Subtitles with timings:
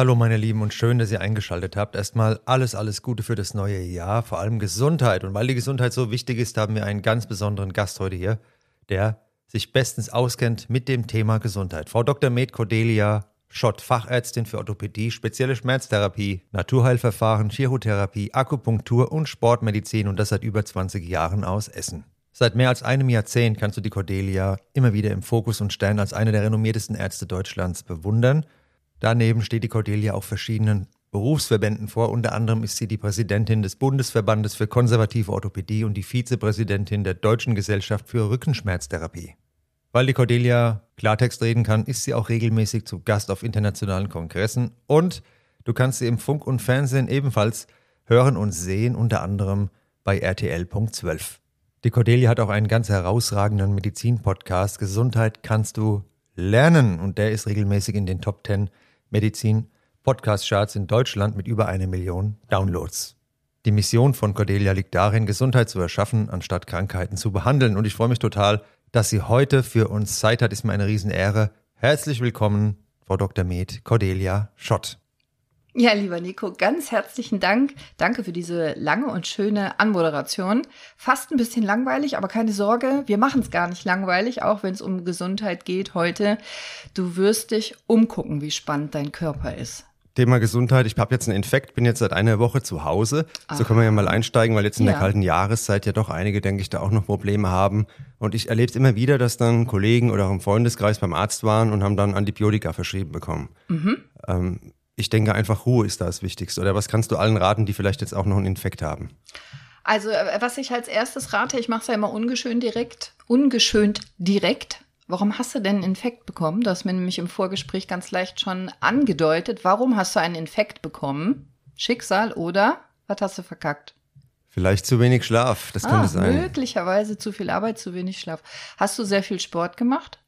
[0.00, 1.94] Hallo meine Lieben und schön, dass ihr eingeschaltet habt.
[1.94, 5.24] Erstmal alles, alles Gute für das neue Jahr, vor allem Gesundheit.
[5.24, 8.38] Und weil die Gesundheit so wichtig ist, haben wir einen ganz besonderen Gast heute hier,
[8.88, 11.90] der sich bestens auskennt mit dem Thema Gesundheit.
[11.90, 12.30] Frau Dr.
[12.30, 20.30] Med Cordelia Schott, Fachärztin für Orthopädie, spezielle Schmerztherapie, Naturheilverfahren, Chirotherapie, Akupunktur und Sportmedizin und das
[20.30, 22.04] seit über 20 Jahren aus Essen.
[22.32, 25.98] Seit mehr als einem Jahrzehnt kannst du die Cordelia immer wieder im Fokus und Stern
[25.98, 28.46] als eine der renommiertesten Ärzte Deutschlands bewundern–
[29.00, 32.10] Daneben steht die Cordelia auch verschiedenen Berufsverbänden vor.
[32.10, 37.14] Unter anderem ist sie die Präsidentin des Bundesverbandes für konservative Orthopädie und die Vizepräsidentin der
[37.14, 39.34] Deutschen Gesellschaft für Rückenschmerztherapie.
[39.92, 44.70] Weil die Cordelia Klartext reden kann, ist sie auch regelmäßig zu Gast auf internationalen Kongressen
[44.86, 45.22] und
[45.64, 47.66] du kannst sie im Funk und Fernsehen ebenfalls
[48.04, 49.70] hören und sehen, unter anderem
[50.04, 51.38] bei RTL.12.
[51.82, 56.04] Die Cordelia hat auch einen ganz herausragenden Medizin-Podcast Gesundheit kannst du
[56.36, 58.70] lernen und der ist regelmäßig in den Top 10
[59.10, 59.68] Medizin
[60.02, 63.16] Podcast-Charts in Deutschland mit über eine Million Downloads.
[63.66, 67.76] Die Mission von Cordelia liegt darin, Gesundheit zu erschaffen, anstatt Krankheiten zu behandeln.
[67.76, 70.52] Und ich freue mich total, dass sie heute für uns Zeit hat.
[70.52, 71.50] Ist mir eine Riesenehre.
[71.74, 73.44] Herzlich willkommen, Frau Dr.
[73.44, 74.98] Med Cordelia Schott.
[75.72, 77.74] Ja, lieber Nico, ganz herzlichen Dank.
[77.96, 80.62] Danke für diese lange und schöne Anmoderation.
[80.96, 84.74] Fast ein bisschen langweilig, aber keine Sorge, wir machen es gar nicht langweilig, auch wenn
[84.74, 86.38] es um Gesundheit geht heute.
[86.94, 89.84] Du wirst dich umgucken, wie spannend dein Körper ist.
[90.16, 90.86] Thema Gesundheit.
[90.86, 93.26] Ich habe jetzt einen Infekt, bin jetzt seit einer Woche zu Hause.
[93.46, 93.56] Aha.
[93.56, 94.92] So können wir ja mal einsteigen, weil jetzt in ja.
[94.92, 97.86] der kalten Jahreszeit ja doch einige, denke ich, da auch noch Probleme haben.
[98.18, 101.44] Und ich erlebe es immer wieder, dass dann Kollegen oder auch im Freundeskreis beim Arzt
[101.44, 103.50] waren und haben dann Antibiotika verschrieben bekommen.
[103.68, 103.98] Mhm.
[104.26, 106.60] Ähm, ich denke einfach, Ruhe ist da das Wichtigste.
[106.60, 109.10] Oder was kannst du allen raten, die vielleicht jetzt auch noch einen Infekt haben?
[109.82, 114.00] Also, äh, was ich als erstes rate, ich mache es ja immer ungeschönt direkt, ungeschönt
[114.18, 114.84] direkt.
[115.08, 116.60] Warum hast du denn einen Infekt bekommen?
[116.60, 119.64] Du hast mir nämlich im Vorgespräch ganz leicht schon angedeutet.
[119.64, 121.52] Warum hast du einen Infekt bekommen?
[121.74, 122.78] Schicksal oder
[123.08, 123.94] was hast du verkackt?
[124.48, 126.40] Vielleicht zu wenig Schlaf, das ah, könnte sein.
[126.40, 128.42] Möglicherweise zu viel Arbeit, zu wenig Schlaf.
[128.76, 130.20] Hast du sehr viel Sport gemacht?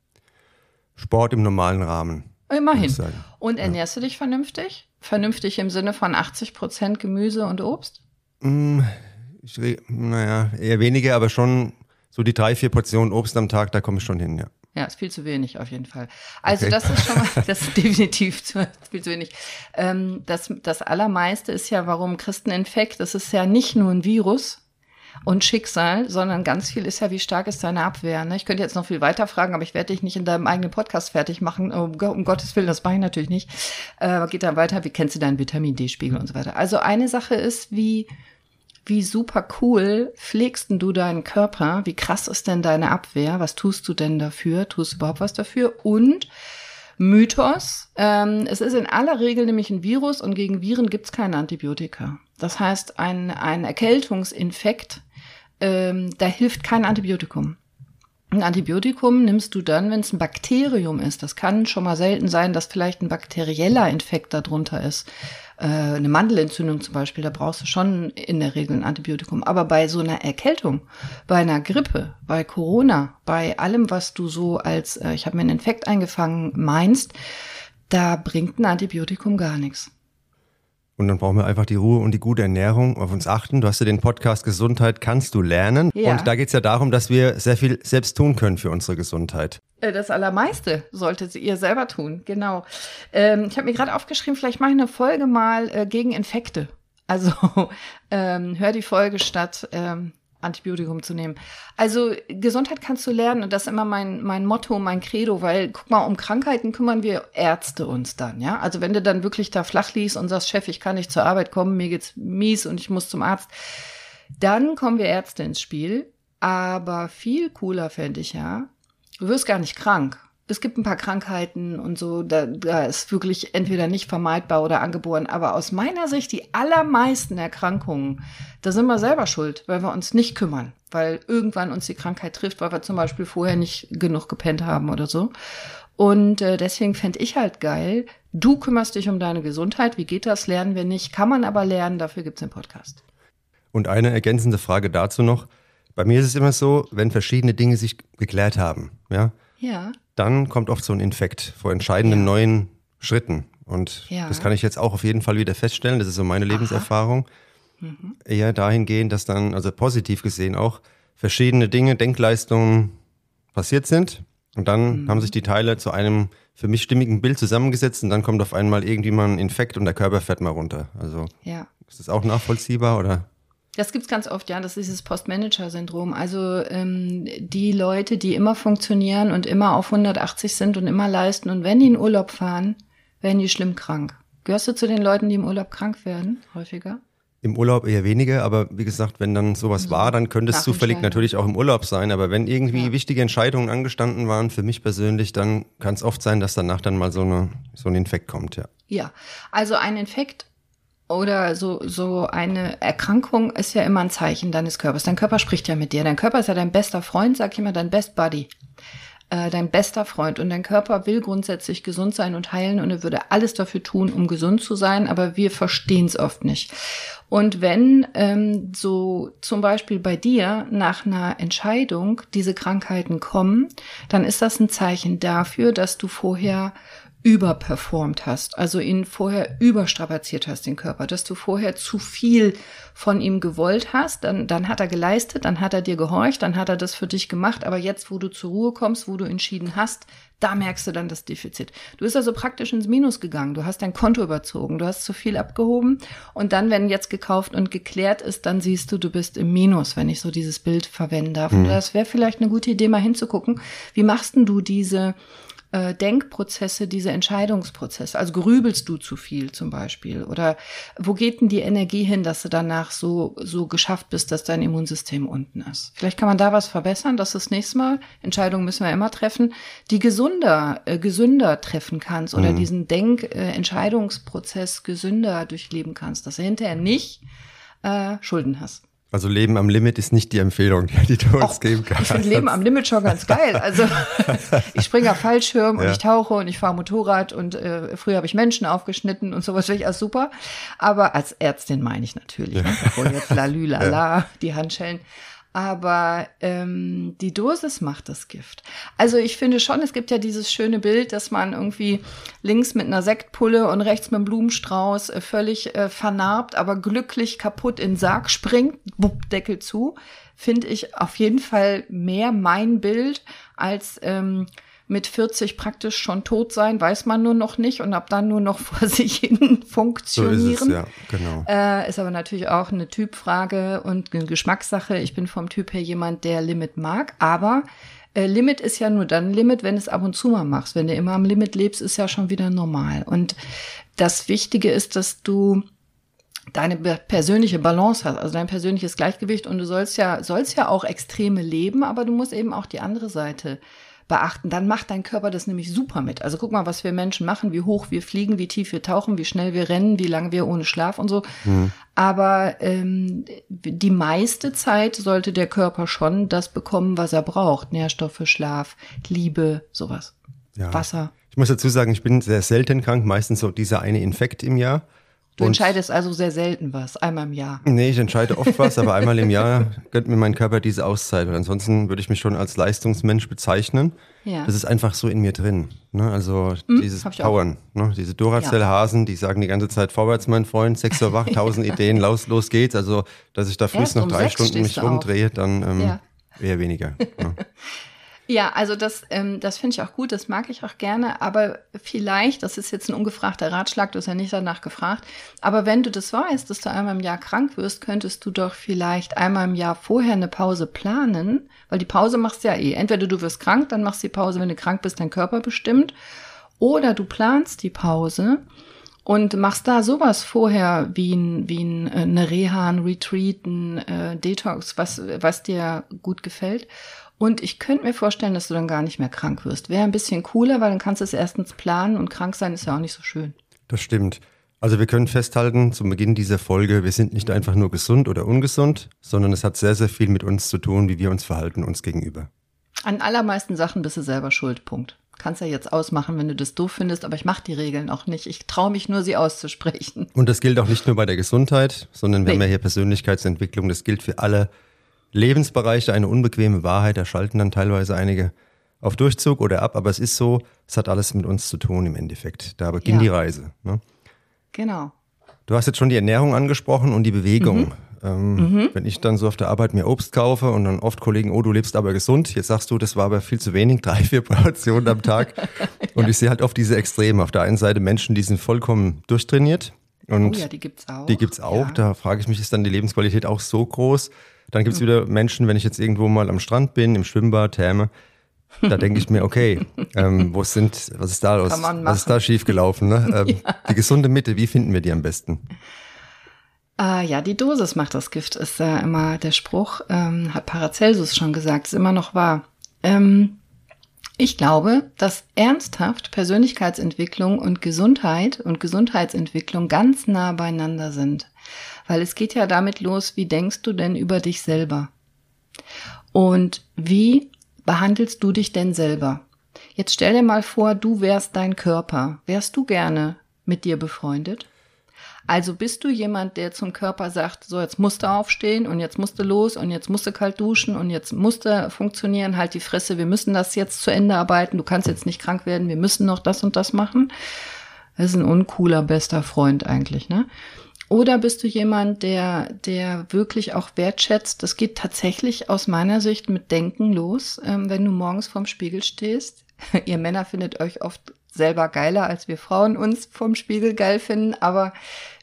[0.96, 2.24] Sport im normalen Rahmen.
[2.52, 2.94] Immerhin.
[3.38, 4.00] Und ernährst ja.
[4.00, 4.88] du dich vernünftig?
[5.00, 8.02] Vernünftig im Sinne von 80 Prozent Gemüse und Obst?
[8.40, 8.80] Mm,
[9.42, 9.58] ich,
[9.88, 11.72] naja, eher weniger, aber schon
[12.10, 14.46] so die drei, vier Portionen Obst am Tag, da komme ich schon hin, ja.
[14.74, 16.08] Ja, ist viel zu wenig auf jeden Fall.
[16.40, 16.70] Also okay.
[16.70, 19.32] das ist schon mal, das ist definitiv zu, viel zu wenig.
[19.74, 24.61] Ähm, das, das Allermeiste ist ja, warum Christeninfekt, das ist ja nicht nur ein Virus,
[25.24, 28.24] und Schicksal, sondern ganz viel ist ja, wie stark ist deine Abwehr.
[28.24, 28.36] Ne?
[28.36, 30.70] Ich könnte jetzt noch viel weiter fragen, aber ich werde dich nicht in deinem eigenen
[30.70, 31.72] Podcast fertig machen.
[31.72, 33.48] Um, um Gottes Willen, das mache ich natürlich nicht.
[34.00, 36.56] Äh, geht dann weiter, wie kennst du deinen Vitamin D-Spiegel und so weiter.
[36.56, 38.06] Also eine Sache ist, wie,
[38.84, 41.82] wie super cool pflegst du deinen Körper?
[41.84, 43.38] Wie krass ist denn deine Abwehr?
[43.38, 44.68] Was tust du denn dafür?
[44.68, 45.74] Tust du überhaupt was dafür?
[45.84, 46.28] Und
[47.08, 47.90] Mythos.
[47.96, 51.36] Ähm, es ist in aller Regel nämlich ein Virus und gegen Viren gibt es keine
[51.36, 52.18] Antibiotika.
[52.38, 55.02] Das heißt, ein, ein Erkältungsinfekt
[55.62, 57.56] ähm, da hilft kein Antibiotikum.
[58.30, 61.22] Ein Antibiotikum nimmst du dann, wenn es ein Bakterium ist.
[61.22, 65.08] Das kann schon mal selten sein, dass vielleicht ein bakterieller Infekt darunter ist.
[65.62, 69.44] Äh, eine Mandelentzündung zum Beispiel, da brauchst du schon in der Regel ein Antibiotikum.
[69.44, 70.80] Aber bei so einer Erkältung,
[71.28, 75.42] bei einer Grippe, bei Corona, bei allem, was du so als, äh, ich habe mir
[75.42, 77.12] einen Infekt eingefangen, meinst,
[77.88, 79.92] da bringt ein Antibiotikum gar nichts.
[80.96, 83.60] Und dann brauchen wir einfach die Ruhe und die gute Ernährung auf uns achten.
[83.60, 85.90] Du hast ja den Podcast Gesundheit kannst du lernen.
[85.94, 86.10] Ja.
[86.10, 88.96] Und da geht es ja darum, dass wir sehr viel selbst tun können für unsere
[88.96, 89.60] Gesundheit.
[89.82, 92.64] Äh, das Allermeiste solltet ihr selber tun, genau.
[93.12, 96.68] Ähm, ich habe mir gerade aufgeschrieben, vielleicht mache ich eine Folge mal äh, gegen Infekte.
[97.06, 97.32] Also
[98.10, 101.34] ähm, hör die Folge statt ähm, Antibiotikum zu nehmen.
[101.76, 105.70] Also Gesundheit kannst du lernen und das ist immer mein, mein Motto, mein Credo, weil
[105.70, 108.58] guck mal, um Krankheiten kümmern wir Ärzte uns dann, ja.
[108.60, 111.24] Also wenn du dann wirklich da flach liest und sagst, Chef, ich kann nicht zur
[111.24, 113.50] Arbeit kommen, mir geht's mies und ich muss zum Arzt,
[114.38, 116.06] dann kommen wir Ärzte ins Spiel.
[116.40, 118.68] Aber viel cooler fände ich ja,
[119.22, 123.10] du wirst gar nicht krank es gibt ein paar Krankheiten und so, da, da ist
[123.10, 125.26] wirklich entweder nicht vermeidbar oder angeboren.
[125.26, 128.22] Aber aus meiner Sicht, die allermeisten Erkrankungen,
[128.60, 132.34] da sind wir selber schuld, weil wir uns nicht kümmern, weil irgendwann uns die Krankheit
[132.34, 135.32] trifft, weil wir zum Beispiel vorher nicht genug gepennt haben oder so.
[135.96, 139.96] Und äh, deswegen fände ich halt geil, du kümmerst dich um deine Gesundheit.
[139.96, 140.46] Wie geht das?
[140.48, 141.12] Lernen wir nicht.
[141.12, 143.04] Kann man aber lernen, dafür gibt es den Podcast.
[143.70, 145.46] Und eine ergänzende Frage dazu noch.
[145.94, 149.92] Bei mir ist es immer so, wenn verschiedene Dinge sich geklärt haben, ja, ja.
[150.16, 152.24] dann kommt oft so ein Infekt vor entscheidenden ja.
[152.24, 152.68] neuen
[152.98, 153.44] Schritten.
[153.64, 154.28] Und ja.
[154.28, 155.98] das kann ich jetzt auch auf jeden Fall wieder feststellen.
[155.98, 157.26] Das ist so meine Lebenserfahrung.
[157.80, 158.16] Mhm.
[158.24, 160.80] Eher dahingehend, dass dann, also positiv gesehen auch,
[161.14, 162.92] verschiedene Dinge, Denkleistungen
[163.54, 164.22] passiert sind.
[164.54, 165.08] Und dann mhm.
[165.08, 168.52] haben sich die Teile zu einem für mich stimmigen Bild zusammengesetzt und dann kommt auf
[168.54, 170.88] einmal irgendwie mal ein Infekt und der Körper fährt mal runter.
[170.98, 171.66] Also ja.
[171.88, 173.24] ist das auch nachvollziehbar oder?
[173.76, 174.60] Das gibt's ganz oft, ja.
[174.60, 176.12] Das ist dieses Postmanager-Syndrom.
[176.12, 181.48] Also ähm, die Leute, die immer funktionieren und immer auf 180 sind und immer leisten
[181.48, 182.76] und wenn die in Urlaub fahren,
[183.22, 184.14] werden die schlimm krank.
[184.44, 186.98] Gehörst du zu den Leuten, die im Urlaub krank werden, häufiger?
[187.44, 191.00] Im Urlaub eher weniger, aber wie gesagt, wenn dann sowas war, dann könnte es zufällig
[191.00, 192.12] natürlich auch im Urlaub sein.
[192.12, 192.92] Aber wenn irgendwie ja.
[192.92, 196.96] wichtige Entscheidungen angestanden waren, für mich persönlich, dann kann es oft sein, dass danach dann
[196.96, 198.66] mal so, eine, so ein Infekt kommt, ja.
[198.86, 199.12] Ja,
[199.50, 200.46] also ein Infekt
[201.16, 205.04] oder so, so eine Erkrankung ist ja immer ein Zeichen deines Körpers.
[205.04, 206.04] Dein Körper spricht ja mit dir.
[206.04, 208.48] Dein Körper ist ja dein bester Freund, sag ich immer, dein Best Buddy.
[209.32, 210.38] Äh, dein bester Freund.
[210.38, 214.12] Und dein Körper will grundsätzlich gesund sein und heilen und er würde alles dafür tun,
[214.12, 216.70] um gesund zu sein, aber wir verstehen es oft nicht.
[217.30, 223.68] Und wenn ähm, so zum Beispiel bei dir nach einer Entscheidung diese Krankheiten kommen,
[224.10, 226.74] dann ist das ein Zeichen dafür, dass du vorher
[227.22, 232.54] überperformt hast, also ihn vorher überstrapaziert hast, den Körper, dass du vorher zu viel
[232.94, 236.56] von ihm gewollt hast, dann, dann hat er geleistet, dann hat er dir gehorcht, dann
[236.56, 239.24] hat er das für dich gemacht, aber jetzt, wo du zur Ruhe kommst, wo du
[239.24, 240.06] entschieden hast,
[240.40, 241.70] da merkst du dann das Defizit.
[241.96, 245.12] Du bist also praktisch ins Minus gegangen, du hast dein Konto überzogen, du hast zu
[245.12, 245.98] viel abgehoben
[246.34, 249.96] und dann, wenn jetzt gekauft und geklärt ist, dann siehst du, du bist im Minus,
[249.96, 251.52] wenn ich so dieses Bild verwenden darf.
[251.52, 251.60] Mhm.
[251.60, 253.60] Und das wäre vielleicht eine gute Idee, mal hinzugucken,
[253.94, 255.14] wie machst denn du diese
[255.72, 258.18] äh, Denkprozesse, diese Entscheidungsprozesse?
[258.18, 260.24] Also grübelst du zu viel zum Beispiel?
[260.24, 260.56] Oder
[260.98, 264.62] wo geht denn die Energie hin, dass du danach so, so geschafft bist, dass dein
[264.62, 265.92] Immunsystem unten ist?
[265.94, 269.54] Vielleicht kann man da was verbessern, dass das nächste Mal, Entscheidungen müssen wir immer treffen,
[269.90, 272.56] die gesunder, äh, gesünder treffen kannst oder mhm.
[272.56, 277.22] diesen Denk-Entscheidungsprozess äh, gesünder durchleben kannst, dass du hinterher nicht
[277.82, 278.84] äh, Schulden hast.
[279.12, 282.02] Also Leben am Limit ist nicht die Empfehlung, die du uns Och, geben kannst.
[282.02, 283.56] Ich finde Leben am Limit schon ganz geil.
[283.56, 283.84] Also
[284.74, 285.84] ich springe auf Fallschirm ja.
[285.84, 289.44] und ich tauche und ich fahre Motorrad und äh, früher habe ich Menschen aufgeschnitten und
[289.44, 290.30] sowas finde ich alles super.
[290.78, 292.62] Aber als Ärztin meine ich natürlich, ja.
[292.62, 292.74] ne?
[292.82, 294.26] bevor jetzt lalülala, ja.
[294.40, 295.00] die Handschellen
[295.52, 298.62] aber ähm, die Dosis macht das Gift.
[298.96, 302.00] Also ich finde schon, es gibt ja dieses schöne Bild, dass man irgendwie
[302.42, 307.38] links mit einer Sektpulle und rechts mit einem Blumenstrauß äh, völlig äh, vernarbt, aber glücklich
[307.38, 309.94] kaputt in den Sarg springt, bupp, Deckel zu,
[310.34, 313.22] finde ich auf jeden Fall mehr mein Bild
[313.56, 314.46] als ähm,
[314.92, 318.40] mit 40 praktisch schon tot sein, weiß man nur noch nicht und ab dann nur
[318.40, 320.40] noch vor sich hin funktionieren.
[320.40, 321.44] So ist es, ja, genau.
[321.48, 324.98] Äh, ist aber natürlich auch eine Typfrage und eine Geschmackssache.
[324.98, 327.64] Ich bin vom Typ her jemand, der Limit mag, aber
[328.14, 330.74] äh, Limit ist ja nur dann Limit, wenn es ab und zu mal machst.
[330.74, 333.02] Wenn du immer am Limit lebst, ist ja schon wieder normal.
[333.04, 333.34] Und
[333.96, 335.62] das Wichtige ist, dass du
[336.52, 340.84] deine persönliche Balance hast, also dein persönliches Gleichgewicht und du sollst ja, sollst ja auch
[340.84, 343.58] Extreme leben, aber du musst eben auch die andere Seite
[344.12, 346.20] beachten, dann macht dein Körper das nämlich super mit.
[346.20, 349.16] Also guck mal, was wir Menschen machen, wie hoch wir fliegen, wie tief wir tauchen,
[349.16, 351.22] wie schnell wir rennen, wie lange wir ohne Schlaf und so.
[351.44, 351.72] Mhm.
[351.94, 357.72] Aber ähm, die meiste Zeit sollte der Körper schon das bekommen, was er braucht.
[357.72, 358.76] Nährstoffe, Schlaf,
[359.08, 360.14] Liebe, sowas.
[360.56, 360.74] Ja.
[360.74, 361.10] Wasser.
[361.30, 364.58] Ich muss dazu sagen, ich bin sehr selten krank, meistens so dieser eine Infekt im
[364.58, 364.82] Jahr.
[365.36, 367.62] Du entscheidest also sehr selten was, einmal im Jahr.
[367.64, 371.26] Nee, ich entscheide oft was, aber einmal im Jahr gönnt mir mein Körper diese Auszeit.
[371.26, 373.92] Weil ansonsten würde ich mich schon als Leistungsmensch bezeichnen.
[374.24, 374.44] Ja.
[374.44, 375.68] Das ist einfach so in mir drin.
[375.90, 376.10] Ne?
[376.10, 377.56] Also hm, dieses Powern.
[377.72, 377.94] Ne?
[377.96, 381.96] Diese Duracell-Hasen, die sagen die ganze Zeit vorwärts, mein Freund, sechs Uhr wach, tausend Ideen,
[381.96, 382.76] los, los geht's.
[382.76, 386.00] Also, dass ich da frühst noch um drei Stunden mich rumdrehe, dann ähm, ja.
[386.40, 386.94] eher weniger.
[387.18, 387.34] Ne?
[388.28, 391.58] Ja, also das, ähm, das finde ich auch gut, das mag ich auch gerne, aber
[391.82, 395.04] vielleicht, das ist jetzt ein ungefragter Ratschlag, du hast ja nicht danach gefragt,
[395.40, 398.54] aber wenn du das weißt, dass du einmal im Jahr krank wirst, könntest du doch
[398.54, 402.74] vielleicht einmal im Jahr vorher eine Pause planen, weil die Pause machst du ja eh.
[402.74, 405.40] Entweder du wirst krank, dann machst du die Pause, wenn du krank bist, dein Körper
[405.40, 405.92] bestimmt,
[406.60, 408.38] oder du planst die Pause
[409.04, 413.78] und machst da sowas vorher wie, ein, wie ein, äh, eine Reha, ein Retreat, ein
[413.78, 416.68] äh, Detox, was, was dir gut gefällt.
[417.22, 419.68] Und ich könnte mir vorstellen, dass du dann gar nicht mehr krank wirst.
[419.68, 422.66] Wäre ein bisschen cooler, weil dann kannst du es erstens planen und krank sein ist
[422.66, 423.32] ja auch nicht so schön.
[423.68, 424.18] Das stimmt.
[424.58, 428.26] Also wir können festhalten, zum Beginn dieser Folge, wir sind nicht einfach nur gesund oder
[428.26, 431.62] ungesund, sondern es hat sehr, sehr viel mit uns zu tun, wie wir uns verhalten
[431.62, 432.28] uns gegenüber.
[432.82, 434.98] An allermeisten Sachen bist du selber schuld, Punkt.
[435.16, 438.08] Kannst ja jetzt ausmachen, wenn du das doof findest, aber ich mache die Regeln auch
[438.08, 438.26] nicht.
[438.26, 440.08] Ich traue mich nur, sie auszusprechen.
[440.14, 442.38] Und das gilt auch nicht nur bei der Gesundheit, sondern wir nee.
[442.38, 443.68] haben ja hier Persönlichkeitsentwicklung.
[443.68, 444.50] Das gilt für alle
[445.12, 445.92] Lebensbereiche.
[445.92, 448.32] Eine unbequeme Wahrheit, da schalten dann teilweise einige
[448.80, 451.86] auf Durchzug oder ab, aber es ist so, es hat alles mit uns zu tun
[451.86, 452.60] im Endeffekt.
[452.60, 453.02] Da beginnt ja.
[453.02, 453.52] die Reise.
[453.62, 453.80] Ne?
[454.50, 454.92] Genau.
[455.46, 457.60] Du hast jetzt schon die Ernährung angesprochen und die Bewegung.
[457.60, 457.72] Mhm.
[458.04, 458.70] Ähm, mhm.
[458.72, 461.40] Wenn ich dann so auf der Arbeit mir Obst kaufe und dann oft Kollegen, oh,
[461.40, 464.22] du lebst aber gesund, jetzt sagst du, das war aber viel zu wenig, drei, vier
[464.22, 465.34] Portionen am Tag.
[465.94, 466.08] Und ja.
[466.08, 467.22] ich sehe halt oft diese Extreme.
[467.22, 469.72] Auf der einen Seite Menschen, die sind vollkommen durchtrainiert.
[470.08, 471.06] Und oh ja, die gibt's auch.
[471.06, 471.68] Die gibt's auch.
[471.68, 471.72] Ja.
[471.72, 474.10] Da frage ich mich, ist dann die Lebensqualität auch so groß?
[474.52, 474.84] Dann gibt's mhm.
[474.84, 477.90] wieder Menschen, wenn ich jetzt irgendwo mal am Strand bin, im Schwimmbad, Therme,
[478.60, 479.60] da denke ich mir, okay,
[479.96, 481.50] ähm, wo sind, was ist da los?
[481.50, 482.88] Was ist da schiefgelaufen?
[482.88, 483.02] Ne?
[483.12, 483.54] Ähm, ja.
[483.68, 485.40] Die gesunde Mitte, wie finden wir die am besten?
[486.80, 491.16] Äh, ja, die Dosis macht das Gift, ist äh, immer der Spruch, ähm, hat Paracelsus
[491.16, 492.44] schon gesagt, ist immer noch wahr.
[492.82, 493.38] Ähm,
[494.18, 501.26] ich glaube, dass ernsthaft Persönlichkeitsentwicklung und Gesundheit und Gesundheitsentwicklung ganz nah beieinander sind.
[501.86, 504.88] Weil es geht ja damit los, wie denkst du denn über dich selber?
[506.12, 507.30] Und wie
[507.64, 509.20] behandelst du dich denn selber?
[509.74, 512.20] Jetzt stell dir mal vor, du wärst dein Körper.
[512.26, 514.46] Wärst du gerne mit dir befreundet?
[515.26, 518.98] Also bist du jemand, der zum Körper sagt, so jetzt musst du aufstehen und jetzt
[518.98, 522.54] musst du los und jetzt musst du kalt duschen und jetzt musst du funktionieren, halt
[522.54, 525.68] die Fresse, wir müssen das jetzt zu Ende arbeiten, du kannst jetzt nicht krank werden,
[525.68, 527.12] wir müssen noch das und das machen.
[527.96, 530.26] Das ist ein uncooler bester Freund eigentlich, ne?
[530.92, 534.42] Oder bist du jemand, der, der wirklich auch wertschätzt?
[534.42, 538.82] Das geht tatsächlich aus meiner Sicht mit Denken los, ähm, wenn du morgens vorm Spiegel
[538.82, 539.46] stehst.
[539.86, 544.34] Ihr Männer findet euch oft selber geiler, als wir Frauen uns vom Spiegel geil finden,
[544.34, 544.74] aber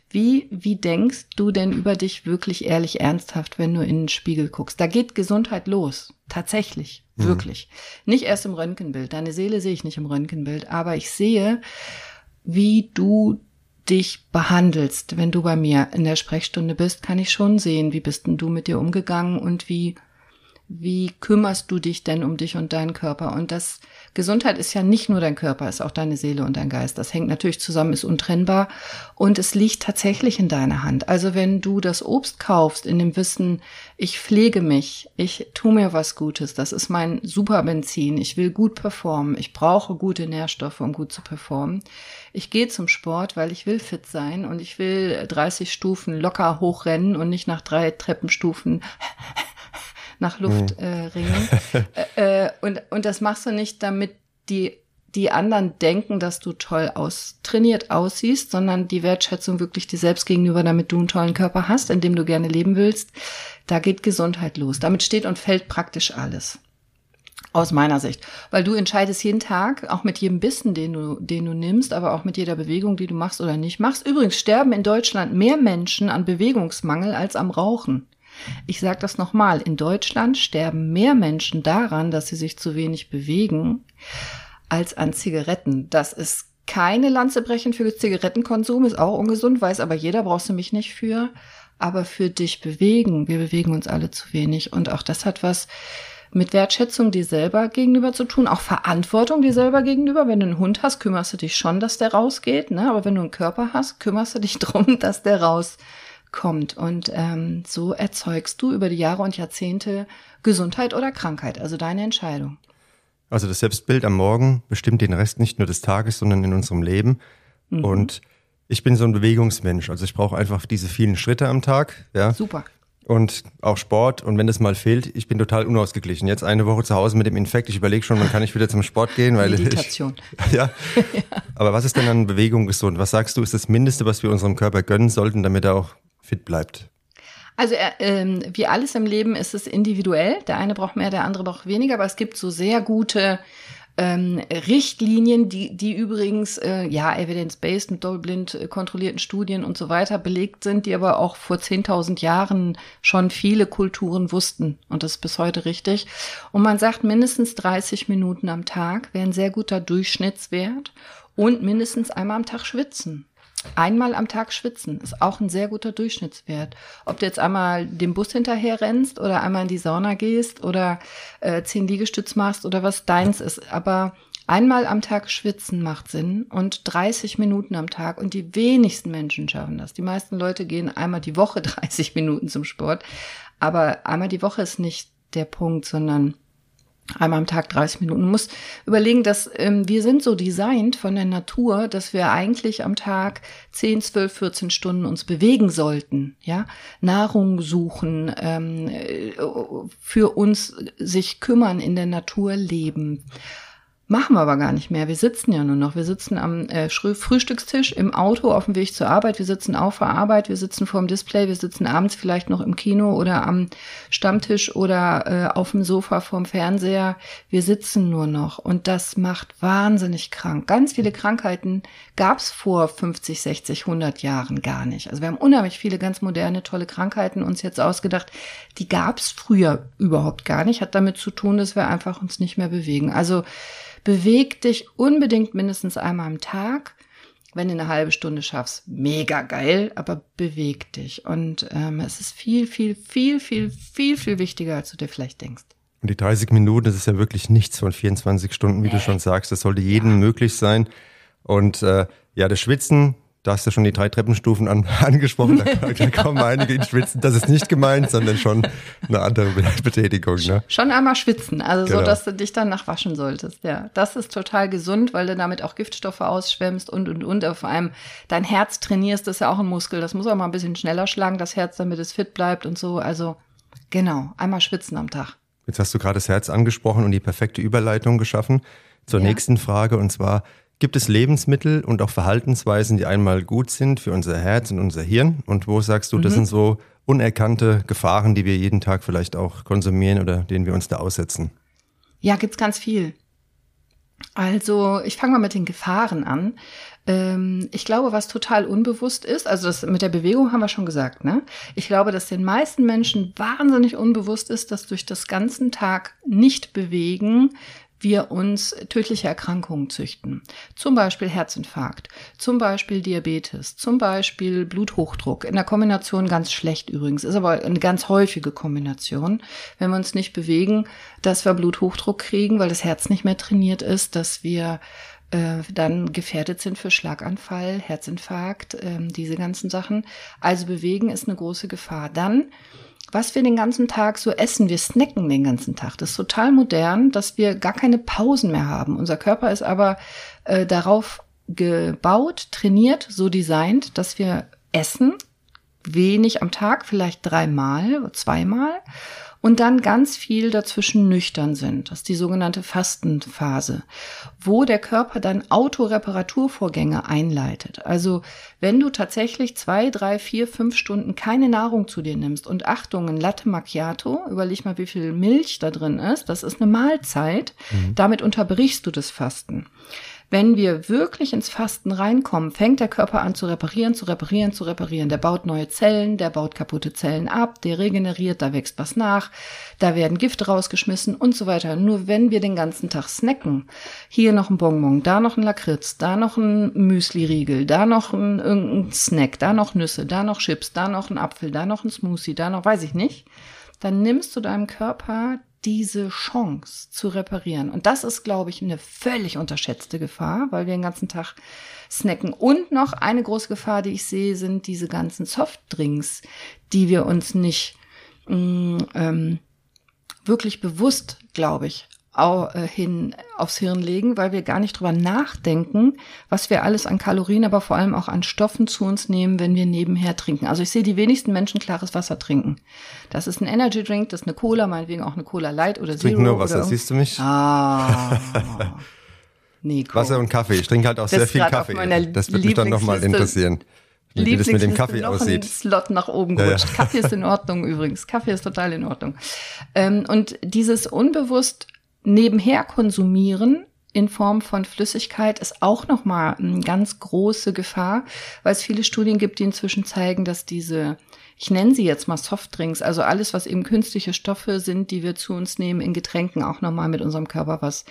[0.09, 4.49] wie, wie denkst du denn über dich wirklich ehrlich ernsthaft, wenn du in den Spiegel
[4.49, 4.81] guckst?
[4.81, 6.15] Da geht Gesundheit los.
[6.29, 7.05] Tatsächlich.
[7.15, 7.25] Mhm.
[7.25, 7.69] Wirklich.
[8.05, 9.13] Nicht erst im Röntgenbild.
[9.13, 11.61] Deine Seele sehe ich nicht im Röntgenbild, aber ich sehe,
[12.43, 13.39] wie du
[13.89, 15.17] dich behandelst.
[15.17, 18.37] Wenn du bei mir in der Sprechstunde bist, kann ich schon sehen, wie bist denn
[18.37, 19.95] du mit dir umgegangen und wie
[20.69, 23.33] wie kümmerst du dich denn um dich und deinen Körper?
[23.33, 23.79] Und das
[24.13, 26.99] Gesundheit ist ja nicht nur dein Körper, ist auch deine Seele und dein Geist.
[26.99, 28.67] Das hängt natürlich zusammen, ist untrennbar
[29.15, 31.09] und es liegt tatsächlich in deiner Hand.
[31.09, 33.61] Also wenn du das Obst kaufst in dem Wissen,
[33.97, 38.75] ich pflege mich, ich tu mir was Gutes, das ist mein Superbenzin, ich will gut
[38.75, 41.83] performen, ich brauche gute Nährstoffe, um gut zu performen.
[42.31, 46.59] Ich gehe zum Sport, weil ich will fit sein und ich will 30 Stufen locker
[46.59, 48.81] hochrennen und nicht nach drei Treppenstufen
[50.19, 50.85] nach Luft mhm.
[50.85, 51.49] äh, ringen.
[52.15, 54.15] äh, und, und das machst du nicht, damit
[54.49, 54.77] die
[55.15, 60.25] die anderen denken, dass du toll aus, trainiert aussiehst, sondern die Wertschätzung wirklich dir selbst
[60.25, 63.11] gegenüber, damit du einen tollen Körper hast, in dem du gerne leben willst.
[63.67, 64.79] Da geht Gesundheit los.
[64.79, 66.59] Damit steht und fällt praktisch alles.
[67.51, 68.21] Aus meiner Sicht.
[68.51, 72.13] Weil du entscheidest jeden Tag, auch mit jedem Bissen, den du, den du nimmst, aber
[72.13, 74.05] auch mit jeder Bewegung, die du machst oder nicht machst.
[74.05, 78.05] Übrigens sterben in Deutschland mehr Menschen an Bewegungsmangel als am Rauchen.
[78.67, 83.09] Ich sage das nochmal, in Deutschland sterben mehr Menschen daran, dass sie sich zu wenig
[83.09, 83.85] bewegen,
[84.69, 85.89] als an Zigaretten.
[85.89, 90.53] Das ist keine Lanze brechen für Zigarettenkonsum, ist auch ungesund, weiß aber jeder, brauchst du
[90.53, 91.29] mich nicht für.
[91.79, 94.73] Aber für dich bewegen, wir bewegen uns alle zu wenig.
[94.73, 95.67] Und auch das hat was
[96.31, 100.27] mit Wertschätzung dir selber gegenüber zu tun, auch Verantwortung dir selber gegenüber.
[100.27, 102.89] Wenn du einen Hund hast, kümmerst du dich schon, dass der rausgeht, ne?
[102.89, 105.77] aber wenn du einen Körper hast, kümmerst du dich drum, dass der raus
[106.31, 106.77] kommt.
[106.77, 110.07] Und ähm, so erzeugst du über die Jahre und Jahrzehnte
[110.43, 112.57] Gesundheit oder Krankheit, also deine Entscheidung.
[113.29, 116.81] Also das Selbstbild am Morgen bestimmt den Rest nicht nur des Tages, sondern in unserem
[116.81, 117.19] Leben.
[117.69, 117.85] Mhm.
[117.85, 118.21] Und
[118.67, 119.89] ich bin so ein Bewegungsmensch.
[119.89, 122.05] Also ich brauche einfach diese vielen Schritte am Tag.
[122.13, 122.33] Ja.
[122.33, 122.65] Super.
[123.03, 124.21] Und auch Sport.
[124.21, 126.27] Und wenn das mal fehlt, ich bin total unausgeglichen.
[126.27, 127.69] Jetzt eine Woche zu Hause mit dem Infekt.
[127.69, 130.13] Ich überlege schon, wann kann ich wieder zum Sport gehen, weil Meditation.
[130.45, 130.69] Ich, ja.
[130.95, 131.23] ja.
[131.55, 132.99] Aber was ist denn an Bewegung gesund?
[132.99, 135.95] Was sagst du, ist das Mindeste, was wir unserem Körper gönnen sollten, damit er auch
[136.29, 136.89] fit bleibt?
[137.57, 140.37] Also äh, wie alles im Leben ist es individuell.
[140.47, 143.39] Der eine braucht mehr, der andere braucht weniger, aber es gibt so sehr gute
[143.97, 149.89] ähm, Richtlinien, die, die übrigens äh, ja evidence-based mit doppelblind äh, kontrollierten Studien und so
[149.89, 155.15] weiter belegt sind, die aber auch vor 10.000 Jahren schon viele Kulturen wussten und das
[155.15, 156.07] ist bis heute richtig.
[156.53, 160.93] Und man sagt, mindestens 30 Minuten am Tag wäre ein sehr guter Durchschnittswert
[161.35, 163.25] und mindestens einmal am Tag schwitzen.
[163.75, 166.75] Einmal am Tag schwitzen ist auch ein sehr guter Durchschnittswert.
[167.05, 170.99] Ob du jetzt einmal dem Bus hinterher rennst oder einmal in die Sauna gehst oder
[171.41, 173.71] äh, zehn Liegestütz machst oder was deins ist.
[173.71, 174.13] Aber
[174.47, 178.17] einmal am Tag schwitzen macht Sinn und 30 Minuten am Tag.
[178.17, 179.93] Und die wenigsten Menschen schaffen das.
[179.93, 183.03] Die meisten Leute gehen einmal die Woche 30 Minuten zum Sport.
[183.59, 186.35] Aber einmal die Woche ist nicht der Punkt, sondern
[187.17, 188.21] Einmal am Tag 30 Minuten.
[188.21, 188.51] Du musst
[188.85, 193.41] überlegen, dass ähm, wir sind so designt von der Natur, dass wir eigentlich am Tag
[193.71, 196.35] 10, 12, 14 Stunden uns bewegen sollten.
[196.41, 196.67] Ja,
[197.01, 199.33] Nahrung suchen, ähm, äh,
[199.99, 203.23] für uns sich kümmern, in der Natur leben.
[204.11, 205.07] Machen wir aber gar nicht mehr.
[205.07, 205.95] Wir sitzen ja nur noch.
[205.95, 209.37] Wir sitzen am äh, Frühstückstisch im Auto auf dem Weg zur Arbeit.
[209.37, 210.49] Wir sitzen auf der Arbeit.
[210.49, 211.47] Wir sitzen vor dem Display.
[211.47, 213.67] Wir sitzen abends vielleicht noch im Kino oder am
[214.09, 217.17] Stammtisch oder äh, auf dem Sofa vorm Fernseher.
[217.51, 218.57] Wir sitzen nur noch.
[218.57, 220.65] Und das macht wahnsinnig krank.
[220.65, 221.83] Ganz viele Krankheiten
[222.15, 225.11] gab es vor 50, 60, 100 Jahren gar nicht.
[225.11, 228.31] Also wir haben unheimlich viele ganz moderne, tolle Krankheiten uns jetzt ausgedacht.
[228.79, 230.81] Die gab es früher überhaupt gar nicht.
[230.81, 233.11] Hat damit zu tun, dass wir einfach uns nicht mehr bewegen.
[233.13, 233.43] Also
[234.09, 236.95] Beweg dich unbedingt mindestens einmal am Tag.
[237.53, 241.25] Wenn du eine halbe Stunde schaffst, mega geil, aber beweg dich.
[241.25, 245.41] Und ähm, es ist viel, viel, viel, viel, viel, viel wichtiger, als du dir vielleicht
[245.41, 245.61] denkst.
[246.01, 248.93] Und die 30 Minuten, das ist ja wirklich nichts von 24 Stunden, wie nee.
[248.93, 249.51] du schon sagst.
[249.51, 250.17] Das sollte jedem ja.
[250.17, 250.89] möglich sein.
[251.43, 255.87] Und äh, ja, das Schwitzen, da hast du schon die drei Treppenstufen an, angesprochen, da,
[255.93, 257.21] da kommen einige ins Schwitzen.
[257.21, 258.67] Das ist nicht gemeint, sondern schon
[259.07, 259.51] eine andere
[259.83, 260.35] Betätigung.
[260.35, 260.63] Ne?
[260.67, 261.99] Schon einmal schwitzen, also genau.
[261.99, 263.63] so, dass du dich danach waschen solltest.
[263.63, 267.45] Ja, das ist total gesund, weil du damit auch Giftstoffe ausschwemmst und, und, und.
[267.55, 267.91] Vor allem
[268.27, 270.01] dein Herz trainierst, das ist ja auch ein Muskel.
[270.01, 272.77] Das muss auch mal ein bisschen schneller schlagen, das Herz, damit es fit bleibt und
[272.77, 272.99] so.
[272.99, 273.37] Also
[273.89, 275.37] genau, einmal schwitzen am Tag.
[275.65, 278.61] Jetzt hast du gerade das Herz angesprochen und die perfekte Überleitung geschaffen
[279.05, 279.27] zur ja.
[279.27, 280.43] nächsten Frage und zwar,
[280.79, 285.01] Gibt es Lebensmittel und auch Verhaltensweisen, die einmal gut sind für unser Herz und unser
[285.01, 285.43] Hirn?
[285.45, 286.21] Und wo sagst du, mhm.
[286.21, 290.73] das sind so unerkannte Gefahren, die wir jeden Tag vielleicht auch konsumieren oder denen wir
[290.73, 291.51] uns da aussetzen?
[292.21, 293.13] Ja, gibt's ganz viel.
[294.33, 296.53] Also, ich fange mal mit den Gefahren an.
[297.07, 300.85] Ähm, ich glaube, was total unbewusst ist, also das mit der Bewegung haben wir schon
[300.85, 301.41] gesagt, ne?
[301.75, 306.73] Ich glaube, dass den meisten Menschen wahnsinnig unbewusst ist, dass durch das ganzen Tag nicht
[306.73, 307.51] bewegen
[307.99, 310.41] wir uns tödliche Erkrankungen züchten.
[310.75, 315.43] Zum Beispiel Herzinfarkt, zum Beispiel Diabetes, zum Beispiel Bluthochdruck.
[315.43, 319.41] In der Kombination ganz schlecht übrigens, ist aber eine ganz häufige Kombination.
[319.77, 320.87] Wenn wir uns nicht bewegen,
[321.21, 324.79] dass wir Bluthochdruck kriegen, weil das Herz nicht mehr trainiert ist, dass wir
[325.31, 330.05] äh, dann gefährdet sind für Schlaganfall, Herzinfarkt, äh, diese ganzen Sachen.
[330.39, 332.09] Also bewegen ist eine große Gefahr.
[332.09, 332.51] Dann
[333.11, 334.69] was wir den ganzen Tag so essen.
[334.69, 335.97] Wir snacken den ganzen Tag.
[335.97, 338.97] Das ist total modern, dass wir gar keine Pausen mehr haben.
[338.97, 339.97] Unser Körper ist aber
[340.43, 345.15] äh, darauf gebaut, trainiert, so designt, dass wir essen,
[345.93, 348.81] wenig am Tag, vielleicht dreimal, zweimal
[349.41, 351.91] und dann ganz viel dazwischen nüchtern sind.
[351.91, 353.83] Das ist die sogenannte Fastenphase,
[354.39, 357.85] wo der Körper dann Autoreparaturvorgänge einleitet.
[357.85, 358.21] Also
[358.59, 363.07] wenn du tatsächlich zwei, drei, vier, fünf Stunden keine Nahrung zu dir nimmst und Achtung,
[363.07, 367.53] ein Latte Macchiato, überleg mal, wie viel Milch da drin ist, das ist eine Mahlzeit,
[367.71, 367.95] mhm.
[367.95, 369.67] damit unterbrichst du das Fasten.
[370.31, 374.63] Wenn wir wirklich ins Fasten reinkommen, fängt der Körper an zu reparieren, zu reparieren, zu
[374.63, 375.09] reparieren.
[375.09, 379.31] Der baut neue Zellen, der baut kaputte Zellen ab, der regeneriert, da wächst was nach,
[379.79, 381.75] da werden Gifte rausgeschmissen und so weiter.
[381.75, 383.67] Nur wenn wir den ganzen Tag snacken,
[384.07, 388.37] hier noch ein Bonbon, da noch ein Lakritz, da noch ein Müsli-Riegel, da noch ein
[388.37, 391.89] irgendein Snack, da noch Nüsse, da noch Chips, da noch ein Apfel, da noch ein
[391.89, 393.25] Smoothie, da noch weiß ich nicht,
[393.79, 397.69] dann nimmst du deinem Körper diese Chance zu reparieren.
[397.69, 401.35] Und das ist, glaube ich, eine völlig unterschätzte Gefahr, weil wir den ganzen Tag
[401.91, 402.33] snacken.
[402.33, 406.21] Und noch eine große Gefahr, die ich sehe, sind diese ganzen Softdrinks,
[406.71, 407.75] die wir uns nicht
[408.27, 409.39] mh, mm, ähm,
[410.25, 411.88] wirklich bewusst, glaube ich,
[412.73, 415.97] hin aufs Hirn legen, weil wir gar nicht drüber nachdenken,
[416.29, 419.55] was wir alles an Kalorien, aber vor allem auch an Stoffen zu uns nehmen, wenn
[419.55, 420.47] wir nebenher trinken.
[420.47, 422.57] Also ich sehe die wenigsten Menschen klares Wasser trinken.
[423.09, 425.97] Das ist ein Energy Drink, das ist eine Cola, meinetwegen auch eine Cola Light oder
[425.97, 426.13] Zero.
[426.13, 427.19] Trink nur Wasser, siehst du mich?
[427.19, 428.19] Ah.
[429.61, 429.95] Nico.
[429.95, 430.55] Wasser und Kaffee.
[430.55, 431.73] Ich trinke halt auch das sehr viel Kaffee.
[432.11, 433.59] Das wird mich dann nochmal interessieren.
[434.15, 435.45] Wie das mit dem Kaffee noch aussieht.
[435.45, 436.65] Slot nach oben gerutscht.
[436.65, 436.75] Ja, ja.
[436.77, 438.07] Kaffee ist in Ordnung übrigens.
[438.07, 439.15] Kaffee ist total in Ordnung.
[439.75, 441.67] Ähm, und dieses unbewusst
[442.09, 448.05] nebenher konsumieren in Form von Flüssigkeit ist auch nochmal eine ganz große Gefahr,
[448.43, 450.97] weil es viele Studien gibt, die inzwischen zeigen, dass diese,
[451.37, 455.15] ich nenne sie jetzt mal Softdrinks, also alles, was eben künstliche Stoffe sind, die wir
[455.15, 457.83] zu uns nehmen in Getränken, auch nochmal mit unserem Körper was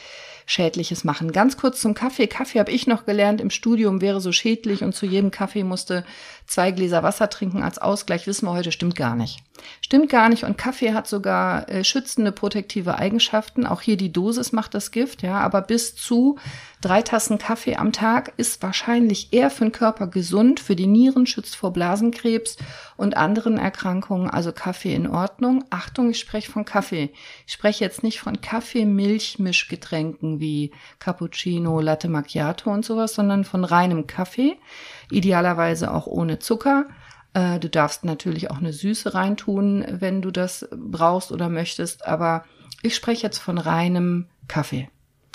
[0.47, 1.33] Schädliches machen.
[1.33, 2.29] Ganz kurz zum Kaffee.
[2.29, 6.05] Kaffee habe ich noch gelernt im Studium, wäre so schädlich und zu jedem Kaffee musste
[6.49, 8.27] zwei Gläser Wasser trinken als Ausgleich.
[8.27, 9.43] Wissen wir heute, stimmt gar nicht.
[9.81, 10.45] Stimmt gar nicht.
[10.45, 13.67] Und Kaffee hat sogar äh, schützende protektive Eigenschaften.
[13.67, 15.39] Auch hier die Dosis macht das Gift, ja.
[15.39, 16.39] Aber bis zu
[16.81, 20.61] drei Tassen Kaffee am Tag ist wahrscheinlich eher für den Körper gesund.
[20.61, 22.57] Für die Nieren schützt vor Blasenkrebs
[22.97, 24.31] und anderen Erkrankungen.
[24.31, 25.65] Also Kaffee in Ordnung.
[25.71, 27.11] Achtung, ich spreche von Kaffee.
[27.47, 34.07] Ich spreche jetzt nicht von Kaffee-Milch-Mischgetränken wie Cappuccino, Latte Macchiato und sowas, sondern von reinem
[34.07, 34.57] Kaffee.
[35.11, 36.87] Idealerweise auch ohne Zucker
[37.35, 42.07] äh, du darfst natürlich auch eine Süße reintun, wenn du das brauchst oder möchtest.
[42.07, 42.45] Aber
[42.83, 44.89] ich spreche jetzt von reinem Kaffee.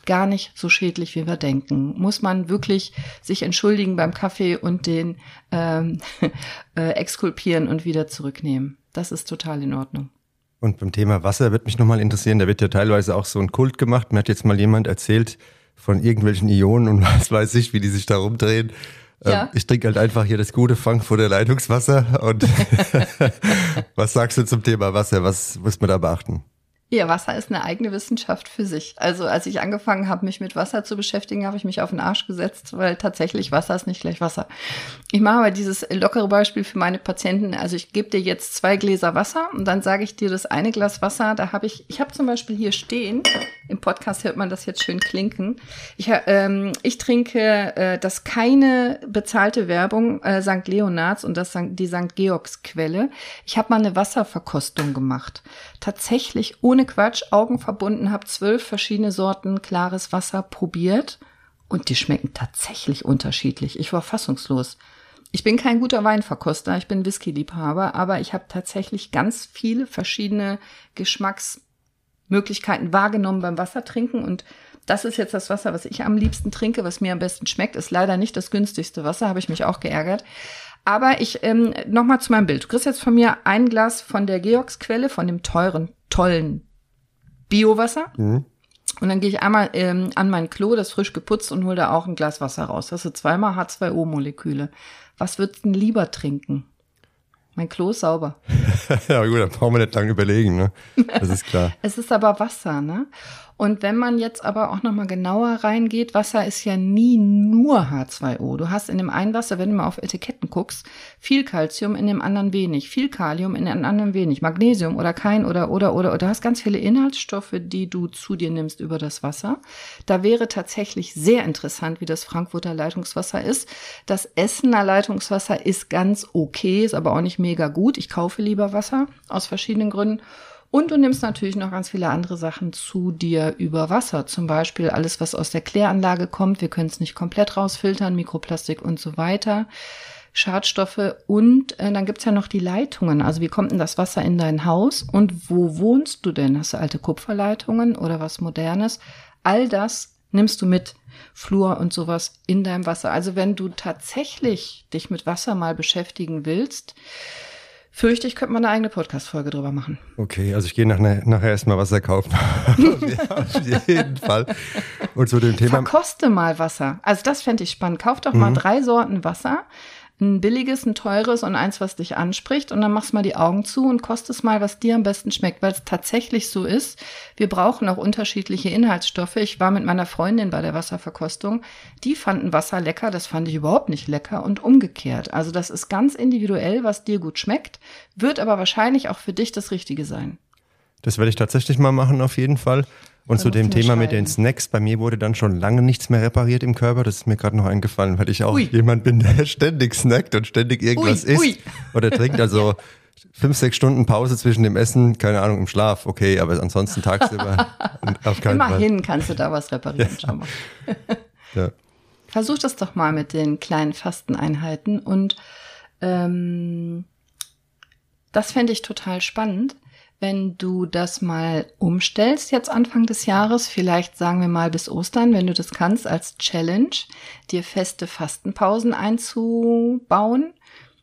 [0.06, 1.98] Gar nicht so schädlich, wie wir denken.
[1.98, 5.18] Muss man wirklich sich entschuldigen beim Kaffee und den
[5.52, 6.00] ähm,
[6.76, 8.78] äh, exkulpieren und wieder zurücknehmen.
[8.92, 10.10] Das ist total in Ordnung.
[10.60, 13.52] Und beim Thema Wasser wird mich nochmal interessieren, da wird ja teilweise auch so ein
[13.52, 14.12] Kult gemacht.
[14.12, 15.38] Mir hat jetzt mal jemand erzählt
[15.76, 18.72] von irgendwelchen Ionen und was weiß ich, wie die sich da rumdrehen.
[19.26, 19.44] Ja.
[19.44, 22.22] Ähm, ich trinke halt einfach hier das gute Frankfurter Leitungswasser.
[22.22, 22.44] Und
[23.96, 25.24] was sagst du zum Thema Wasser?
[25.24, 26.44] Was muss man da beachten?
[26.94, 28.94] Ja, Wasser ist eine eigene Wissenschaft für sich.
[28.98, 32.00] Also als ich angefangen habe, mich mit Wasser zu beschäftigen, habe ich mich auf den
[32.00, 34.48] Arsch gesetzt, weil tatsächlich Wasser ist nicht gleich Wasser.
[35.12, 37.56] Ich mache aber dieses lockere Beispiel für meine Patienten.
[37.56, 40.72] Also ich gebe dir jetzt zwei Gläser Wasser und dann sage ich dir das eine
[40.72, 41.34] Glas Wasser.
[41.34, 43.24] Da habe ich, ich habe zum Beispiel hier stehen,
[43.70, 45.56] im Podcast hört man das jetzt schön klinken.
[45.98, 50.68] Ich, ähm, ich trinke äh, das keine bezahlte Werbung äh, St.
[50.68, 52.16] Leonards und das die St.
[52.16, 53.10] Georgs Quelle.
[53.48, 55.42] Ich habe mal eine Wasserverkostung gemacht.
[55.80, 61.18] Tatsächlich ohne ohne Quatsch Augen verbunden, habe zwölf verschiedene Sorten klares Wasser probiert
[61.70, 63.80] und die schmecken tatsächlich unterschiedlich.
[63.80, 64.78] Ich war fassungslos.
[65.32, 70.60] Ich bin kein guter Weinverkoster, ich bin Whisky-Liebhaber, aber ich habe tatsächlich ganz viele verschiedene
[70.96, 74.44] Geschmacksmöglichkeiten wahrgenommen beim Wassertrinken und
[74.86, 77.78] das ist jetzt das Wasser, was ich am liebsten trinke, was mir am besten schmeckt.
[77.78, 80.26] Ist leider nicht das günstigste Wasser, habe ich mich auch geärgert.
[80.84, 82.66] Aber ich ähm, noch mal zu meinem Bild.
[82.66, 86.68] Du kriegst jetzt von mir ein Glas von der Georgsquelle, von dem teuren, tollen
[87.54, 88.08] Biowasser.
[88.18, 88.46] Mhm.
[89.00, 91.92] Und dann gehe ich einmal ähm, an mein Klo, das frisch geputzt, und hole da
[91.92, 92.88] auch ein Glas Wasser raus.
[92.88, 94.70] Das sind zweimal H2O-Moleküle.
[95.20, 96.66] Was würdest du denn lieber trinken?
[97.54, 98.38] Mein Klo ist sauber.
[99.08, 100.72] ja, gut, dann brauchen wir nicht lange überlegen, ne?
[101.20, 101.72] Das ist klar.
[101.84, 103.06] es ist aber Wasser, ne?
[103.64, 108.58] Und wenn man jetzt aber auch nochmal genauer reingeht, Wasser ist ja nie nur H2O.
[108.58, 110.86] Du hast in dem einen Wasser, wenn du mal auf Etiketten guckst,
[111.18, 115.46] viel Calcium, in dem anderen wenig, viel Kalium, in dem anderen wenig, Magnesium oder kein
[115.46, 116.18] oder oder oder.
[116.18, 119.62] Du hast ganz viele Inhaltsstoffe, die du zu dir nimmst über das Wasser.
[120.08, 123.70] Da wäre tatsächlich sehr interessant, wie das Frankfurter Leitungswasser ist.
[124.06, 127.98] Das Essener Leitungswasser ist ganz okay, ist aber auch nicht mega gut.
[127.98, 130.20] Ich kaufe lieber Wasser aus verschiedenen Gründen.
[130.74, 134.26] Und du nimmst natürlich noch ganz viele andere Sachen zu dir über Wasser.
[134.26, 136.62] Zum Beispiel alles, was aus der Kläranlage kommt.
[136.62, 139.68] Wir können es nicht komplett rausfiltern, Mikroplastik und so weiter.
[140.32, 143.22] Schadstoffe und äh, dann gibt's ja noch die Leitungen.
[143.22, 146.58] Also wie kommt denn das Wasser in dein Haus und wo wohnst du denn?
[146.58, 148.98] Hast du alte Kupferleitungen oder was modernes?
[149.44, 150.96] All das nimmst du mit,
[151.36, 153.12] Flur und sowas in deinem Wasser.
[153.12, 156.96] Also wenn du tatsächlich dich mit Wasser mal beschäftigen willst,
[157.96, 160.00] fürchte ich, könnte man eine eigene Podcast-Folge drüber machen.
[160.18, 162.34] Okay, also ich gehe nach, nachher erstmal Wasser kaufen.
[163.30, 164.48] Auf jeden Fall.
[165.14, 165.84] Und zu dem Thema.
[165.84, 167.00] Verkoste mal Wasser.
[167.04, 168.00] Also das fände ich spannend.
[168.00, 168.56] Kauf doch mal mhm.
[168.56, 169.66] drei Sorten Wasser
[170.22, 172.72] ein billiges, ein teures und eins, was dich anspricht.
[172.72, 175.32] Und dann machst du mal die Augen zu und kostest mal, was dir am besten
[175.32, 177.04] schmeckt, weil es tatsächlich so ist.
[177.36, 179.36] Wir brauchen auch unterschiedliche Inhaltsstoffe.
[179.38, 181.62] Ich war mit meiner Freundin bei der Wasserverkostung.
[182.04, 185.34] Die fanden Wasser lecker, das fand ich überhaupt nicht lecker und umgekehrt.
[185.34, 187.80] Also das ist ganz individuell, was dir gut schmeckt,
[188.16, 190.38] wird aber wahrscheinlich auch für dich das Richtige sein.
[191.02, 192.86] Das werde ich tatsächlich mal machen, auf jeden Fall.
[193.26, 196.22] Und zu dem Thema mit den Snacks, bei mir wurde dann schon lange nichts mehr
[196.22, 197.04] repariert im Körper.
[197.04, 198.68] Das ist mir gerade noch eingefallen, weil ich auch ui.
[198.72, 201.58] jemand bin, der ständig snackt und ständig irgendwas ui, isst ui.
[201.94, 202.42] oder trinkt.
[202.42, 202.76] Also
[203.32, 207.68] fünf, sechs Stunden Pause zwischen dem Essen, keine Ahnung, im Schlaf, okay, aber ansonsten tagsüber
[208.26, 209.02] auf keinen Immerhin Fall.
[209.02, 210.18] kannst du da was reparieren, ja.
[210.20, 210.48] schau mal.
[211.56, 211.72] ja.
[212.28, 215.36] Versuch das doch mal mit den kleinen Fasteneinheiten und
[216.02, 217.06] ähm,
[218.32, 219.76] das fände ich total spannend
[220.24, 225.34] wenn du das mal umstellst, jetzt Anfang des Jahres, vielleicht sagen wir mal bis Ostern,
[225.34, 226.96] wenn du das kannst, als Challenge,
[227.52, 230.54] dir feste Fastenpausen einzubauen.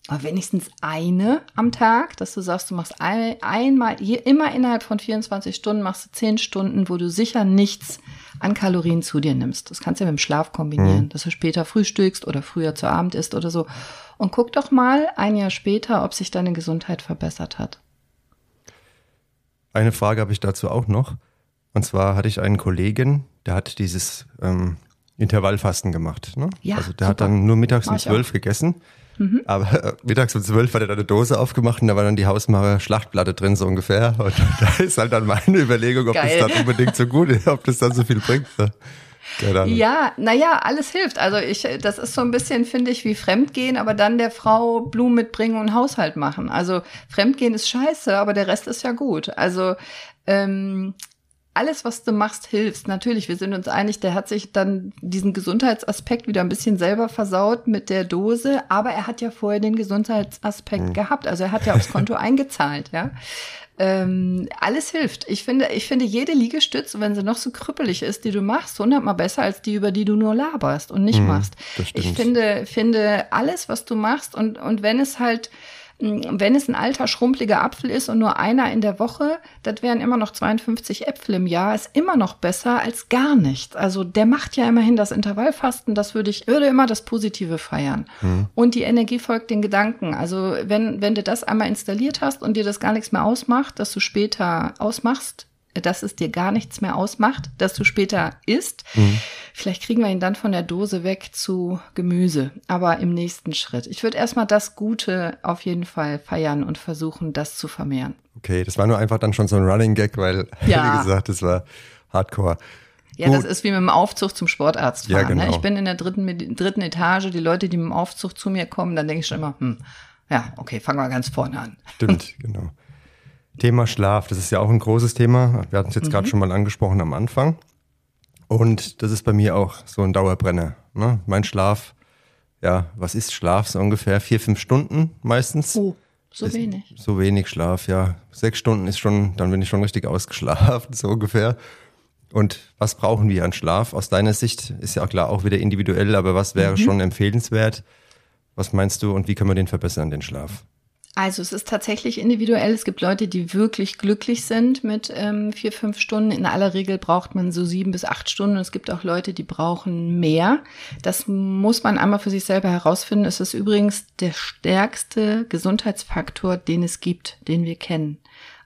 [0.08, 4.98] Aber wenigstens eine am Tag, dass du sagst, du machst ein, einmal, immer innerhalb von
[4.98, 8.00] 24 Stunden machst du 10 Stunden, wo du sicher nichts
[8.38, 9.70] an Kalorien zu dir nimmst.
[9.70, 11.08] Das kannst du ja mit dem Schlaf kombinieren, mhm.
[11.10, 13.66] dass du später frühstückst oder früher zu Abend isst oder so.
[14.16, 17.80] Und guck doch mal ein Jahr später, ob sich deine Gesundheit verbessert hat.
[19.72, 21.16] Eine Frage habe ich dazu auch noch.
[21.72, 24.76] Und zwar hatte ich einen Kollegen, der hat dieses, ähm,
[25.18, 26.32] Intervallfasten gemacht.
[26.36, 26.48] Ne?
[26.62, 27.08] Ja, also der super.
[27.08, 28.76] hat dann nur mittags um zwölf gegessen.
[29.44, 32.16] Aber äh, mittags um zwölf hat er dann eine Dose aufgemacht und da war dann
[32.16, 34.14] die Hausmacher Schlachtplatte drin, so ungefähr.
[34.18, 36.38] Und da ist halt dann meine Überlegung, ob Geil.
[36.38, 38.46] das dann unbedingt so gut ist, ob das dann so viel bringt.
[38.58, 38.70] Ne?
[39.66, 41.18] Ja, naja, alles hilft.
[41.18, 44.80] Also ich, das ist so ein bisschen, finde ich, wie Fremdgehen, aber dann der Frau
[44.80, 46.50] Blumen mitbringen und Haushalt machen.
[46.50, 49.36] Also Fremdgehen ist scheiße, aber der Rest ist ja gut.
[49.36, 49.74] Also
[50.26, 50.94] ähm,
[51.52, 52.86] alles, was du machst, hilft.
[52.86, 57.08] Natürlich, wir sind uns einig, der hat sich dann diesen Gesundheitsaspekt wieder ein bisschen selber
[57.08, 61.26] versaut mit der Dose, aber er hat ja vorher den Gesundheitsaspekt gehabt.
[61.26, 63.10] Also er hat ja aufs Konto eingezahlt, ja.
[63.82, 65.24] Ähm, alles hilft.
[65.26, 68.78] Ich finde, ich finde jede Liegestütze, wenn sie noch so krüppelig ist, die du machst,
[68.78, 71.54] hundertmal besser als die, über die du nur laberst und nicht Mhm, machst.
[71.94, 75.48] Ich finde, finde alles, was du machst und, und wenn es halt,
[76.00, 80.00] wenn es ein alter, schrumpeliger Apfel ist und nur einer in der Woche, das wären
[80.00, 83.76] immer noch 52 Äpfel im Jahr, ist immer noch besser als gar nichts.
[83.76, 88.06] Also der macht ja immerhin das Intervallfasten, das würde ich, würde immer das Positive feiern.
[88.54, 90.14] Und die Energie folgt den Gedanken.
[90.14, 93.78] Also wenn, wenn du das einmal installiert hast und dir das gar nichts mehr ausmacht,
[93.78, 98.84] dass du später ausmachst, dass es dir gar nichts mehr ausmacht, dass du später isst.
[99.54, 103.86] Vielleicht kriegen wir ihn dann von der Dose weg zu Gemüse, aber im nächsten Schritt.
[103.86, 108.14] Ich würde erstmal das Gute auf jeden Fall feiern und versuchen, das zu vermehren.
[108.38, 110.92] Okay, das war nur einfach dann schon so ein Running Gag, weil, Ja.
[110.94, 111.64] wie gesagt, das war
[112.12, 112.56] Hardcore.
[113.16, 113.36] Ja, Gut.
[113.36, 115.28] das ist wie mit dem Aufzug zum Sportarzt Ja, fahren.
[115.28, 115.44] genau.
[115.44, 115.50] ne?
[115.50, 118.66] Ich bin in der dritten, dritten Etage, die Leute, die mit dem Aufzug zu mir
[118.66, 119.78] kommen, dann denke ich schon immer, hm,
[120.30, 121.76] ja, okay, fangen wir ganz vorne an.
[121.96, 122.70] Stimmt, genau.
[123.60, 125.62] Thema Schlaf, das ist ja auch ein großes Thema.
[125.70, 126.10] Wir hatten es jetzt Mhm.
[126.10, 127.56] gerade schon mal angesprochen am Anfang.
[128.48, 130.74] Und das ist bei mir auch so ein Dauerbrenner.
[130.94, 131.20] Ne?
[131.26, 131.94] Mein Schlaf,
[132.62, 133.68] ja, was ist Schlaf?
[133.68, 135.76] So ungefähr vier, fünf Stunden meistens.
[135.76, 135.94] Oh,
[136.32, 136.94] so Ist wenig.
[136.96, 138.16] So wenig Schlaf, ja.
[138.32, 141.56] Sechs Stunden ist schon, dann bin ich schon richtig ausgeschlafen, so ungefähr.
[142.32, 143.92] Und was brauchen wir an Schlaf?
[143.92, 147.82] Aus deiner Sicht ist ja klar auch wieder individuell, aber was wäre schon empfehlenswert?
[148.56, 150.64] Was meinst du und wie können wir den verbessern, den Schlaf?
[151.16, 152.72] Also es ist tatsächlich individuell.
[152.72, 156.30] Es gibt Leute, die wirklich glücklich sind mit ähm, vier, fünf Stunden.
[156.30, 158.56] In aller Regel braucht man so sieben bis acht Stunden.
[158.56, 160.60] Und es gibt auch Leute, die brauchen mehr.
[161.02, 163.24] Das muss man einmal für sich selber herausfinden.
[163.24, 168.18] Es ist übrigens der stärkste Gesundheitsfaktor, den es gibt, den wir kennen.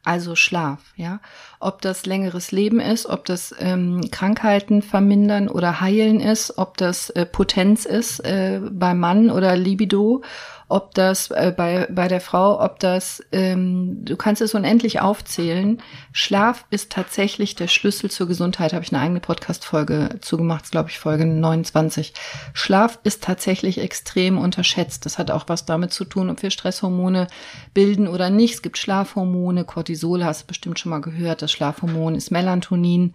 [0.07, 1.21] Also Schlaf, ja.
[1.61, 7.09] Ob das längeres Leben ist, ob das ähm, Krankheiten vermindern oder heilen ist, ob das
[7.11, 10.23] äh, Potenz ist äh, beim Mann oder Libido,
[10.69, 15.81] ob das äh, bei, bei der Frau, ob das, ähm, du kannst es unendlich aufzählen.
[16.13, 18.73] Schlaf ist tatsächlich der Schlüssel zur Gesundheit.
[18.73, 22.15] Habe ich eine eigene Podcast-Folge zugemacht, glaube ich, Folge 29.
[22.53, 25.07] Schlaf ist tatsächlich extrem unterschätzt.
[25.07, 27.27] Das hat auch was damit zu tun, ob wir Stresshormone
[27.73, 28.55] bilden oder nicht.
[28.55, 31.43] Es gibt Schlafhormone, Cortisol, hast du bestimmt schon mal gehört.
[31.43, 33.15] Das Schlafhormon ist Melatonin.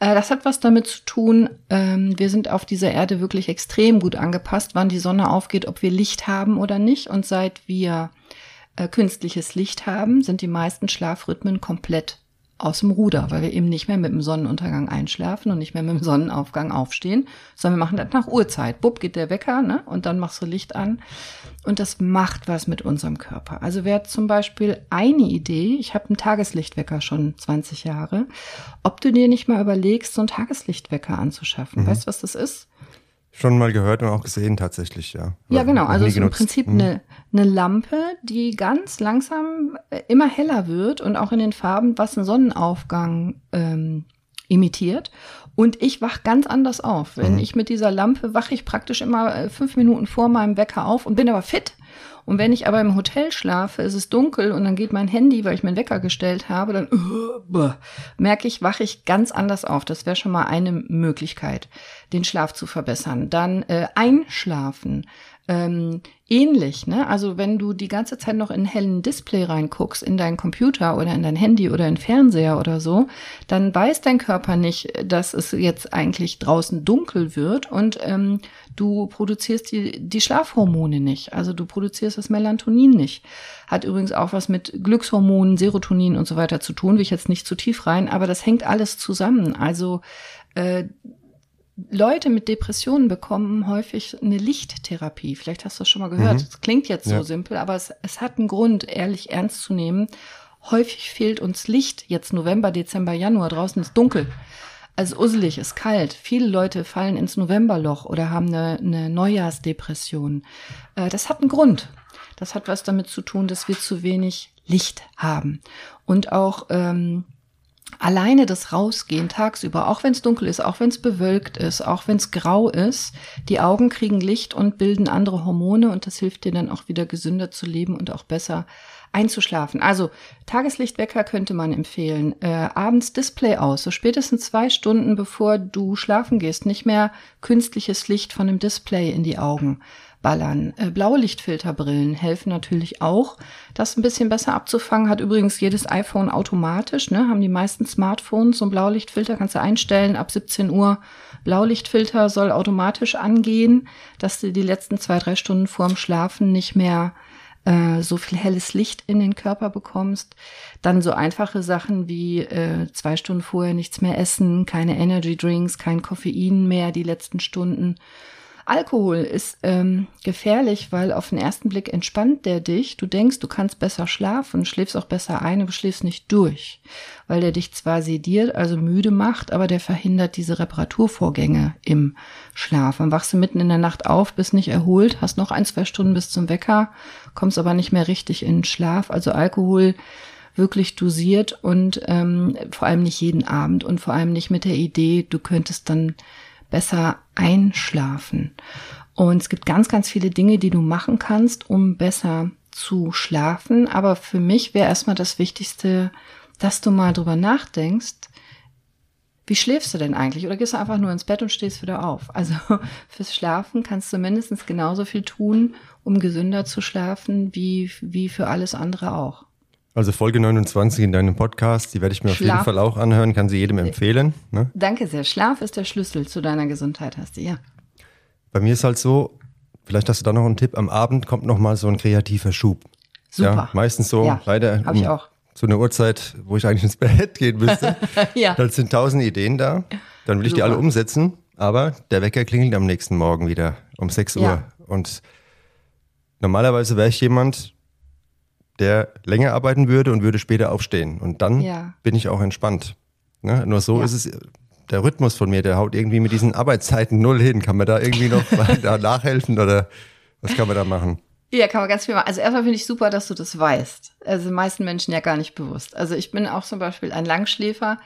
[0.00, 4.00] Äh, das hat was damit zu tun, ähm, wir sind auf dieser Erde wirklich extrem
[4.00, 6.85] gut angepasst, wann die Sonne aufgeht, ob wir Licht haben oder nicht.
[7.10, 8.10] Und seit wir
[8.76, 12.18] äh, künstliches Licht haben, sind die meisten Schlafrhythmen komplett
[12.58, 15.82] aus dem Ruder, weil wir eben nicht mehr mit dem Sonnenuntergang einschlafen und nicht mehr
[15.82, 18.80] mit dem Sonnenaufgang aufstehen, sondern wir machen das nach Uhrzeit.
[18.80, 19.82] Bub geht der Wecker, ne?
[19.84, 21.02] Und dann machst du Licht an.
[21.64, 23.62] Und das macht was mit unserem Körper.
[23.62, 28.26] Also wäre zum Beispiel eine Idee, ich habe einen Tageslichtwecker schon 20 Jahre,
[28.82, 31.86] ob du dir nicht mal überlegst, so einen Tageslichtwecker anzuschaffen.
[31.86, 32.68] Weißt du, was das ist?
[33.38, 35.34] Schon mal gehört und auch gesehen tatsächlich, ja.
[35.50, 35.84] Ja, genau.
[35.84, 36.30] Also es ist im.
[36.30, 36.80] Prinzip Mhm.
[36.80, 37.00] eine,
[37.34, 42.16] eine Lampe, die ganz langsam äh, immer heller wird und auch in den Farben, was
[42.16, 44.04] einen Sonnenaufgang ähm,
[44.48, 45.10] imitiert.
[45.54, 47.16] Und ich wach ganz anders auf.
[47.18, 47.38] Wenn Mhm.
[47.40, 51.04] ich mit dieser Lampe wache ich praktisch immer äh, fünf Minuten vor meinem Wecker auf
[51.04, 51.74] und bin aber fit.
[52.24, 55.44] Und wenn ich aber im Hotel schlafe, ist es dunkel und dann geht mein Handy,
[55.44, 56.88] weil ich meinen Wecker gestellt habe, dann
[57.48, 57.70] bäh,
[58.18, 59.84] merke ich, wache ich ganz anders auf.
[59.84, 61.68] Das wäre schon mal eine Möglichkeit,
[62.12, 63.30] den Schlaf zu verbessern.
[63.30, 65.06] Dann äh, einschlafen.
[65.48, 67.06] Ähm, ähnlich, ne?
[67.06, 71.14] Also wenn du die ganze Zeit noch in hellen Display reinguckst, in deinen Computer oder
[71.14, 73.06] in dein Handy oder in Fernseher oder so,
[73.46, 78.40] dann weiß dein Körper nicht, dass es jetzt eigentlich draußen dunkel wird und ähm,
[78.76, 81.32] du produzierst die, die Schlafhormone nicht.
[81.32, 83.24] Also du produzierst das Melatonin nicht.
[83.66, 87.28] Hat übrigens auch was mit Glückshormonen, Serotonin und so weiter zu tun, will ich jetzt
[87.28, 89.56] nicht zu tief rein, aber das hängt alles zusammen.
[89.56, 90.02] Also
[90.54, 90.84] äh,
[91.90, 95.36] Leute mit Depressionen bekommen häufig eine Lichttherapie.
[95.36, 96.34] Vielleicht hast du das schon mal gehört.
[96.36, 96.46] Mhm.
[96.46, 97.22] Das klingt jetzt so Ja.
[97.22, 100.06] simpel, aber es, es hat einen Grund, ehrlich ernst zu nehmen.
[100.70, 102.04] Häufig fehlt uns Licht.
[102.08, 103.50] Jetzt November, Dezember, Januar.
[103.50, 104.26] Draußen ist dunkel.
[104.96, 106.14] Also uselig, ist kalt.
[106.14, 110.42] Viele Leute fallen ins Novemberloch oder haben eine, eine Neujahrsdepression.
[110.94, 111.88] Äh, das hat einen Grund.
[112.36, 115.60] Das hat was damit zu tun, dass wir zu wenig Licht haben.
[116.06, 117.24] Und auch ähm,
[117.98, 122.08] alleine das Rausgehen tagsüber, auch wenn es dunkel ist, auch wenn es bewölkt ist, auch
[122.08, 123.14] wenn es grau ist,
[123.48, 127.06] die Augen kriegen Licht und bilden andere Hormone und das hilft dir dann auch wieder
[127.06, 128.66] gesünder zu leben und auch besser
[129.16, 129.80] einzuschlafen.
[129.80, 130.10] Also
[130.44, 132.34] Tageslichtwecker könnte man empfehlen.
[132.42, 136.66] Äh, abends Display aus, so spätestens zwei Stunden bevor du schlafen gehst.
[136.66, 139.80] Nicht mehr künstliches Licht von dem Display in die Augen
[140.20, 140.74] ballern.
[140.76, 143.38] Äh, Blaulichtfilterbrillen helfen natürlich auch,
[143.72, 145.08] das ein bisschen besser abzufangen.
[145.08, 147.28] Hat übrigens jedes iPhone automatisch, ne?
[147.28, 150.98] Haben die meisten Smartphones so ein Blaulichtfilter, kannst du einstellen, ab 17 Uhr
[151.44, 157.14] Blaulichtfilter soll automatisch angehen, dass du die letzten zwei, drei Stunden vorm Schlafen nicht mehr
[157.66, 160.34] äh, so viel helles Licht in den Körper bekommst.
[160.80, 165.76] Dann so einfache Sachen wie äh, zwei Stunden vorher nichts mehr essen, keine Energy Drinks,
[165.76, 167.96] kein Koffein mehr die letzten Stunden
[168.68, 172.96] Alkohol ist ähm, gefährlich, weil auf den ersten Blick entspannt der dich.
[172.96, 176.80] Du denkst, du kannst besser schlafen, schläfst auch besser ein, aber schläfst nicht durch,
[177.28, 182.16] weil der dich zwar sediert, also müde macht, aber der verhindert diese Reparaturvorgänge im
[182.54, 182.98] Schlaf.
[182.98, 185.84] Dann wachst du mitten in der Nacht auf, bist nicht erholt, hast noch ein, zwei
[185.84, 186.90] Stunden bis zum Wecker,
[187.36, 189.12] kommst aber nicht mehr richtig in den Schlaf.
[189.12, 189.94] Also Alkohol
[190.56, 194.74] wirklich dosiert und ähm, vor allem nicht jeden Abend und vor allem nicht mit der
[194.74, 196.16] Idee, du könntest dann
[196.70, 198.52] besser einschlafen.
[199.14, 203.88] Und es gibt ganz, ganz viele Dinge, die du machen kannst, um besser zu schlafen.
[203.88, 206.12] Aber für mich wäre erstmal das Wichtigste,
[206.58, 208.14] dass du mal drüber nachdenkst,
[209.46, 210.44] wie schläfst du denn eigentlich?
[210.44, 212.34] Oder gehst du einfach nur ins Bett und stehst wieder auf?
[212.34, 212.54] Also
[213.08, 218.48] fürs Schlafen kannst du mindestens genauso viel tun, um gesünder zu schlafen, wie, wie für
[218.48, 219.46] alles andere auch.
[219.96, 222.60] Also Folge 29 in deinem Podcast, die werde ich mir Schlaf.
[222.60, 224.34] auf jeden Fall auch anhören, kann sie jedem empfehlen.
[224.50, 224.70] Ne?
[224.74, 225.24] Danke sehr.
[225.24, 227.56] Schlaf ist der Schlüssel zu deiner Gesundheit, hast du, ja.
[228.52, 229.38] Bei mir ist halt so,
[229.84, 232.52] vielleicht hast du da noch einen Tipp, am Abend kommt noch mal so ein kreativer
[232.52, 232.84] Schub.
[233.30, 233.54] Super.
[233.54, 235.30] Ja, meistens so, ja, leider hab ich auch.
[235.54, 237.96] zu einer Uhrzeit, wo ich eigentlich ins Bett gehen müsste.
[238.34, 238.54] ja.
[238.54, 239.84] Dann sind tausend Ideen da,
[240.26, 240.58] dann will ich Super.
[240.58, 244.42] die alle umsetzen, aber der Wecker klingelt am nächsten Morgen wieder um 6 Uhr.
[244.42, 244.68] Ja.
[244.86, 245.22] Und
[246.40, 247.72] normalerweise wäre ich jemand,
[248.78, 251.18] der länger arbeiten würde und würde später aufstehen.
[251.18, 251.94] Und dann ja.
[252.02, 252.96] bin ich auch entspannt.
[253.42, 253.64] Ne?
[253.66, 254.04] Nur so ja.
[254.04, 254.30] ist es,
[254.90, 257.62] der Rhythmus von mir, der haut irgendwie mit diesen Arbeitszeiten null hin.
[257.62, 258.44] Kann man da irgendwie noch
[258.82, 259.88] da nachhelfen oder
[260.40, 261.20] was kann man da machen?
[261.52, 262.26] Ja, kann man ganz viel machen.
[262.26, 264.16] Also erstmal finde ich super, dass du das weißt.
[264.24, 265.96] Also meisten Menschen ja gar nicht bewusst.
[265.96, 267.98] Also ich bin auch zum Beispiel ein Langschläfer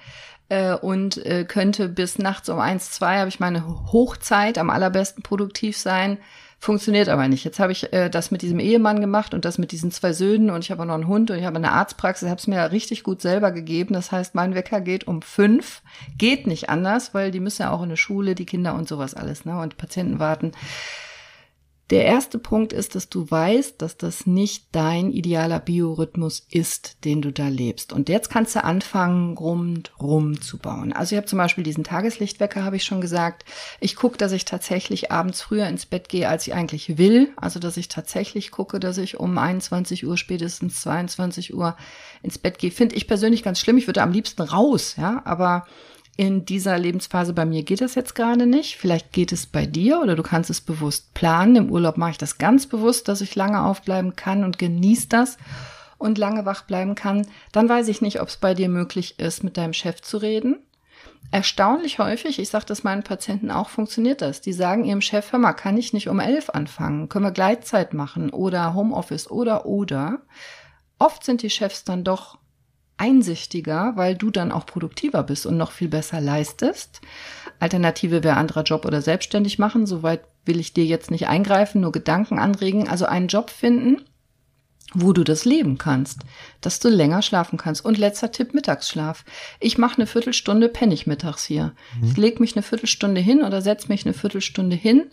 [0.51, 5.23] äh, und äh, könnte bis nachts um eins, zwei habe ich meine Hochzeit am allerbesten
[5.23, 6.19] produktiv sein
[6.63, 7.43] Funktioniert aber nicht.
[7.43, 10.51] Jetzt habe ich äh, das mit diesem Ehemann gemacht und das mit diesen zwei Söhnen
[10.51, 13.03] und ich habe noch einen Hund und ich habe eine Arztpraxis, habe es mir richtig
[13.03, 13.95] gut selber gegeben.
[13.95, 15.81] Das heißt, mein Wecker geht um fünf.
[16.19, 19.15] Geht nicht anders, weil die müssen ja auch in eine Schule, die Kinder und sowas
[19.15, 19.59] alles, ne?
[19.59, 20.53] Und Patienten warten.
[21.91, 27.21] Der erste Punkt ist, dass du weißt, dass das nicht dein idealer Biorhythmus ist, den
[27.21, 27.93] du da lebst.
[27.93, 30.93] Und jetzt kannst du anfangen, rundrum zu bauen.
[30.93, 33.45] Also ich habe zum Beispiel diesen Tageslichtwecker, habe ich schon gesagt.
[33.81, 37.31] Ich gucke, dass ich tatsächlich abends früher ins Bett gehe, als ich eigentlich will.
[37.35, 41.77] Also dass ich tatsächlich gucke, dass ich um 21 Uhr, spätestens 22 Uhr
[42.23, 42.71] ins Bett gehe.
[42.71, 43.79] Finde ich persönlich ganz schlimm.
[43.79, 45.67] Ich würde am liebsten raus, ja, aber
[46.21, 48.77] in dieser Lebensphase bei mir geht das jetzt gerade nicht.
[48.77, 51.57] Vielleicht geht es bei dir oder du kannst es bewusst planen.
[51.57, 55.39] Im Urlaub mache ich das ganz bewusst, dass ich lange aufbleiben kann und genieße das
[55.97, 57.27] und lange wach bleiben kann.
[57.53, 60.59] Dann weiß ich nicht, ob es bei dir möglich ist, mit deinem Chef zu reden.
[61.31, 64.43] Erstaunlich häufig, ich sage das meinen Patienten auch, funktioniert das.
[64.43, 67.09] Die sagen ihrem Chef, hör mal, kann ich nicht um elf anfangen?
[67.09, 70.21] Können wir Gleitzeit machen oder Homeoffice oder oder?
[70.99, 72.37] Oft sind die Chefs dann doch
[73.01, 77.01] einsichtiger, weil du dann auch produktiver bist und noch viel besser leistest.
[77.59, 79.87] Alternative wäre anderer Job oder selbstständig machen.
[79.87, 82.89] Soweit will ich dir jetzt nicht eingreifen, nur Gedanken anregen.
[82.89, 84.03] Also einen Job finden,
[84.93, 86.21] wo du das leben kannst,
[86.61, 87.85] dass du länger schlafen kannst.
[87.85, 89.25] Und letzter Tipp, Mittagsschlaf.
[89.61, 91.73] Ich mache eine Viertelstunde pennig mittags hier.
[92.01, 92.09] Mhm.
[92.09, 95.11] Ich lege mich eine Viertelstunde hin oder setze mich eine Viertelstunde hin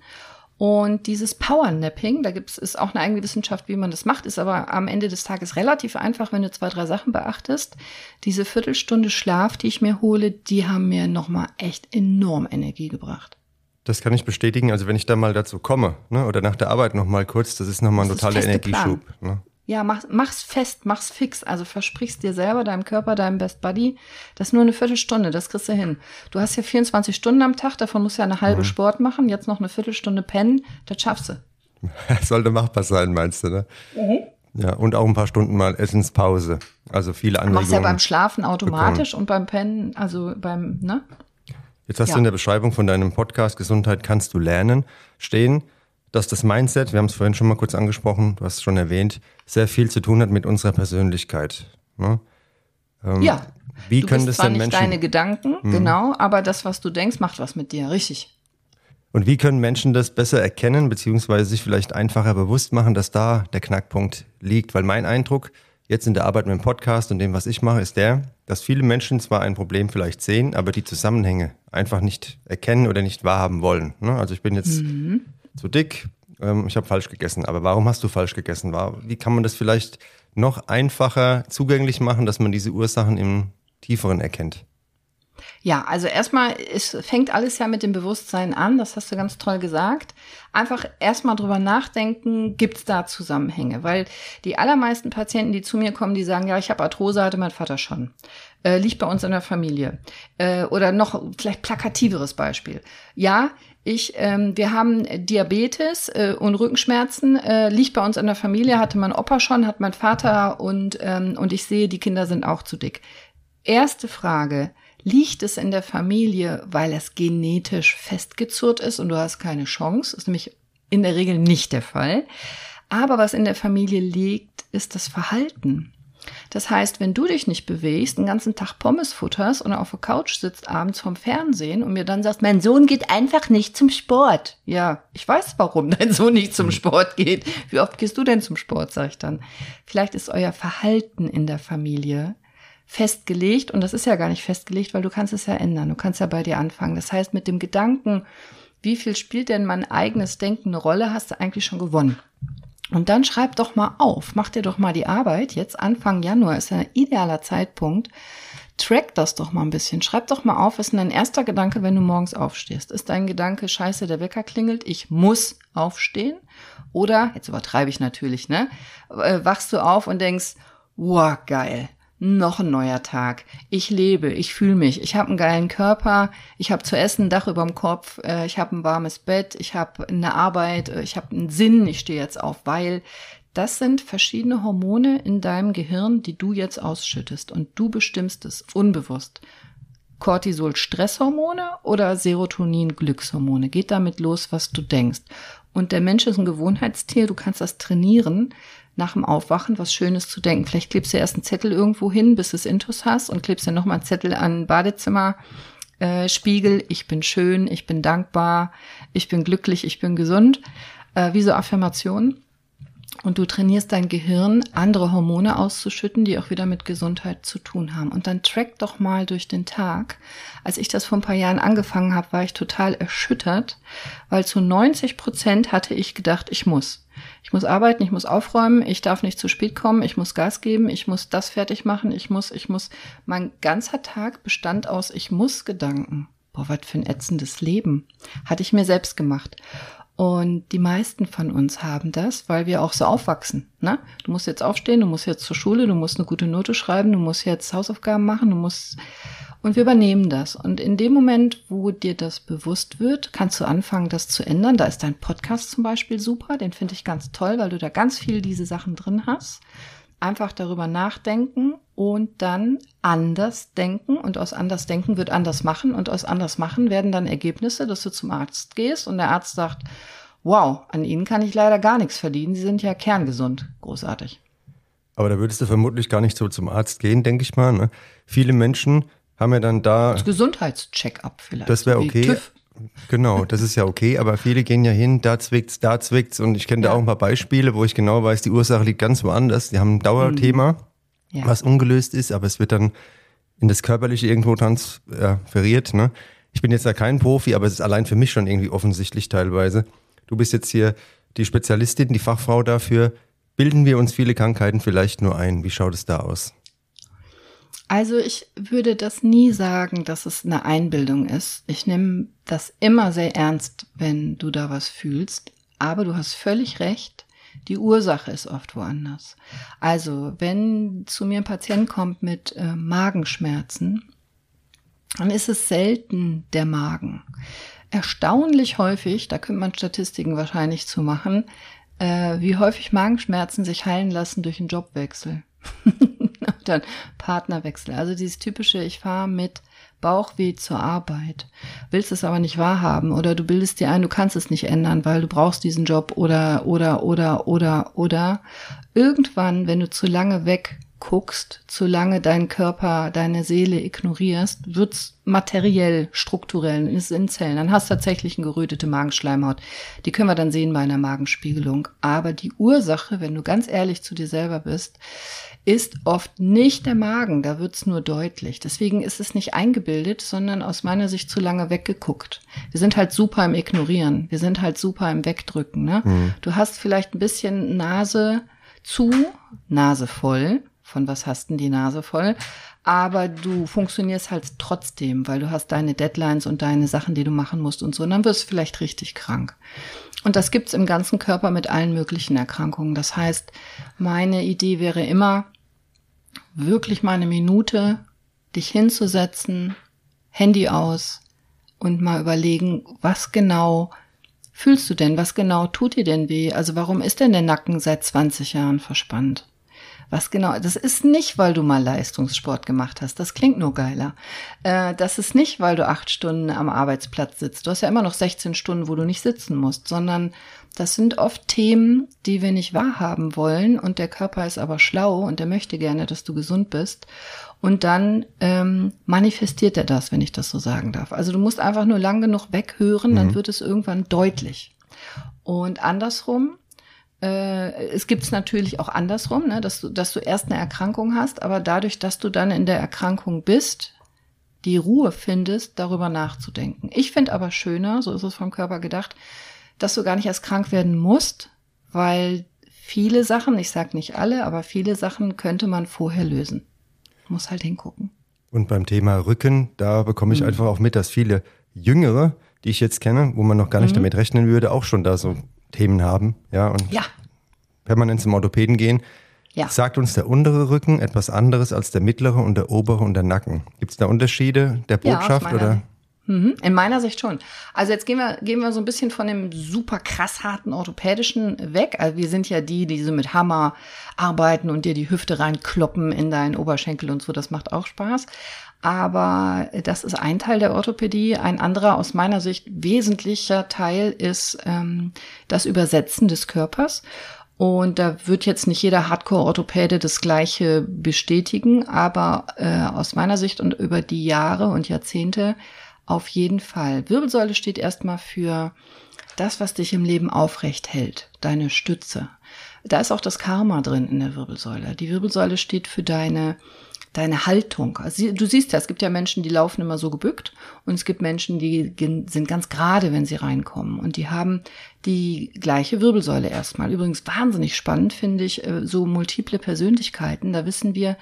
[0.57, 4.25] und dieses Powernapping, da gibt es ist auch eine eigene Wissenschaft, wie man das macht,
[4.25, 7.77] ist aber am Ende des Tages relativ einfach, wenn du zwei, drei Sachen beachtest.
[8.23, 13.37] Diese Viertelstunde Schlaf, die ich mir hole, die haben mir nochmal echt enorm Energie gebracht.
[13.83, 14.71] Das kann ich bestätigen.
[14.71, 17.67] Also wenn ich da mal dazu komme, ne, oder nach der Arbeit nochmal kurz, das
[17.67, 18.99] ist nochmal ein totaler Energieschub.
[19.21, 19.41] Ne?
[19.67, 21.43] Ja, mach, mach's fest, mach's fix.
[21.43, 23.97] Also versprichst dir selber, deinem Körper, deinem Best Buddy,
[24.35, 25.97] das ist nur eine Viertelstunde, das kriegst du hin.
[26.31, 28.65] Du hast ja 24 Stunden am Tag, davon musst du ja eine halbe mhm.
[28.65, 31.33] Sport machen, jetzt noch eine Viertelstunde pennen, das schaffst du.
[32.23, 33.65] Sollte machbar sein, meinst du, ne?
[33.93, 34.19] Mhm.
[34.53, 36.59] Ja, und auch ein paar Stunden mal Essenspause.
[36.89, 37.61] Also viele Anregungen.
[37.61, 39.23] Machst ja beim Schlafen automatisch bekommen.
[39.23, 41.03] und beim Pennen, also beim, ne?
[41.87, 42.15] Jetzt hast ja.
[42.15, 44.85] du in der Beschreibung von deinem Podcast Gesundheit kannst du lernen
[45.17, 45.63] stehen
[46.17, 48.75] dass das Mindset, wir haben es vorhin schon mal kurz angesprochen, du hast es schon
[48.77, 51.67] erwähnt, sehr viel zu tun hat mit unserer Persönlichkeit.
[51.97, 52.19] Ne?
[53.03, 53.45] Ähm, ja.
[53.89, 54.79] Wie du können bist das zwar denn nicht Menschen?
[54.79, 55.71] deine Gedanken, Mhm.
[55.71, 58.33] genau, aber das, was du denkst, macht was mit dir, richtig.
[59.13, 63.45] Und wie können Menschen das besser erkennen, beziehungsweise sich vielleicht einfacher bewusst machen, dass da
[63.53, 64.73] der Knackpunkt liegt?
[64.73, 65.51] Weil mein Eindruck
[65.87, 68.61] jetzt in der Arbeit mit dem Podcast und dem, was ich mache, ist der, dass
[68.61, 73.23] viele Menschen zwar ein Problem vielleicht sehen, aber die Zusammenhänge einfach nicht erkennen oder nicht
[73.23, 73.93] wahrhaben wollen.
[74.01, 74.13] Ne?
[74.13, 74.83] Also ich bin jetzt
[75.57, 76.07] zu dick,
[76.39, 77.45] ähm, ich habe falsch gegessen.
[77.45, 78.73] Aber warum hast du falsch gegessen?
[79.03, 79.99] Wie kann man das vielleicht
[80.33, 83.51] noch einfacher zugänglich machen, dass man diese Ursachen im
[83.81, 84.65] Tieferen erkennt?
[85.61, 89.37] Ja, also erstmal, es fängt alles ja mit dem Bewusstsein an, das hast du ganz
[89.37, 90.15] toll gesagt.
[90.53, 93.83] Einfach erstmal drüber nachdenken, gibt's da Zusammenhänge?
[93.83, 94.05] Weil
[94.45, 97.51] die allermeisten Patienten, die zu mir kommen, die sagen, ja, ich habe Arthrose, hatte mein
[97.51, 98.13] Vater schon.
[98.63, 99.99] Äh, liegt bei uns in der Familie.
[100.37, 102.81] Äh, oder noch vielleicht plakativeres Beispiel.
[103.13, 103.51] Ja,
[103.87, 108.79] ich, ähm, wir haben Diabetes äh, und Rückenschmerzen, äh, liegt bei uns in der Familie,
[108.79, 112.43] hatte mein Opa schon, hat mein Vater und, ähm, und ich sehe, die Kinder sind
[112.43, 113.01] auch zu dick.
[113.63, 114.71] Erste Frage,
[115.03, 120.17] liegt es in der Familie, weil es genetisch festgezurrt ist und du hast keine Chance?
[120.17, 120.57] Ist nämlich
[120.89, 122.25] in der Regel nicht der Fall.
[122.89, 125.93] Aber was in der Familie liegt, ist das Verhalten.
[126.49, 129.99] Das heißt, wenn du dich nicht bewegst, den ganzen Tag Pommes futterst und auf der
[129.99, 133.89] Couch sitzt abends vom Fernsehen und mir dann sagst, mein Sohn geht einfach nicht zum
[133.89, 134.57] Sport.
[134.65, 137.45] Ja, ich weiß, warum dein Sohn nicht zum Sport geht.
[137.69, 139.41] Wie oft gehst du denn zum Sport, sag ich dann.
[139.85, 142.35] Vielleicht ist euer Verhalten in der Familie
[142.85, 145.89] festgelegt und das ist ja gar nicht festgelegt, weil du kannst es ja ändern.
[145.89, 146.95] Du kannst ja bei dir anfangen.
[146.95, 148.25] Das heißt, mit dem Gedanken,
[148.81, 152.17] wie viel spielt denn mein eigenes Denken eine Rolle, hast du eigentlich schon gewonnen.
[152.91, 155.55] Und dann schreib doch mal auf, mach dir doch mal die Arbeit.
[155.55, 158.09] Jetzt Anfang Januar ist ein idealer Zeitpunkt.
[158.77, 160.01] Track das doch mal ein bisschen.
[160.01, 162.91] Schreib doch mal auf, was ist denn dein erster Gedanke, wenn du morgens aufstehst?
[162.91, 166.37] Ist dein Gedanke, scheiße, der Wecker klingelt, ich muss aufstehen?
[166.93, 168.69] Oder, jetzt übertreibe ich natürlich, ne?
[169.09, 170.55] Äh, Wachst du auf und denkst,
[170.95, 171.89] wow, geil,
[172.19, 173.45] noch ein neuer Tag.
[173.69, 177.29] Ich lebe, ich fühle mich, ich habe einen geilen Körper, ich habe zu essen, ein
[177.29, 181.15] Dach überm Kopf, äh, ich habe ein warmes Bett, ich habe eine Arbeit, äh, ich
[181.15, 183.03] habe einen Sinn, ich stehe jetzt auf, weil
[183.53, 187.51] das sind verschiedene Hormone in deinem Gehirn, die du jetzt ausschüttest.
[187.51, 189.41] Und du bestimmst es unbewusst.
[190.19, 193.69] Cortisol Stresshormone oder Serotonin Glückshormone.
[193.69, 195.21] Geht damit los, was du denkst.
[195.73, 198.53] Und der Mensch ist ein Gewohnheitstier, du kannst das trainieren,
[198.97, 200.65] nach dem Aufwachen was Schönes zu denken.
[200.65, 203.65] Vielleicht klebst du erst einen Zettel irgendwo hin, bis du es Intus hast und klebst
[203.67, 205.35] dann nochmal einen Zettel an Badezimmer.
[205.99, 208.71] Äh, Spiegel, ich bin schön, ich bin dankbar,
[209.13, 210.61] ich bin glücklich, ich bin gesund.
[211.15, 212.43] Äh, wie so Affirmationen.
[213.23, 217.95] Und du trainierst dein Gehirn, andere Hormone auszuschütten, die auch wieder mit Gesundheit zu tun
[217.95, 218.11] haben.
[218.11, 220.19] Und dann track doch mal durch den Tag.
[220.63, 223.79] Als ich das vor ein paar Jahren angefangen habe, war ich total erschüttert,
[224.29, 227.06] weil zu 90 Prozent hatte ich gedacht, ich muss.
[227.47, 230.59] Ich muss arbeiten, ich muss aufräumen, ich darf nicht zu spät kommen, ich muss Gas
[230.59, 232.89] geben, ich muss das fertig machen, ich muss, ich muss.
[233.25, 236.27] Mein ganzer Tag bestand aus Ich muss Gedanken.
[236.51, 238.05] Boah, was für ein ätzendes Leben.
[238.43, 239.55] Hatte ich mir selbst gemacht.
[240.17, 243.69] Und die meisten von uns haben das, weil wir auch so aufwachsen.
[243.79, 243.97] Ne?
[244.25, 247.13] Du musst jetzt aufstehen, du musst jetzt zur Schule, du musst eine gute Note schreiben,
[247.13, 248.97] du musst jetzt Hausaufgaben machen, du musst.
[249.61, 250.55] Und wir übernehmen das.
[250.55, 254.77] Und in dem Moment, wo dir das bewusst wird, kannst du anfangen, das zu ändern.
[254.77, 257.89] Da ist dein Podcast zum Beispiel super, den finde ich ganz toll, weil du da
[257.89, 259.61] ganz viel diese Sachen drin hast.
[260.19, 264.17] Einfach darüber nachdenken und dann anders denken.
[264.17, 265.93] Und aus anders denken wird anders machen.
[265.93, 269.55] Und aus anders machen werden dann Ergebnisse, dass du zum Arzt gehst und der Arzt
[269.55, 269.83] sagt,
[270.43, 272.55] wow, an Ihnen kann ich leider gar nichts verdienen.
[272.55, 273.67] Sie sind ja kerngesund.
[273.81, 274.39] Großartig.
[275.15, 277.73] Aber da würdest du vermutlich gar nicht so zum Arzt gehen, denke ich mal.
[277.73, 277.89] Ne?
[278.25, 279.05] Viele Menschen
[279.37, 280.13] haben ja dann da.
[280.13, 281.69] Das Gesundheitscheck-up vielleicht.
[281.69, 282.21] Das wäre okay.
[282.23, 282.51] TÜV.
[283.09, 286.53] Genau, das ist ja okay, aber viele gehen ja hin, da zwickt's, da zwickt's und
[286.55, 286.93] ich kenne da Ja.
[286.95, 289.69] auch ein paar Beispiele, wo ich genau weiß, die Ursache liegt ganz woanders.
[289.71, 290.73] Die haben ein Dauerthema,
[291.31, 291.39] Mhm.
[291.39, 291.45] Ja.
[291.47, 292.91] was ungelöst ist, aber es wird dann
[293.59, 295.93] in das Körperliche irgendwo transferiert.
[295.95, 296.11] Ne?
[296.53, 299.27] Ich bin jetzt da kein Profi, aber es ist allein für mich schon irgendwie offensichtlich
[299.27, 299.85] teilweise.
[300.27, 300.93] Du bist jetzt hier
[301.35, 303.13] die Spezialistin, die Fachfrau dafür.
[303.55, 305.63] Bilden wir uns viele Krankheiten vielleicht nur ein?
[305.63, 306.53] Wie schaut es da aus?
[307.87, 311.63] Also ich würde das nie sagen, dass es eine Einbildung ist.
[311.67, 315.51] Ich nehme das immer sehr ernst, wenn du da was fühlst.
[315.79, 317.25] Aber du hast völlig recht.
[317.67, 319.35] Die Ursache ist oft woanders.
[319.79, 324.09] Also, wenn zu mir ein Patient kommt mit äh, Magenschmerzen,
[325.17, 327.23] dann ist es selten der Magen.
[327.89, 331.45] Erstaunlich häufig, da könnte man Statistiken wahrscheinlich zu machen,
[331.99, 335.43] äh, wie häufig Magenschmerzen sich heilen lassen durch einen Jobwechsel.
[336.65, 336.81] dann
[337.17, 337.93] Partnerwechsel.
[337.93, 339.61] Also dieses typische, ich fahre mit
[339.99, 341.47] Bauchweh zur Arbeit,
[341.89, 345.05] willst es aber nicht wahrhaben oder du bildest dir ein, du kannst es nicht ändern,
[345.05, 348.41] weil du brauchst diesen Job oder oder oder oder oder
[348.93, 356.09] irgendwann, wenn du zu lange weg wegguckst, solange dein Körper, deine Seele ignorierst, wird's materiell,
[356.11, 357.57] strukturell, ist in Zellen.
[357.57, 359.61] Dann hast du tatsächlich eine gerötete Magenschleimhaut.
[360.05, 361.87] Die können wir dann sehen bei einer Magenspiegelung.
[362.01, 364.97] Aber die Ursache, wenn du ganz ehrlich zu dir selber bist,
[365.67, 368.61] ist oft nicht der Magen, da wird's nur deutlich.
[368.61, 372.41] Deswegen ist es nicht eingebildet, sondern aus meiner Sicht zu lange weggeguckt.
[372.71, 375.83] Wir sind halt super im Ignorieren, wir sind halt super im Wegdrücken.
[375.83, 376.03] Ne?
[376.05, 376.33] Mhm.
[376.39, 378.43] Du hast vielleicht ein bisschen Nase
[378.81, 379.11] zu,
[379.67, 380.63] Nase voll.
[380.83, 382.37] Von was hast denn die Nase voll?
[382.85, 387.31] Aber du funktionierst halt trotzdem, weil du hast deine Deadlines und deine Sachen, die du
[387.31, 388.03] machen musst und so.
[388.03, 389.53] Und dann wirst du vielleicht richtig krank.
[390.23, 392.95] Und das gibt's im ganzen Körper mit allen möglichen Erkrankungen.
[392.95, 393.51] Das heißt,
[393.97, 395.47] meine Idee wäre immer,
[396.57, 397.99] wirklich mal eine Minute
[398.55, 399.75] dich hinzusetzen,
[400.29, 401.21] Handy aus
[401.79, 403.91] und mal überlegen, was genau
[404.51, 405.17] fühlst du denn?
[405.17, 406.51] Was genau tut dir denn weh?
[406.51, 409.47] Also warum ist denn der Nacken seit 20 Jahren verspannt?
[410.09, 410.57] Was genau?
[410.57, 413.19] Das ist nicht, weil du mal Leistungssport gemacht hast.
[413.19, 414.15] Das klingt nur geiler.
[414.63, 417.67] Äh, das ist nicht, weil du acht Stunden am Arbeitsplatz sitzt.
[417.67, 420.33] Du hast ja immer noch 16 Stunden, wo du nicht sitzen musst, sondern
[420.77, 425.21] das sind oft Themen, die wir nicht wahrhaben wollen und der Körper ist aber schlau
[425.21, 427.07] und der möchte gerne, dass du gesund bist.
[427.61, 431.11] Und dann ähm, manifestiert er das, wenn ich das so sagen darf.
[431.11, 433.15] Also du musst einfach nur lang genug weghören, mhm.
[433.15, 434.75] dann wird es irgendwann deutlich.
[435.43, 436.59] Und andersrum,
[437.23, 441.15] äh, es gibt es natürlich auch andersrum, ne, dass, du, dass du erst eine Erkrankung
[441.15, 443.93] hast, aber dadurch, dass du dann in der Erkrankung bist,
[444.63, 446.91] die Ruhe findest, darüber nachzudenken.
[446.93, 449.15] Ich finde aber schöner, so ist es vom Körper gedacht,
[449.77, 451.49] dass du gar nicht erst krank werden musst,
[451.91, 456.65] weil viele Sachen, ich sage nicht alle, aber viele Sachen könnte man vorher lösen.
[457.27, 458.11] Muss halt hingucken.
[458.51, 460.47] Und beim Thema Rücken, da bekomme ich mhm.
[460.47, 463.91] einfach auch mit, dass viele Jüngere, die ich jetzt kenne, wo man noch gar nicht
[463.91, 463.95] mhm.
[463.95, 465.35] damit rechnen würde, auch schon da so
[465.71, 466.35] Themen haben.
[466.51, 467.03] Ja, und ja.
[467.83, 469.01] permanent zum Orthopäden gehen.
[469.53, 469.67] Ja.
[469.69, 473.23] Sagt uns der untere Rücken etwas anderes als der mittlere und der obere und der
[473.23, 473.63] Nacken?
[473.79, 475.81] Gibt es da Unterschiede der Botschaft ja, oder?
[476.27, 477.39] Mhm, in meiner Sicht schon.
[477.73, 481.73] Also jetzt gehen wir, gehen wir so ein bisschen von dem super krass harten orthopädischen
[481.73, 481.95] weg.
[481.99, 483.73] Also wir sind ja die, die so mit Hammer
[484.17, 487.31] arbeiten und dir die Hüfte reinkloppen in deinen Oberschenkel und so.
[487.31, 488.25] Das macht auch Spaß.
[488.81, 491.37] Aber das ist ein Teil der Orthopädie.
[491.37, 495.13] Ein anderer, aus meiner Sicht wesentlicher Teil ist ähm,
[495.47, 497.03] das Übersetzen des Körpers.
[497.57, 503.61] Und da wird jetzt nicht jeder Hardcore-Orthopäde das Gleiche bestätigen, aber äh, aus meiner Sicht
[503.61, 505.55] und über die Jahre und Jahrzehnte
[506.07, 507.07] auf jeden Fall.
[507.09, 508.73] Wirbelsäule steht erstmal für
[509.35, 512.29] das, was dich im Leben aufrecht hält, deine Stütze.
[512.83, 514.95] Da ist auch das Karma drin in der Wirbelsäule.
[514.95, 516.57] Die Wirbelsäule steht für deine
[517.17, 517.97] deine Haltung.
[517.97, 520.53] Also du siehst ja, es gibt ja Menschen, die laufen immer so gebückt
[520.85, 521.93] und es gibt Menschen, die
[522.29, 524.61] sind ganz gerade, wenn sie reinkommen und die haben
[525.05, 526.93] die gleiche Wirbelsäule erstmal.
[526.93, 530.53] Übrigens wahnsinnig spannend finde ich äh, so multiple Persönlichkeiten.
[530.53, 531.17] Da wissen wir,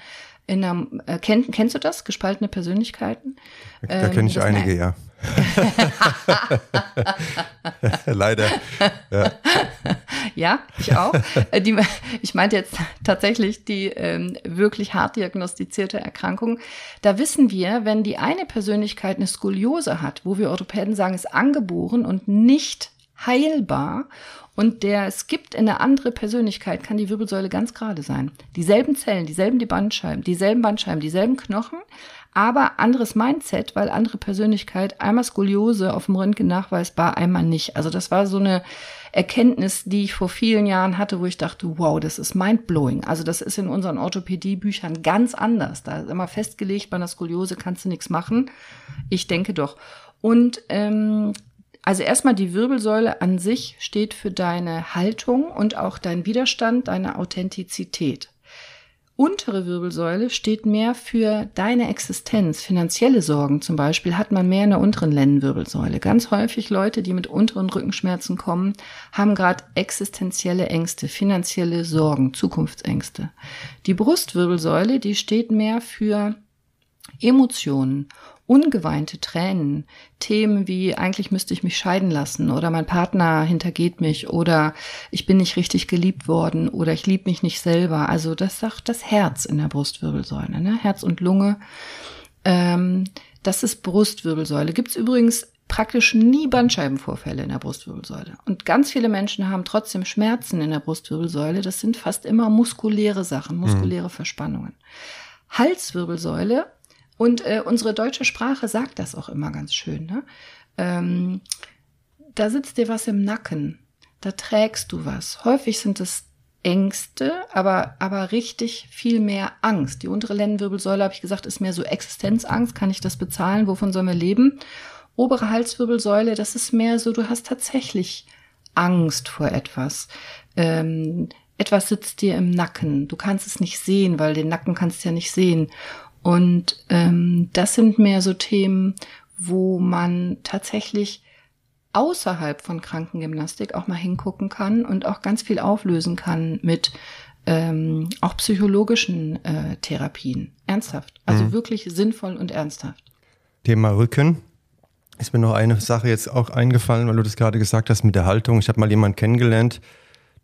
[0.46, 2.04] in einer, äh, kenn, kennst du das?
[2.04, 3.36] Gespaltene Persönlichkeiten?
[3.82, 4.94] Da ähm, kenne ich einige, ja.
[8.06, 8.48] Leider.
[9.10, 9.32] Ja.
[10.34, 11.14] ja, ich auch.
[11.50, 11.76] Äh, die,
[12.22, 16.58] ich meinte jetzt tatsächlich die ähm, wirklich hart diagnostizierte Erkrankung.
[17.02, 21.32] Da wissen wir, wenn die eine Persönlichkeit eine Skoliose hat, wo wir Orthopäden sagen, ist
[21.32, 22.90] angeboren und nicht
[23.24, 24.08] heilbar
[24.56, 28.32] und der skippt in eine andere Persönlichkeit, kann die Wirbelsäule ganz gerade sein.
[28.56, 31.78] Dieselben Zellen, dieselben die Bandscheiben, dieselben Bandscheiben, dieselben Knochen,
[32.32, 37.76] aber anderes Mindset, weil andere Persönlichkeit, einmal Skoliose auf dem Röntgen nachweisbar, einmal nicht.
[37.76, 38.62] Also das war so eine
[39.12, 43.04] Erkenntnis, die ich vor vielen Jahren hatte, wo ich dachte, wow, das ist mindblowing.
[43.04, 45.82] Also das ist in unseren Orthopädiebüchern ganz anders.
[45.82, 48.50] Da ist immer festgelegt, bei einer Skoliose kannst du nichts machen.
[49.08, 49.76] Ich denke doch.
[50.20, 51.32] Und ähm,
[51.86, 57.16] also erstmal die Wirbelsäule an sich steht für deine Haltung und auch dein Widerstand, deine
[57.16, 58.28] Authentizität.
[59.14, 62.60] Untere Wirbelsäule steht mehr für deine Existenz.
[62.60, 66.00] Finanzielle Sorgen zum Beispiel hat man mehr in der unteren Lendenwirbelsäule.
[66.00, 68.72] Ganz häufig Leute, die mit unteren Rückenschmerzen kommen,
[69.12, 73.30] haben gerade existenzielle Ängste, finanzielle Sorgen, Zukunftsängste.
[73.86, 76.34] Die Brustwirbelsäule, die steht mehr für
[77.20, 78.08] Emotionen
[78.46, 79.86] ungeweinte Tränen,
[80.18, 84.74] Themen wie eigentlich müsste ich mich scheiden lassen oder mein Partner hintergeht mich oder
[85.10, 88.08] ich bin nicht richtig geliebt worden oder ich liebe mich nicht selber.
[88.08, 90.78] Also das sagt das Herz in der Brustwirbelsäule, ne?
[90.80, 91.58] Herz und Lunge.
[92.44, 93.04] Ähm,
[93.42, 94.72] das ist Brustwirbelsäule.
[94.72, 98.38] Gibt's übrigens praktisch nie Bandscheibenvorfälle in der Brustwirbelsäule.
[98.44, 101.60] Und ganz viele Menschen haben trotzdem Schmerzen in der Brustwirbelsäule.
[101.60, 104.10] Das sind fast immer muskuläre Sachen, muskuläre mhm.
[104.10, 104.74] Verspannungen.
[105.50, 106.66] Halswirbelsäule
[107.16, 110.06] und äh, unsere deutsche Sprache sagt das auch immer ganz schön.
[110.06, 110.24] Ne?
[110.78, 111.40] Ähm,
[112.34, 113.78] da sitzt dir was im Nacken,
[114.20, 115.44] da trägst du was.
[115.44, 116.24] Häufig sind es
[116.62, 120.02] Ängste, aber, aber richtig viel mehr Angst.
[120.02, 122.74] Die untere Lendenwirbelsäule, habe ich gesagt, ist mehr so Existenzangst.
[122.74, 123.68] Kann ich das bezahlen?
[123.68, 124.58] Wovon sollen wir leben?
[125.14, 128.26] Obere Halswirbelsäule, das ist mehr so, du hast tatsächlich
[128.74, 130.08] Angst vor etwas.
[130.56, 133.08] Ähm, etwas sitzt dir im Nacken.
[133.08, 135.68] Du kannst es nicht sehen, weil den Nacken kannst du ja nicht sehen.
[136.26, 138.96] Und ähm, das sind mehr so Themen,
[139.38, 141.22] wo man tatsächlich
[141.92, 146.90] außerhalb von Krankengymnastik auch mal hingucken kann und auch ganz viel auflösen kann mit
[147.46, 150.52] ähm, auch psychologischen äh, Therapien.
[150.66, 151.20] Ernsthaft.
[151.26, 151.52] Also mhm.
[151.52, 153.04] wirklich sinnvoll und ernsthaft.
[153.62, 154.42] Thema Rücken.
[155.18, 158.16] Ist mir noch eine Sache jetzt auch eingefallen, weil du das gerade gesagt hast mit
[158.16, 158.58] der Haltung.
[158.58, 159.80] Ich habe mal jemanden kennengelernt,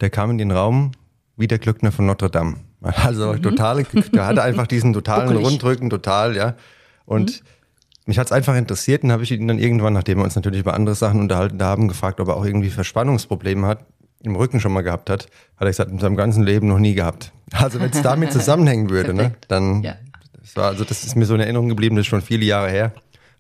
[0.01, 0.93] der kam in den Raum
[1.37, 2.59] wie der Glückner von Notre Dame.
[2.83, 3.43] Also mhm.
[3.43, 6.55] total, der hatte einfach diesen totalen Rundrücken, total, ja.
[7.05, 7.47] Und mhm
[8.07, 10.61] mich hat es einfach interessiert und habe ich ihn dann irgendwann, nachdem wir uns natürlich
[10.61, 13.87] über andere Sachen unterhalten haben, gefragt, ob er auch irgendwie Verspannungsprobleme hat,
[14.23, 15.27] im Rücken schon mal gehabt hat.
[15.57, 17.33] Hat er gesagt, in seinem ganzen Leben noch nie gehabt.
[17.53, 19.97] Also wenn es damit zusammenhängen würde, ne, dann, ja.
[20.41, 22.71] das war, also das ist mir so in Erinnerung geblieben, das ist schon viele Jahre
[22.71, 22.93] her.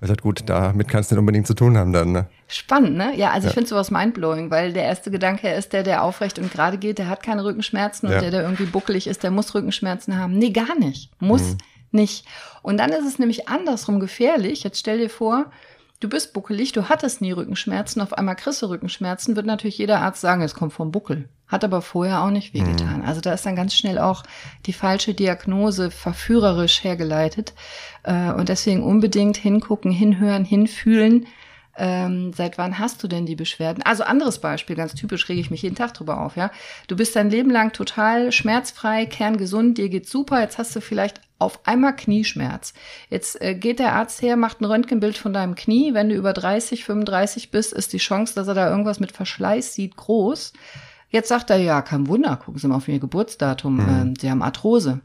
[0.02, 2.26] Er sagt, gut, damit kannst du nicht unbedingt zu tun haben dann, ne?
[2.48, 3.16] Spannend, ne?
[3.16, 3.50] Ja, also ja.
[3.50, 6.98] ich finde sowas mindblowing, weil der erste Gedanke ist, der, der aufrecht und gerade geht,
[6.98, 8.20] der hat keine Rückenschmerzen und ja.
[8.20, 10.36] der, der irgendwie buckelig ist, der muss Rückenschmerzen haben.
[10.36, 11.10] Nee, gar nicht.
[11.20, 11.58] Muss mhm
[11.92, 12.24] nicht.
[12.62, 14.64] Und dann ist es nämlich andersrum gefährlich.
[14.64, 15.50] Jetzt stell dir vor,
[16.02, 20.00] du bist buckelig, du hattest nie Rückenschmerzen, auf einmal kriegst du Rückenschmerzen, wird natürlich jeder
[20.00, 21.28] Arzt sagen, es kommt vom Buckel.
[21.46, 23.00] Hat aber vorher auch nicht wehgetan.
[23.00, 23.04] Mhm.
[23.04, 24.24] Also da ist dann ganz schnell auch
[24.66, 27.52] die falsche Diagnose verführerisch hergeleitet.
[28.02, 31.26] Äh, und deswegen unbedingt hingucken, hinhören, hinfühlen.
[31.76, 33.82] Ähm, seit wann hast du denn die Beschwerden?
[33.82, 36.50] Also anderes Beispiel, ganz typisch rege ich mich jeden Tag drüber auf, ja.
[36.88, 41.20] Du bist dein Leben lang total schmerzfrei, kerngesund, dir geht's super, jetzt hast du vielleicht
[41.42, 42.72] auf einmal Knieschmerz.
[43.10, 45.94] Jetzt äh, geht der Arzt her, macht ein Röntgenbild von deinem Knie.
[45.94, 49.74] Wenn du über 30, 35 bist, ist die Chance, dass er da irgendwas mit Verschleiß
[49.74, 50.52] sieht, groß.
[51.10, 54.12] Jetzt sagt er, ja, kein Wunder, gucken Sie mal auf Ihr Geburtsdatum, mhm.
[54.12, 55.00] äh, Sie haben Arthrose.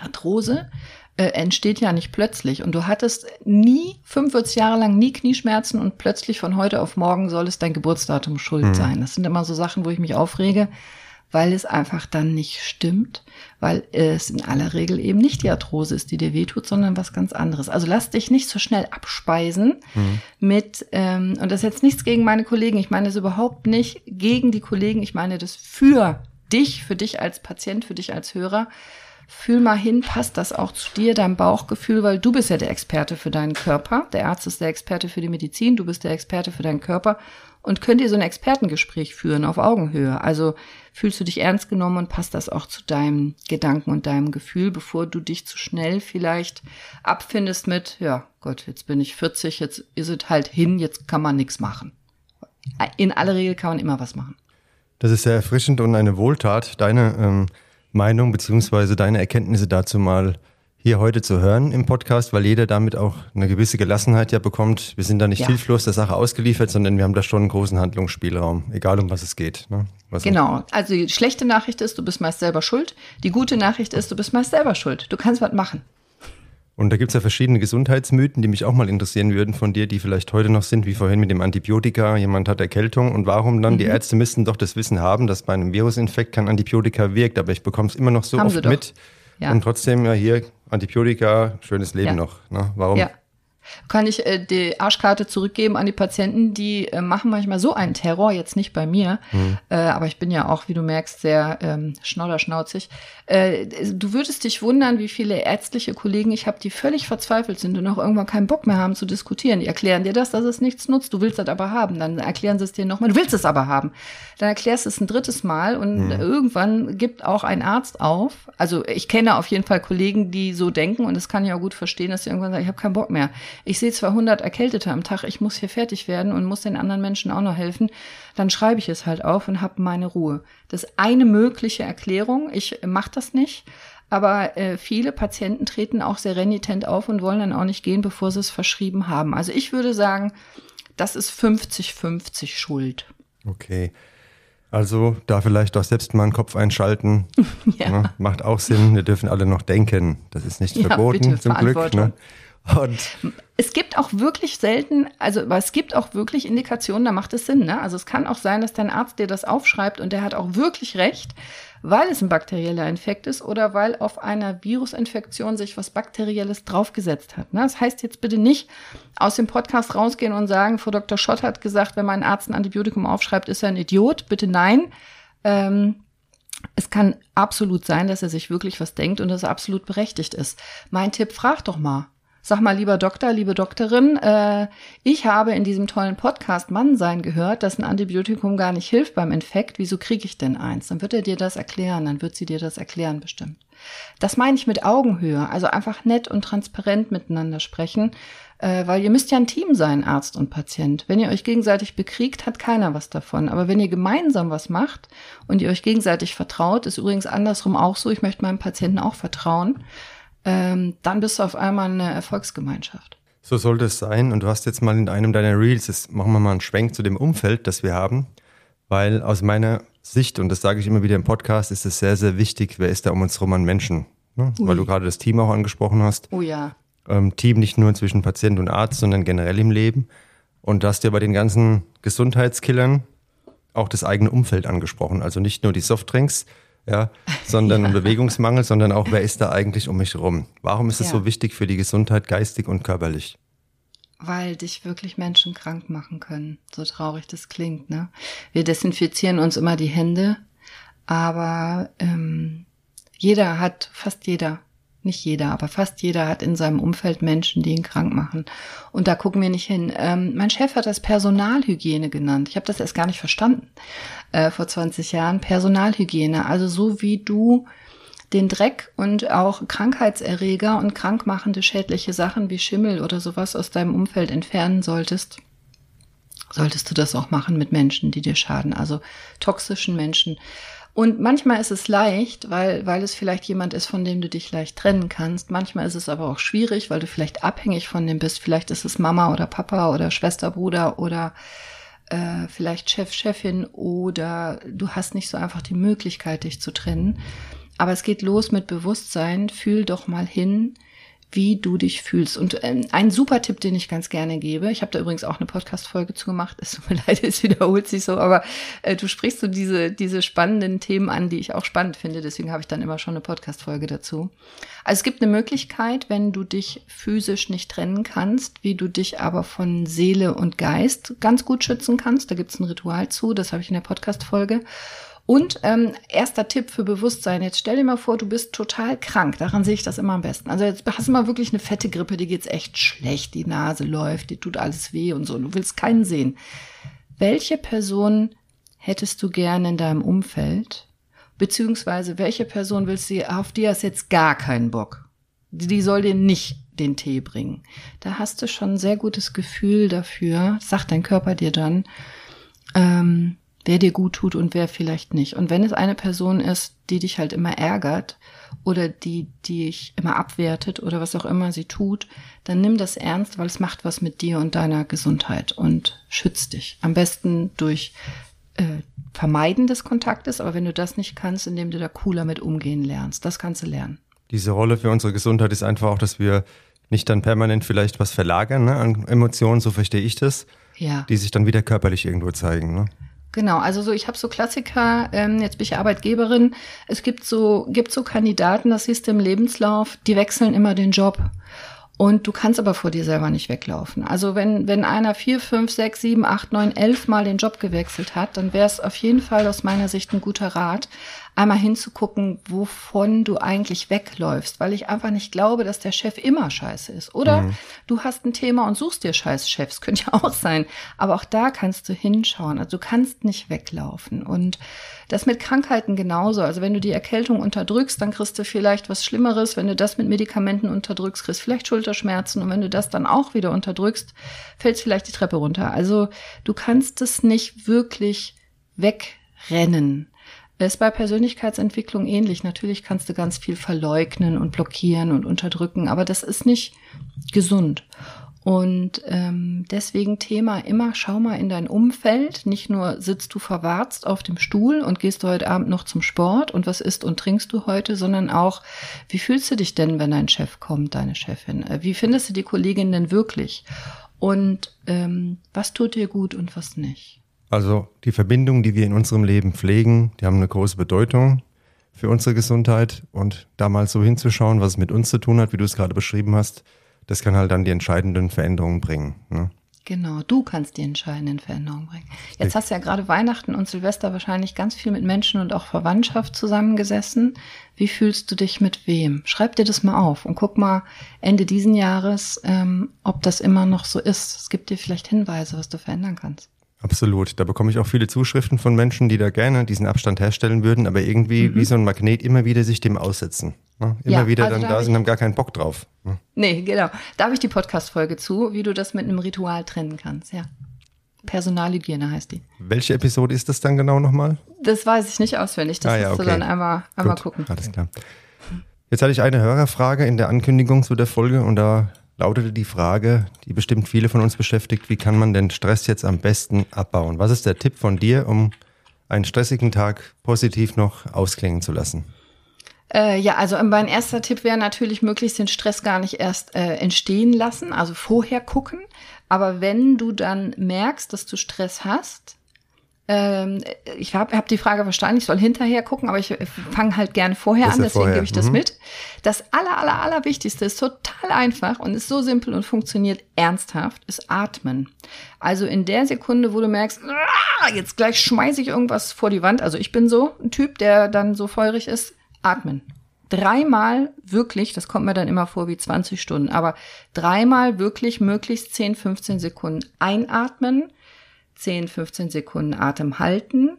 [0.00, 0.70] Arthrose
[1.16, 5.96] äh, entsteht ja nicht plötzlich und du hattest nie, 45 Jahre lang nie Knieschmerzen und
[5.96, 8.74] plötzlich von heute auf morgen soll es dein Geburtsdatum schuld mhm.
[8.74, 9.00] sein.
[9.00, 10.68] Das sind immer so Sachen, wo ich mich aufrege
[11.34, 13.24] weil es einfach dann nicht stimmt,
[13.58, 17.12] weil es in aller Regel eben nicht die Arthrose ist, die dir wehtut, sondern was
[17.12, 17.68] ganz anderes.
[17.68, 20.20] Also lass dich nicht so schnell abspeisen mhm.
[20.38, 24.02] mit, ähm, und das ist jetzt nichts gegen meine Kollegen, ich meine das überhaupt nicht
[24.06, 26.22] gegen die Kollegen, ich meine das für
[26.52, 28.68] dich, für dich als Patient, für dich als Hörer.
[29.26, 32.70] Fühl mal hin, passt das auch zu dir, deinem Bauchgefühl, weil du bist ja der
[32.70, 34.06] Experte für deinen Körper.
[34.12, 37.18] Der Arzt ist der Experte für die Medizin, du bist der Experte für deinen Körper
[37.64, 40.20] und könnt ihr so ein Expertengespräch führen auf Augenhöhe.
[40.20, 40.54] Also
[40.92, 44.70] fühlst du dich ernst genommen und passt das auch zu deinem Gedanken und deinem Gefühl,
[44.70, 46.62] bevor du dich zu schnell vielleicht
[47.02, 51.22] abfindest mit, ja Gott, jetzt bin ich 40, jetzt ist es halt hin, jetzt kann
[51.22, 51.92] man nichts machen.
[52.98, 54.36] In aller Regel kann man immer was machen.
[54.98, 57.46] Das ist sehr erfrischend und eine Wohltat, deine ähm,
[57.92, 60.38] Meinung beziehungsweise deine Erkenntnisse dazu mal
[60.84, 64.92] hier heute zu hören im Podcast, weil jeder damit auch eine gewisse Gelassenheit ja bekommt.
[64.96, 65.46] Wir sind da nicht ja.
[65.46, 69.22] hilflos der Sache ausgeliefert, sondern wir haben da schon einen großen Handlungsspielraum, egal um was
[69.22, 69.64] es geht.
[69.70, 69.86] Ne?
[70.10, 70.62] Was genau.
[70.72, 72.94] Also die schlechte Nachricht ist, du bist meist selber schuld.
[73.22, 75.06] Die gute Nachricht ist, du bist meist selber schuld.
[75.08, 75.80] Du kannst was machen.
[76.76, 79.86] Und da gibt es ja verschiedene Gesundheitsmythen, die mich auch mal interessieren würden von dir,
[79.86, 82.18] die vielleicht heute noch sind, wie vorhin mit dem Antibiotika.
[82.18, 83.74] Jemand hat Erkältung und warum dann?
[83.74, 83.78] Mhm.
[83.78, 87.52] Die Ärzte müssten doch das Wissen haben, dass bei einem Virusinfekt kein Antibiotika wirkt, aber
[87.52, 88.92] ich bekomme es immer noch so haben oft mit.
[89.38, 89.50] Ja.
[89.50, 92.14] Und trotzdem ja hier Antibiotika, schönes Leben ja.
[92.14, 92.38] noch.
[92.50, 92.72] Ne?
[92.76, 92.98] Warum?
[92.98, 93.10] Ja
[93.88, 97.94] kann ich äh, die Arschkarte zurückgeben an die Patienten, die äh, machen manchmal so einen
[97.94, 99.58] Terror, jetzt nicht bei mir, mhm.
[99.68, 102.88] äh, aber ich bin ja auch, wie du merkst, sehr ähm, schnodderschnauzig.
[103.26, 107.78] Äh, du würdest dich wundern, wie viele ärztliche Kollegen ich habe, die völlig verzweifelt sind
[107.78, 109.60] und auch irgendwann keinen Bock mehr haben zu diskutieren.
[109.60, 111.98] Die erklären dir das, dass es nichts nutzt, du willst das aber haben.
[111.98, 113.92] Dann erklären sie es dir nochmal, du willst es aber haben.
[114.38, 116.10] Dann erklärst du es ein drittes Mal und mhm.
[116.10, 118.50] irgendwann gibt auch ein Arzt auf.
[118.58, 121.60] Also ich kenne auf jeden Fall Kollegen, die so denken und das kann ich auch
[121.60, 123.30] gut verstehen, dass sie irgendwann sagen, ich habe keinen Bock mehr
[123.64, 126.76] ich sehe zwar 100 Erkältete am Tag, ich muss hier fertig werden und muss den
[126.76, 127.90] anderen Menschen auch noch helfen,
[128.34, 130.42] dann schreibe ich es halt auf und habe meine Ruhe.
[130.68, 132.50] Das ist eine mögliche Erklärung.
[132.52, 133.64] Ich mache das nicht.
[134.10, 138.00] Aber äh, viele Patienten treten auch sehr renitent auf und wollen dann auch nicht gehen,
[138.00, 139.34] bevor sie es verschrieben haben.
[139.34, 140.32] Also ich würde sagen,
[140.96, 143.06] das ist 50-50 Schuld.
[143.46, 143.92] Okay.
[144.70, 147.26] Also da vielleicht auch selbst mal einen Kopf einschalten.
[147.78, 147.90] ja.
[147.90, 148.10] Ne?
[148.18, 148.94] Macht auch Sinn.
[148.94, 150.18] Wir dürfen alle noch denken.
[150.30, 151.94] Das ist nicht ja, verboten, bitte, zum Glück.
[151.94, 152.12] Ne?
[152.76, 153.18] Und
[153.58, 157.60] es gibt auch wirklich selten, also es gibt auch wirklich Indikationen, da macht es Sinn.
[157.60, 157.80] Ne?
[157.80, 160.54] Also es kann auch sein, dass dein Arzt dir das aufschreibt und der hat auch
[160.54, 161.32] wirklich recht,
[161.82, 167.36] weil es ein bakterieller Infekt ist oder weil auf einer Virusinfektion sich was Bakterielles draufgesetzt
[167.36, 167.52] hat.
[167.52, 167.60] Ne?
[167.60, 168.70] Das heißt jetzt bitte nicht
[169.16, 171.18] aus dem Podcast rausgehen und sagen, Frau Dr.
[171.18, 174.26] Schott hat gesagt, wenn mein Arzt ein Antibiotikum aufschreibt, ist er ein Idiot.
[174.30, 174.90] Bitte nein.
[175.44, 175.96] Ähm,
[176.76, 180.58] Es kann absolut sein, dass er sich wirklich was denkt und das absolut berechtigt ist.
[180.90, 182.08] Mein Tipp, frag doch mal.
[182.46, 184.68] Sag mal, lieber Doktor, liebe Doktorin, äh,
[185.02, 189.32] ich habe in diesem tollen Podcast Mannsein gehört, dass ein Antibiotikum gar nicht hilft beim
[189.32, 189.78] Infekt.
[189.78, 190.88] Wieso kriege ich denn eins?
[190.88, 193.56] Dann wird er dir das erklären, dann wird sie dir das erklären bestimmt.
[194.18, 198.10] Das meine ich mit Augenhöhe, also einfach nett und transparent miteinander sprechen,
[198.58, 201.06] äh, weil ihr müsst ja ein Team sein, Arzt und Patient.
[201.06, 203.48] Wenn ihr euch gegenseitig bekriegt, hat keiner was davon.
[203.48, 205.08] Aber wenn ihr gemeinsam was macht
[205.46, 209.14] und ihr euch gegenseitig vertraut, ist übrigens andersrum auch so, ich möchte meinem Patienten auch
[209.14, 209.82] vertrauen,
[210.44, 213.18] ähm, dann bist du auf einmal eine Erfolgsgemeinschaft.
[213.42, 214.32] So sollte es sein.
[214.32, 216.94] Und du hast jetzt mal in einem deiner Reels, jetzt machen wir mal einen Schwenk
[216.94, 218.26] zu dem Umfeld, das wir haben,
[218.88, 222.16] weil aus meiner Sicht, und das sage ich immer wieder im Podcast, ist es sehr,
[222.16, 224.06] sehr wichtig, wer ist da um uns herum an Menschen.
[224.36, 224.52] Ne?
[224.58, 226.28] Weil du gerade das Team auch angesprochen hast.
[226.30, 226.74] Oh ja.
[227.08, 230.08] Ähm, Team nicht nur zwischen Patient und Arzt, sondern generell im Leben.
[230.60, 233.02] Und du hast ja bei den ganzen Gesundheitskillern
[233.74, 235.22] auch das eigene Umfeld angesprochen.
[235.22, 236.46] Also nicht nur die Softdrinks,
[236.86, 237.10] ja,
[237.44, 237.90] sondern ja.
[237.90, 240.46] Bewegungsmangel, sondern auch, wer ist da eigentlich um mich herum?
[240.62, 241.12] Warum ist es ja.
[241.12, 243.38] so wichtig für die Gesundheit geistig und körperlich?
[244.18, 247.90] Weil dich wirklich Menschen krank machen können, so traurig das klingt.
[247.90, 248.08] Ne?
[248.52, 250.38] Wir desinfizieren uns immer die Hände,
[251.06, 252.66] aber ähm,
[253.18, 254.60] jeder hat, fast jeder,
[255.04, 258.44] nicht jeder, aber fast jeder hat in seinem Umfeld Menschen, die ihn krank machen.
[258.92, 259.92] Und da gucken wir nicht hin.
[259.96, 262.48] Ähm, mein Chef hat das Personalhygiene genannt.
[262.48, 263.68] Ich habe das erst gar nicht verstanden
[264.32, 265.40] äh, vor 20 Jahren.
[265.40, 267.66] Personalhygiene, also so wie du
[268.32, 273.94] den Dreck und auch Krankheitserreger und krankmachende schädliche Sachen wie Schimmel oder sowas aus deinem
[273.94, 275.38] Umfeld entfernen solltest,
[276.50, 279.00] solltest du das auch machen mit Menschen, die dir schaden, also
[279.40, 280.36] toxischen Menschen.
[280.94, 284.52] Und manchmal ist es leicht, weil, weil es vielleicht jemand ist, von dem du dich
[284.52, 285.50] leicht trennen kannst.
[285.50, 288.38] Manchmal ist es aber auch schwierig, weil du vielleicht abhängig von dem bist.
[288.38, 291.34] Vielleicht ist es Mama oder Papa oder Schwester, Bruder oder
[292.10, 297.18] äh, vielleicht Chef, Chefin oder du hast nicht so einfach die Möglichkeit, dich zu trennen.
[297.76, 299.48] Aber es geht los mit Bewusstsein.
[299.48, 300.74] Fühl doch mal hin,
[301.34, 302.36] wie du dich fühlst.
[302.36, 305.38] Und ähm, ein super Tipp, den ich ganz gerne gebe, ich habe da übrigens auch
[305.38, 308.42] eine Podcast-Folge zu gemacht, es tut mir leid, es wiederholt sich so, aber
[308.82, 312.50] äh, du sprichst so diese, diese spannenden Themen an, die ich auch spannend finde, deswegen
[312.50, 314.30] habe ich dann immer schon eine Podcast-Folge dazu.
[314.84, 319.20] Also es gibt eine Möglichkeit, wenn du dich physisch nicht trennen kannst, wie du dich
[319.20, 322.30] aber von Seele und Geist ganz gut schützen kannst.
[322.30, 324.60] Da gibt es ein Ritual zu, das habe ich in der Podcast-Folge.
[325.26, 327.42] Und ähm, erster Tipp für Bewusstsein.
[327.42, 329.38] Jetzt stell dir mal vor, du bist total krank.
[329.38, 330.50] Daran sehe ich das immer am besten.
[330.50, 333.84] Also jetzt hast du mal wirklich eine fette Grippe, die geht's echt schlecht, die Nase
[333.84, 335.38] läuft, die tut alles weh und so.
[335.38, 336.36] Du willst keinen sehen.
[337.16, 338.34] Welche Person
[338.76, 340.88] hättest du gerne in deinem Umfeld?
[341.38, 345.08] Beziehungsweise welche Person willst du, auf die hast jetzt gar keinen Bock?
[345.50, 347.62] Die, die soll dir nicht den Tee bringen.
[348.00, 351.84] Da hast du schon ein sehr gutes Gefühl dafür, sagt dein Körper dir dann,
[352.74, 355.34] ähm, wer dir gut tut und wer vielleicht nicht.
[355.34, 358.18] Und wenn es eine Person ist, die dich halt immer ärgert
[358.62, 362.06] oder die, die dich immer abwertet oder was auch immer sie tut,
[362.44, 366.52] dann nimm das ernst, weil es macht was mit dir und deiner Gesundheit und schützt
[366.52, 366.78] dich.
[366.82, 367.94] Am besten durch
[368.54, 368.82] äh,
[369.14, 372.84] Vermeiden des Kontaktes, aber wenn du das nicht kannst, indem du da cooler mit umgehen
[372.84, 373.24] lernst.
[373.24, 373.98] Das kannst du lernen.
[374.30, 376.44] Diese Rolle für unsere Gesundheit ist einfach auch, dass wir
[376.90, 380.46] nicht dann permanent vielleicht was verlagern ne, an Emotionen, so verstehe ich das,
[380.76, 381.06] ja.
[381.08, 382.74] die sich dann wieder körperlich irgendwo zeigen.
[382.74, 382.86] Ne?
[383.34, 386.54] Genau, also so ich habe so Klassiker, ähm, jetzt bin ich Arbeitgeberin,
[386.86, 390.92] es gibt so, gibt so Kandidaten, das siehst du im Lebenslauf, die wechseln immer den
[390.92, 391.18] Job.
[391.96, 394.04] Und du kannst aber vor dir selber nicht weglaufen.
[394.04, 398.14] Also wenn, wenn einer vier, fünf, sechs, sieben, acht, neun, elf Mal den Job gewechselt
[398.14, 400.88] hat, dann wäre es auf jeden Fall aus meiner Sicht ein guter Rat,
[401.36, 406.48] einmal hinzugucken, wovon du eigentlich wegläufst, weil ich einfach nicht glaube, dass der Chef immer
[406.48, 407.14] scheiße ist.
[407.14, 407.56] Oder mhm.
[407.88, 410.66] du hast ein Thema und suchst dir scheiß Chefs, könnte ja auch sein.
[410.96, 412.58] Aber auch da kannst du hinschauen.
[412.58, 414.22] Also du kannst nicht weglaufen.
[414.22, 414.58] Und
[415.08, 416.42] das mit Krankheiten genauso.
[416.42, 419.56] Also wenn du die Erkältung unterdrückst, dann kriegst du vielleicht was Schlimmeres.
[419.56, 422.42] Wenn du das mit Medikamenten unterdrückst, kriegst du vielleicht Schulterschmerzen.
[422.42, 424.14] Und wenn du das dann auch wieder unterdrückst,
[424.56, 425.72] fällst vielleicht die Treppe runter.
[425.72, 426.08] Also
[426.44, 428.36] du kannst es nicht wirklich
[428.76, 430.10] wegrennen.
[430.58, 432.44] Ist bei Persönlichkeitsentwicklung ähnlich.
[432.44, 436.74] Natürlich kannst du ganz viel verleugnen und blockieren und unterdrücken, aber das ist nicht
[437.32, 437.84] gesund.
[438.44, 442.44] Und ähm, deswegen Thema immer, schau mal in dein Umfeld.
[442.44, 446.02] Nicht nur sitzt du verwarzt auf dem Stuhl und gehst du heute Abend noch zum
[446.02, 448.62] Sport und was isst und trinkst du heute, sondern auch,
[449.08, 451.62] wie fühlst du dich denn, wenn dein Chef kommt, deine Chefin?
[451.62, 453.64] Äh, wie findest du die Kollegin denn wirklich?
[454.18, 457.23] Und ähm, was tut dir gut und was nicht?
[457.54, 461.40] Also die Verbindungen, die wir in unserem Leben pflegen, die haben eine große Bedeutung
[461.92, 463.04] für unsere Gesundheit.
[463.12, 465.76] Und da mal so hinzuschauen, was es mit uns zu tun hat, wie du es
[465.76, 466.64] gerade beschrieben hast,
[467.06, 469.14] das kann halt dann die entscheidenden Veränderungen bringen.
[469.30, 469.50] Ne?
[469.84, 472.08] Genau, du kannst die entscheidenden Veränderungen bringen.
[472.40, 475.66] Jetzt hast du ja gerade Weihnachten und Silvester wahrscheinlich ganz viel mit Menschen und auch
[475.66, 477.34] Verwandtschaft zusammengesessen.
[477.76, 479.22] Wie fühlst du dich mit wem?
[479.26, 480.82] Schreib dir das mal auf und guck mal
[481.20, 484.40] Ende diesen Jahres, ähm, ob das immer noch so ist.
[484.40, 486.48] Es gibt dir vielleicht Hinweise, was du verändern kannst.
[486.84, 487.40] Absolut.
[487.40, 490.86] Da bekomme ich auch viele Zuschriften von Menschen, die da gerne diesen Abstand herstellen würden,
[490.86, 491.54] aber irgendwie mhm.
[491.54, 493.54] wie so ein Magnet immer wieder sich dem aussetzen.
[493.78, 493.96] Ne?
[494.04, 495.86] Immer ja, wieder also dann da, sind, haben gar keinen Bock drauf.
[496.02, 496.18] Ne?
[496.34, 496.90] Nee, genau.
[497.16, 500.42] Da habe ich die Podcast-Folge zu, wie du das mit einem Ritual trennen kannst, ja.
[501.24, 502.42] Personalhygiene heißt die.
[502.58, 504.36] Welche Episode ist das dann genau nochmal?
[504.62, 505.80] Das weiß ich nicht auswendig.
[505.80, 506.28] Das ah, ja, musst okay.
[506.28, 507.46] du dann einmal, einmal gucken.
[507.48, 507.88] Alles klar.
[508.90, 512.64] Jetzt hatte ich eine Hörerfrage in der Ankündigung zu der Folge und da lautete die
[512.64, 516.66] Frage, die bestimmt viele von uns beschäftigt, wie kann man den Stress jetzt am besten
[516.70, 517.18] abbauen?
[517.18, 518.52] Was ist der Tipp von dir, um
[519.08, 522.04] einen stressigen Tag positiv noch ausklingen zu lassen?
[522.92, 526.76] Äh, ja, also mein erster Tipp wäre natürlich, möglichst den Stress gar nicht erst äh,
[526.76, 528.80] entstehen lassen, also vorher gucken.
[529.28, 532.36] Aber wenn du dann merkst, dass du Stress hast,
[533.06, 533.62] ähm,
[533.98, 536.34] ich habe hab die Frage verstanden, ich soll hinterher gucken, aber ich
[536.70, 538.52] fange halt gerne vorher an, deswegen gebe ich das mhm.
[538.52, 538.78] mit.
[539.22, 544.02] Das aller, aller, aller Wichtigste ist total einfach und ist so simpel und funktioniert ernsthaft,
[544.06, 544.88] ist Atmen.
[545.38, 549.42] Also in der Sekunde, wo du merkst, ah, jetzt gleich schmeiße ich irgendwas vor die
[549.42, 552.80] Wand, also ich bin so ein Typ, der dann so feurig ist, atmen.
[553.28, 556.74] Dreimal wirklich, das kommt mir dann immer vor wie 20 Stunden, aber
[557.12, 560.92] dreimal wirklich möglichst 10, 15 Sekunden einatmen,
[561.56, 563.78] 10, 15 Sekunden Atem halten,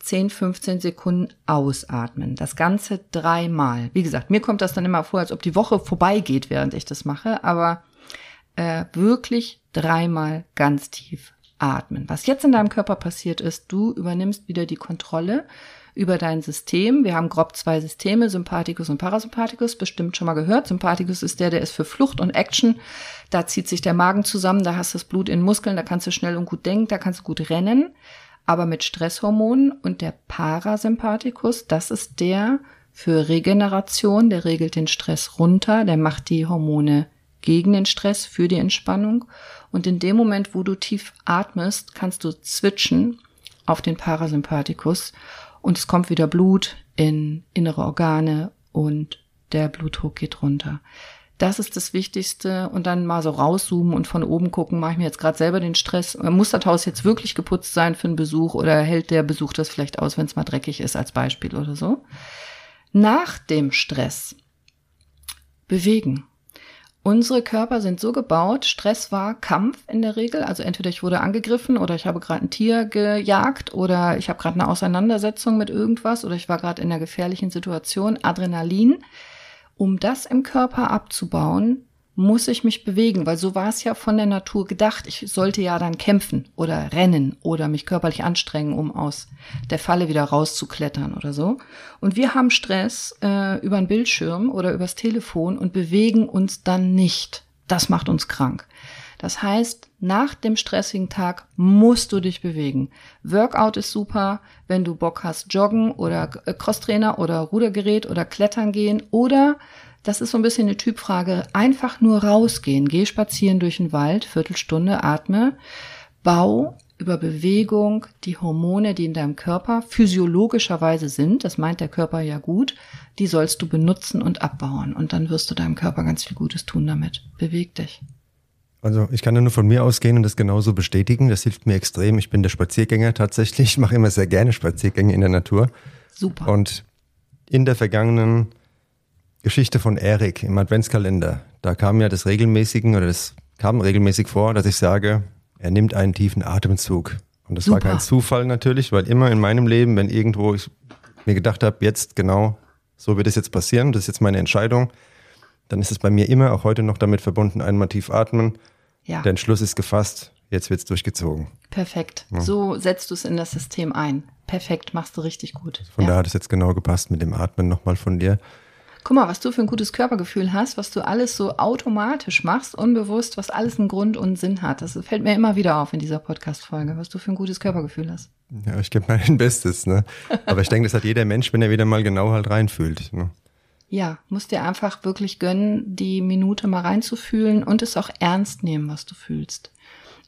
[0.00, 2.36] 10, 15 Sekunden ausatmen.
[2.36, 3.90] Das Ganze dreimal.
[3.92, 6.84] Wie gesagt, mir kommt das dann immer vor, als ob die Woche vorbeigeht, während ich
[6.84, 7.82] das mache, aber
[8.54, 12.04] äh, wirklich dreimal ganz tief atmen.
[12.08, 15.46] Was jetzt in deinem Körper passiert ist, du übernimmst wieder die Kontrolle
[15.96, 17.04] über dein System.
[17.04, 20.66] Wir haben grob zwei Systeme, Sympathikus und Parasympathikus, bestimmt schon mal gehört.
[20.66, 22.76] Sympathikus ist der, der ist für Flucht und Action.
[23.30, 26.06] Da zieht sich der Magen zusammen, da hast du das Blut in Muskeln, da kannst
[26.06, 27.94] du schnell und gut denken, da kannst du gut rennen.
[28.44, 32.60] Aber mit Stresshormonen und der Parasympathikus, das ist der
[32.92, 37.06] für Regeneration, der regelt den Stress runter, der macht die Hormone
[37.40, 39.24] gegen den Stress, für die Entspannung.
[39.72, 43.18] Und in dem Moment, wo du tief atmest, kannst du switchen
[43.64, 45.12] auf den Parasympathikus
[45.66, 49.18] und es kommt wieder Blut in innere Organe und
[49.50, 50.80] der Blutdruck geht runter.
[51.38, 54.98] Das ist das Wichtigste und dann mal so rauszoomen und von oben gucken, mache ich
[54.98, 56.16] mir jetzt gerade selber den Stress.
[56.22, 59.68] Muss das Haus jetzt wirklich geputzt sein für einen Besuch oder hält der Besuch das
[59.68, 62.04] vielleicht aus, wenn es mal dreckig ist als Beispiel oder so?
[62.92, 64.36] Nach dem Stress
[65.66, 66.28] bewegen.
[67.06, 70.42] Unsere Körper sind so gebaut, Stress war Kampf in der Regel.
[70.42, 74.40] Also entweder ich wurde angegriffen oder ich habe gerade ein Tier gejagt oder ich habe
[74.40, 78.18] gerade eine Auseinandersetzung mit irgendwas oder ich war gerade in einer gefährlichen Situation.
[78.22, 79.04] Adrenalin.
[79.76, 81.85] Um das im Körper abzubauen,
[82.16, 85.06] muss ich mich bewegen, weil so war es ja von der Natur gedacht.
[85.06, 89.28] Ich sollte ja dann kämpfen oder rennen oder mich körperlich anstrengen, um aus
[89.70, 91.58] der Falle wieder rauszuklettern oder so.
[92.00, 96.94] Und wir haben Stress äh, über einen Bildschirm oder übers Telefon und bewegen uns dann
[96.94, 97.44] nicht.
[97.68, 98.66] Das macht uns krank.
[99.18, 102.90] Das heißt, nach dem stressigen Tag musst du dich bewegen.
[103.22, 109.02] Workout ist super, wenn du Bock hast, joggen oder Crosstrainer oder Rudergerät oder klettern gehen
[109.10, 109.56] oder
[110.06, 111.44] das ist so ein bisschen eine Typfrage.
[111.52, 112.88] Einfach nur rausgehen.
[112.88, 115.56] Geh spazieren durch den Wald, Viertelstunde, atme.
[116.22, 122.20] Bau über Bewegung die Hormone, die in deinem Körper physiologischerweise sind, das meint der Körper
[122.20, 122.74] ja gut,
[123.18, 124.94] die sollst du benutzen und abbauen.
[124.94, 127.22] Und dann wirst du deinem Körper ganz viel Gutes tun damit.
[127.38, 128.00] Beweg dich.
[128.80, 131.28] Also ich kann ja nur von mir ausgehen und das genauso bestätigen.
[131.28, 132.18] Das hilft mir extrem.
[132.18, 133.70] Ich bin der Spaziergänger tatsächlich.
[133.70, 135.70] Ich mache immer sehr gerne Spaziergänge in der Natur.
[136.14, 136.48] Super.
[136.48, 136.84] Und
[137.50, 138.48] in der vergangenen
[139.46, 141.40] Geschichte von Erik im Adventskalender.
[141.62, 145.22] Da kam ja das regelmäßigen oder das kam regelmäßig vor, dass ich sage,
[145.60, 147.16] er nimmt einen tiefen Atemzug.
[147.48, 147.74] Und das Super.
[147.74, 150.68] war kein Zufall natürlich, weil immer in meinem Leben, wenn irgendwo ich
[151.26, 152.58] mir gedacht habe, jetzt genau
[152.96, 154.92] so wird es jetzt passieren, das ist jetzt meine Entscheidung,
[155.68, 158.58] dann ist es bei mir immer auch heute noch damit verbunden, einmal tief atmen.
[159.04, 159.22] Ja.
[159.22, 161.46] Der Entschluss ist gefasst, jetzt wird es durchgezogen.
[161.70, 162.26] Perfekt.
[162.30, 162.40] Ja.
[162.40, 164.24] So setzt du es in das System ein.
[164.48, 165.84] Perfekt, machst du richtig gut.
[165.94, 166.10] Von ja.
[166.10, 168.40] da hat es jetzt genau gepasst mit dem Atmen nochmal von dir
[169.06, 172.74] guck mal, was du für ein gutes Körpergefühl hast, was du alles so automatisch machst,
[172.74, 174.82] unbewusst, was alles einen Grund und Sinn hat.
[174.82, 178.10] Das fällt mir immer wieder auf in dieser Podcast-Folge, was du für ein gutes Körpergefühl
[178.10, 178.30] hast.
[178.66, 180.04] Ja, ich gebe mein Bestes, ne?
[180.44, 183.12] Aber ich denke, das hat jeder Mensch, wenn er wieder mal genau halt reinfühlt.
[183.12, 183.30] Ne?
[183.88, 188.88] Ja, musst dir einfach wirklich gönnen, die Minute mal reinzufühlen und es auch ernst nehmen,
[188.88, 189.70] was du fühlst.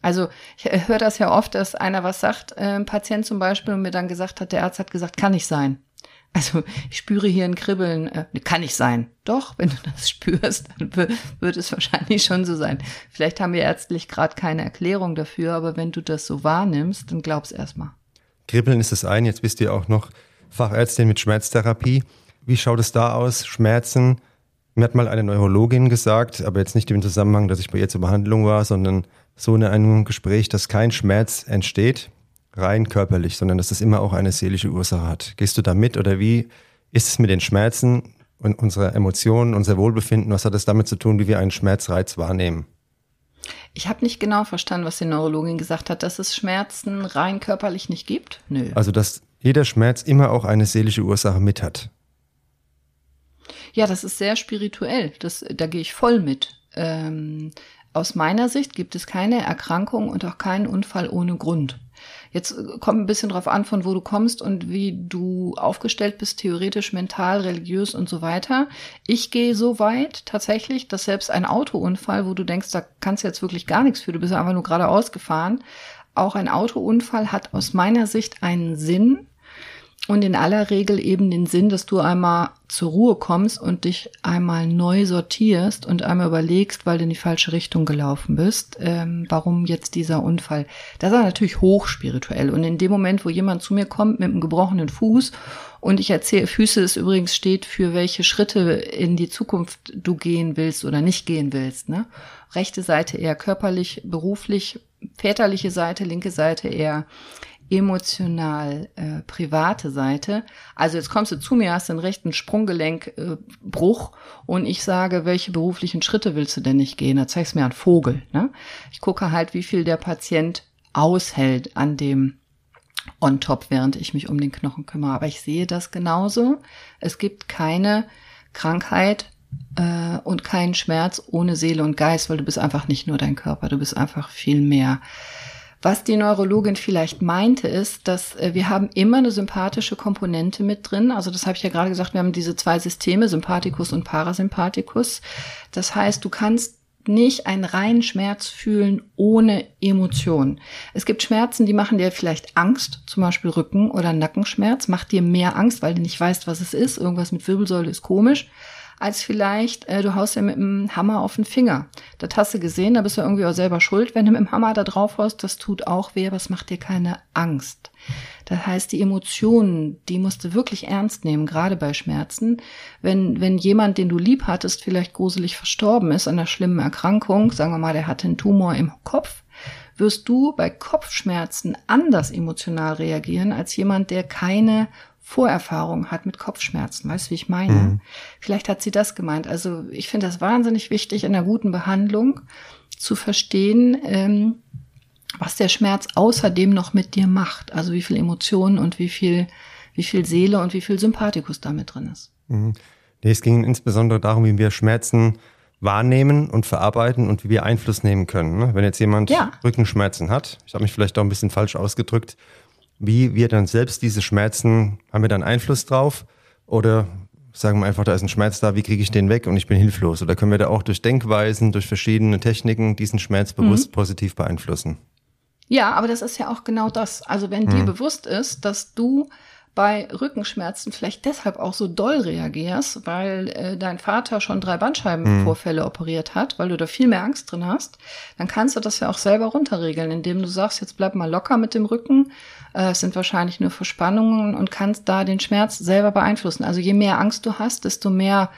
[0.03, 3.75] Also ich höre das ja oft, dass einer was sagt, äh, ein Patient zum Beispiel,
[3.75, 5.83] und mir dann gesagt hat, der Arzt hat gesagt, kann nicht sein.
[6.39, 8.07] Also ich spüre hier ein Kribbeln.
[8.07, 9.09] Äh, kann nicht sein.
[9.25, 11.09] Doch, wenn du das spürst, dann
[11.41, 12.79] wird es wahrscheinlich schon so sein.
[13.11, 17.23] Vielleicht haben wir ärztlich gerade keine Erklärung dafür, aber wenn du das so wahrnimmst, dann
[17.23, 17.91] glaub's erstmal.
[18.47, 19.27] Kribbeln ist das eine.
[19.27, 20.11] Jetzt bist du ja auch noch
[20.49, 22.05] Fachärztin mit Schmerztherapie.
[22.47, 23.45] Wie schaut es da aus?
[23.45, 24.21] Schmerzen?
[24.77, 27.89] Mir hat mal eine Neurologin gesagt, aber jetzt nicht im Zusammenhang, dass ich bei ihr
[27.89, 32.11] zur Behandlung war, sondern so in einem Gespräch, dass kein Schmerz entsteht,
[32.59, 35.35] rein körperlich, sondern dass es immer auch eine seelische Ursache hat.
[35.37, 36.49] Gehst du da mit oder wie
[36.93, 40.33] ist es mit den Schmerzen und unserer Emotionen, unser Wohlbefinden?
[40.33, 42.67] Was hat es damit zu tun, wie wir einen Schmerzreiz wahrnehmen?
[43.75, 47.89] Ich habe nicht genau verstanden, was die Neurologin gesagt hat, dass es Schmerzen rein körperlich
[47.89, 48.41] nicht gibt.
[48.49, 48.71] Nö.
[48.75, 51.91] Also dass jeder Schmerz immer auch eine seelische Ursache mit hat.
[53.73, 55.13] Ja, das ist sehr spirituell.
[55.21, 56.59] Das, da gehe ich voll mit.
[56.75, 57.53] Ähm,
[57.93, 61.79] aus meiner Sicht gibt es keine Erkrankung und auch keinen Unfall ohne Grund.
[62.31, 66.19] Jetzt äh, kommt ein bisschen drauf an, von wo du kommst und wie du aufgestellt
[66.19, 68.69] bist, theoretisch, mental, religiös und so weiter.
[69.07, 73.29] Ich gehe so weit tatsächlich, dass selbst ein Autounfall, wo du denkst, da kannst du
[73.29, 75.65] jetzt wirklich gar nichts für, du bist einfach nur geradeaus gefahren,
[76.15, 79.28] auch ein Autounfall hat aus meiner Sicht einen Sinn
[80.09, 84.11] und in aller Regel eben den Sinn, dass du einmal zur Ruhe kommst und dich
[84.23, 89.27] einmal neu sortierst und einmal überlegst, weil du in die falsche Richtung gelaufen bist, ähm,
[89.29, 90.65] warum jetzt dieser Unfall.
[90.99, 92.49] Das ist natürlich hochspirituell.
[92.49, 95.33] Und in dem Moment, wo jemand zu mir kommt mit einem gebrochenen Fuß
[95.81, 100.57] und ich erzähle, Füße ist übrigens steht für welche Schritte in die Zukunft du gehen
[100.57, 101.91] willst oder nicht gehen willst.
[101.91, 102.07] Ne?
[102.55, 104.81] Rechte Seite eher körperlich, beruflich,
[105.19, 107.05] väterliche Seite, linke Seite eher
[107.71, 110.45] emotional äh, private Seite.
[110.75, 114.17] Also jetzt kommst du zu mir, hast einen rechten Sprunggelenkbruch äh,
[114.47, 117.17] und ich sage, welche beruflichen Schritte willst du denn nicht gehen?
[117.17, 118.23] Da zeigst du mir einen Vogel.
[118.33, 118.51] Ne?
[118.91, 122.39] Ich gucke halt, wie viel der Patient aushält an dem
[123.21, 125.13] on top, während ich mich um den Knochen kümmere.
[125.13, 126.59] Aber ich sehe das genauso.
[127.01, 128.07] Es gibt keine
[128.53, 129.31] Krankheit
[129.77, 133.35] äh, und keinen Schmerz ohne Seele und Geist, weil du bist einfach nicht nur dein
[133.35, 135.01] Körper, du bist einfach viel mehr.
[135.81, 140.91] Was die Neurologin vielleicht meinte, ist, dass äh, wir haben immer eine sympathische Komponente mit
[140.91, 141.13] drin.
[141.13, 145.21] Also das habe ich ja gerade gesagt, wir haben diese zwei Systeme, Sympathikus und Parasympathikus.
[145.71, 150.61] Das heißt, du kannst nicht einen reinen Schmerz fühlen ohne Emotion.
[150.95, 155.23] Es gibt Schmerzen, die machen dir vielleicht Angst, zum Beispiel Rücken- oder Nackenschmerz, macht dir
[155.23, 156.99] mehr Angst, weil du nicht weißt, was es ist.
[156.99, 158.51] Irgendwas mit Wirbelsäule ist komisch
[159.01, 161.87] als vielleicht, äh, du haust ja mit dem Hammer auf den Finger.
[162.19, 164.51] Das hast du gesehen, da bist du irgendwie auch selber schuld, wenn du mit dem
[164.51, 167.91] Hammer da drauf haust, das tut auch weh, aber es macht dir keine Angst.
[168.45, 172.63] Das heißt, die Emotionen, die musst du wirklich ernst nehmen, gerade bei Schmerzen.
[173.03, 177.53] Wenn, wenn jemand, den du lieb hattest, vielleicht gruselig verstorben ist an einer schlimmen Erkrankung,
[177.53, 179.43] sagen wir mal, der hatte einen Tumor im Kopf,
[179.97, 184.89] wirst du bei Kopfschmerzen anders emotional reagieren als jemand, der keine
[185.29, 187.11] Vorerfahrung hat mit Kopfschmerzen.
[187.11, 187.73] Weißt du, wie ich meine?
[187.75, 188.01] Mhm.
[188.41, 189.47] Vielleicht hat sie das gemeint.
[189.47, 192.41] Also ich finde das wahnsinnig wichtig in einer guten Behandlung
[192.97, 194.55] zu verstehen, ähm,
[195.39, 197.75] was der Schmerz außerdem noch mit dir macht.
[197.75, 199.49] Also wie viel Emotionen und wie viel,
[199.93, 202.33] wie viel Seele und wie viel Sympathikus damit drin ist.
[202.47, 202.73] Mhm.
[203.23, 205.37] Nee, es ging insbesondere darum, wie wir Schmerzen
[205.81, 208.59] wahrnehmen und verarbeiten und wie wir Einfluss nehmen können.
[208.59, 208.71] Ne?
[208.73, 209.51] Wenn jetzt jemand ja.
[209.63, 212.39] Rückenschmerzen hat, ich habe mich vielleicht auch ein bisschen falsch ausgedrückt,
[212.99, 216.27] wie wir dann selbst diese Schmerzen, haben wir dann Einfluss drauf?
[216.67, 217.07] Oder
[217.53, 219.67] sagen wir einfach, da ist ein Schmerz da, wie kriege ich den weg und ich
[219.67, 220.23] bin hilflos?
[220.23, 223.93] Oder können wir da auch durch Denkweisen, durch verschiedene Techniken diesen Schmerz bewusst mhm.
[223.93, 224.99] positiv beeinflussen?
[225.69, 227.23] Ja, aber das ist ja auch genau das.
[227.23, 227.71] Also wenn mhm.
[227.71, 229.29] dir bewusst ist, dass du
[229.79, 235.83] bei Rückenschmerzen vielleicht deshalb auch so doll reagierst, weil äh, dein Vater schon drei Bandscheibenvorfälle
[235.83, 235.87] mhm.
[235.87, 237.97] operiert hat, weil du da viel mehr Angst drin hast,
[238.39, 241.59] dann kannst du das ja auch selber runterregeln, indem du sagst, jetzt bleib mal locker
[241.59, 242.33] mit dem Rücken,
[242.75, 246.65] äh, es sind wahrscheinlich nur Verspannungen und kannst da den Schmerz selber beeinflussen.
[246.65, 248.51] Also je mehr Angst du hast, desto mehr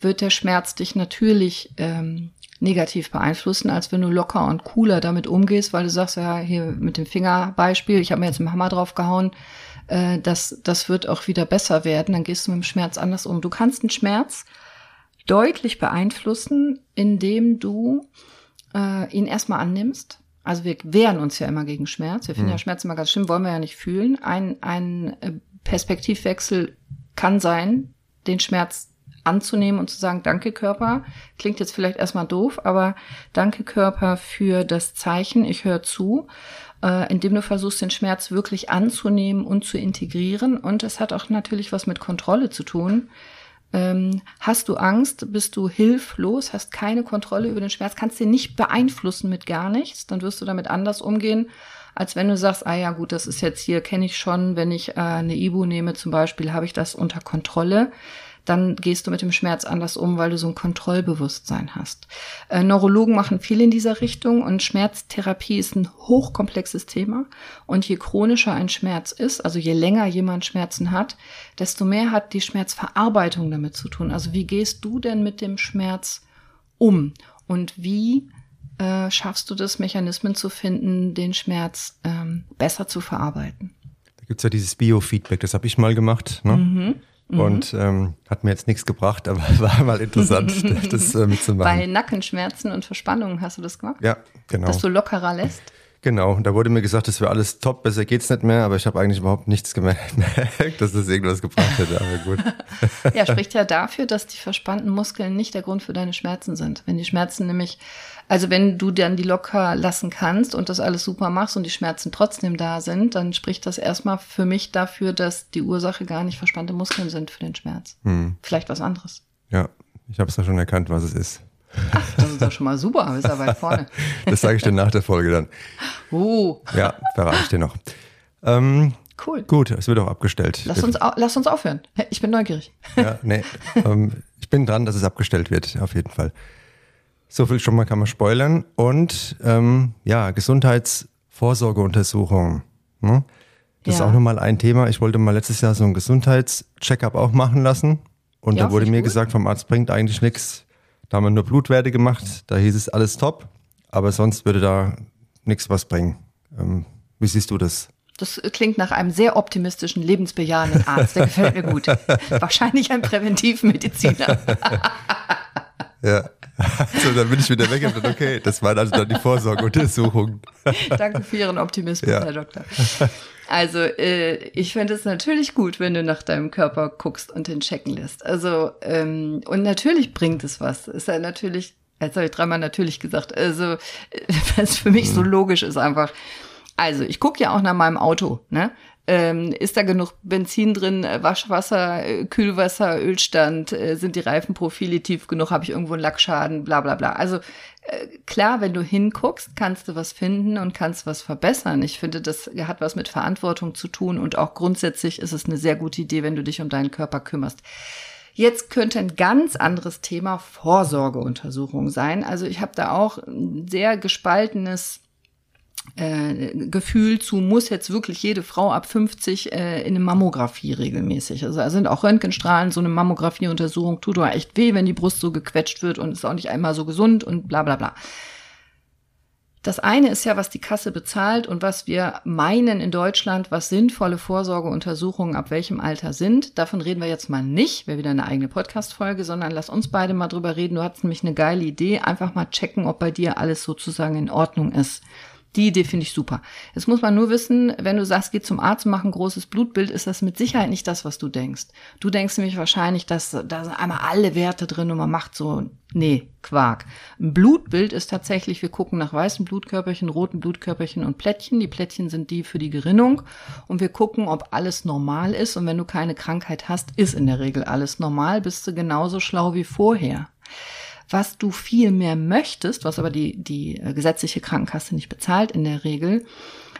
[0.00, 5.26] wird der Schmerz dich natürlich ähm, negativ beeinflussen, als wenn du locker und cooler damit
[5.26, 8.68] umgehst, weil du sagst, ja, hier mit dem Fingerbeispiel, ich habe mir jetzt einen Hammer
[8.68, 9.32] drauf gehauen,
[9.90, 12.12] äh, das, das wird auch wieder besser werden.
[12.12, 13.40] Dann gehst du mit dem Schmerz anders um.
[13.40, 14.44] Du kannst den Schmerz
[15.26, 18.06] deutlich beeinflussen, indem du
[18.74, 20.20] äh, ihn erstmal annimmst.
[20.42, 22.28] Also wir wehren uns ja immer gegen Schmerz.
[22.28, 22.54] Wir finden hm.
[22.54, 24.18] ja Schmerz immer ganz schlimm, wollen wir ja nicht fühlen.
[24.22, 25.32] Ein, ein äh,
[25.64, 26.76] Perspektivwechsel
[27.16, 27.94] kann sein,
[28.26, 28.88] den Schmerz
[29.22, 31.04] anzunehmen und zu sagen, danke Körper.
[31.38, 32.94] Klingt jetzt vielleicht erstmal doof, aber
[33.34, 36.26] danke Körper für das Zeichen, ich höre zu
[36.82, 40.56] äh, indem du versuchst, den Schmerz wirklich anzunehmen und zu integrieren.
[40.56, 43.08] Und es hat auch natürlich was mit Kontrolle zu tun.
[43.72, 48.30] Ähm, hast du Angst, bist du hilflos, hast keine Kontrolle über den Schmerz, kannst den
[48.30, 51.48] nicht beeinflussen mit gar nichts, dann wirst du damit anders umgehen,
[51.94, 54.72] als wenn du sagst, ah ja gut, das ist jetzt hier, kenne ich schon, wenn
[54.72, 57.92] ich äh, eine Ibu nehme zum Beispiel, habe ich das unter Kontrolle
[58.44, 62.08] dann gehst du mit dem Schmerz anders um, weil du so ein Kontrollbewusstsein hast.
[62.48, 67.26] Äh, Neurologen machen viel in dieser Richtung und Schmerztherapie ist ein hochkomplexes Thema.
[67.66, 71.16] Und je chronischer ein Schmerz ist, also je länger jemand Schmerzen hat,
[71.58, 74.10] desto mehr hat die Schmerzverarbeitung damit zu tun.
[74.10, 76.22] Also wie gehst du denn mit dem Schmerz
[76.78, 77.14] um?
[77.46, 78.28] Und wie
[78.78, 83.74] äh, schaffst du das, Mechanismen zu finden, den Schmerz ähm, besser zu verarbeiten?
[84.16, 86.40] Da gibt es ja dieses Biofeedback, das habe ich mal gemacht.
[86.44, 86.56] Ne?
[86.56, 86.94] Mhm.
[87.30, 87.40] Mhm.
[87.40, 90.52] Und ähm, hat mir jetzt nichts gebracht, aber war mal interessant,
[90.92, 91.78] das äh, mitzumachen.
[91.78, 93.96] Bei Nackenschmerzen und Verspannungen hast du das gemacht?
[94.02, 94.16] Ja,
[94.48, 94.66] genau.
[94.66, 95.62] Dass du lockerer lässt?
[96.02, 98.86] Genau, da wurde mir gesagt, das wäre alles top, besser geht's nicht mehr, aber ich
[98.86, 100.00] habe eigentlich überhaupt nichts gemerkt,
[100.78, 102.38] dass das irgendwas gebracht hätte, aber gut.
[103.14, 106.84] ja, spricht ja dafür, dass die verspannten Muskeln nicht der Grund für deine Schmerzen sind.
[106.86, 107.78] Wenn die Schmerzen nämlich,
[108.30, 111.70] also wenn du dann die locker lassen kannst und das alles super machst und die
[111.70, 116.22] Schmerzen trotzdem da sind, dann spricht das erstmal für mich dafür, dass die Ursache gar
[116.22, 117.96] nicht verspannte Muskeln sind für den Schmerz.
[118.04, 118.36] Hm.
[118.40, 119.22] Vielleicht was anderes.
[119.48, 119.68] Ja,
[120.08, 121.40] ich habe es ja schon erkannt, was es ist.
[121.90, 123.86] Ach, das ist doch schon mal super, bist ja weit vorne.
[124.26, 125.48] das sage ich dir nach der Folge dann.
[126.12, 126.58] Uh.
[126.72, 127.74] Ja, verrate ich dir noch.
[128.44, 128.94] Ähm,
[129.26, 129.42] cool.
[129.42, 130.62] Gut, es wird auch abgestellt.
[130.66, 131.80] Lass uns, lass uns aufhören.
[132.10, 132.72] Ich bin neugierig.
[132.94, 133.42] Ja, nee.
[133.84, 136.32] ähm, ich bin dran, dass es abgestellt wird, auf jeden Fall.
[137.30, 138.66] So viel schon mal kann man spoilern.
[138.76, 142.60] Und ähm, ja, Gesundheitsvorsorgeuntersuchung.
[143.00, 143.24] Ne?
[143.84, 144.04] Das ja.
[144.04, 144.86] ist auch nochmal ein Thema.
[144.88, 148.00] Ich wollte mal letztes Jahr so ein Gesundheitscheckup auch machen lassen.
[148.40, 149.04] Und ja, da wurde mir gut.
[149.04, 150.66] gesagt vom Arzt, bringt eigentlich nichts
[151.10, 153.48] da haben wir nur Blutwerte gemacht, da hieß es alles top,
[153.90, 154.96] aber sonst würde da
[155.44, 156.16] nichts was bringen.
[156.56, 156.86] Ähm,
[157.18, 157.88] wie siehst du das?
[158.16, 161.16] Das klingt nach einem sehr optimistischen, lebensbejahenden Arzt.
[161.16, 161.88] Der gefällt mir gut.
[162.28, 164.38] Wahrscheinlich ein Präventivmediziner.
[166.02, 166.30] ja.
[166.56, 170.40] Also dann bin ich wieder weg und dann, okay, das waren also dann die Vorsorgeuntersuchungen.
[170.96, 172.22] Danke für Ihren Optimismus, ja.
[172.22, 172.64] Herr Doktor.
[173.50, 177.58] Also äh, ich finde es natürlich gut, wenn du nach deinem Körper guckst und den
[177.58, 178.24] checken lässt.
[178.24, 180.86] Also ähm, und natürlich bringt es was.
[180.86, 183.36] Ist ja natürlich, jetzt habe ich dreimal natürlich gesagt.
[183.36, 183.76] Also
[184.56, 185.30] was für mich so mhm.
[185.30, 186.12] logisch ist einfach.
[186.76, 188.38] Also ich gucke ja auch nach meinem Auto.
[188.50, 188.70] Ne?
[189.12, 195.00] Ähm, ist da genug Benzin drin, äh, Waschwasser, äh, Kühlwasser, Ölstand, äh, sind die Reifenprofile
[195.00, 197.14] tief genug, habe ich irgendwo einen Lackschaden, bla bla bla.
[197.14, 197.38] Also
[197.82, 201.82] äh, klar, wenn du hinguckst, kannst du was finden und kannst was verbessern.
[201.82, 205.56] Ich finde, das hat was mit Verantwortung zu tun und auch grundsätzlich ist es eine
[205.56, 207.64] sehr gute Idee, wenn du dich um deinen Körper kümmerst.
[208.32, 212.22] Jetzt könnte ein ganz anderes Thema Vorsorgeuntersuchung sein.
[212.22, 215.00] Also ich habe da auch ein sehr gespaltenes
[215.96, 221.44] äh, Gefühl zu, muss jetzt wirklich jede Frau ab 50 äh, in eine Mammographie regelmäßig.
[221.44, 225.20] Also da sind auch Röntgenstrahlen, so eine Mammografieuntersuchung tut doch echt weh, wenn die Brust
[225.20, 227.94] so gequetscht wird und ist auch nicht einmal so gesund und bla bla bla.
[229.62, 233.68] Das eine ist ja, was die Kasse bezahlt und was wir meinen in Deutschland, was
[233.68, 236.56] sinnvolle Vorsorgeuntersuchungen ab welchem Alter sind.
[236.58, 240.14] Davon reden wir jetzt mal nicht, wäre wieder eine eigene Podcast-Folge, sondern lass uns beide
[240.14, 240.76] mal drüber reden.
[240.76, 241.98] Du hattest nämlich eine geile Idee.
[241.98, 245.02] Einfach mal checken, ob bei dir alles sozusagen in Ordnung ist.
[245.56, 246.42] Die Idee finde ich super.
[246.74, 249.90] Jetzt muss man nur wissen, wenn du sagst, geh zum Arzt, mach ein großes Blutbild,
[249.90, 251.66] ist das mit Sicherheit nicht das, was du denkst.
[251.98, 255.68] Du denkst nämlich wahrscheinlich, dass da sind einmal alle Werte drin und man macht so,
[255.92, 256.84] nee, Quark.
[257.18, 261.58] Ein Blutbild ist tatsächlich, wir gucken nach weißen Blutkörperchen, roten Blutkörperchen und Plättchen.
[261.58, 263.22] Die Plättchen sind die für die Gerinnung
[263.66, 265.56] und wir gucken, ob alles normal ist.
[265.56, 269.18] Und wenn du keine Krankheit hast, ist in der Regel alles normal, bist du genauso
[269.18, 270.28] schlau wie vorher.
[271.10, 275.64] Was du viel mehr möchtest, was aber die, die äh, gesetzliche Krankenkasse nicht bezahlt in
[275.64, 276.24] der Regel,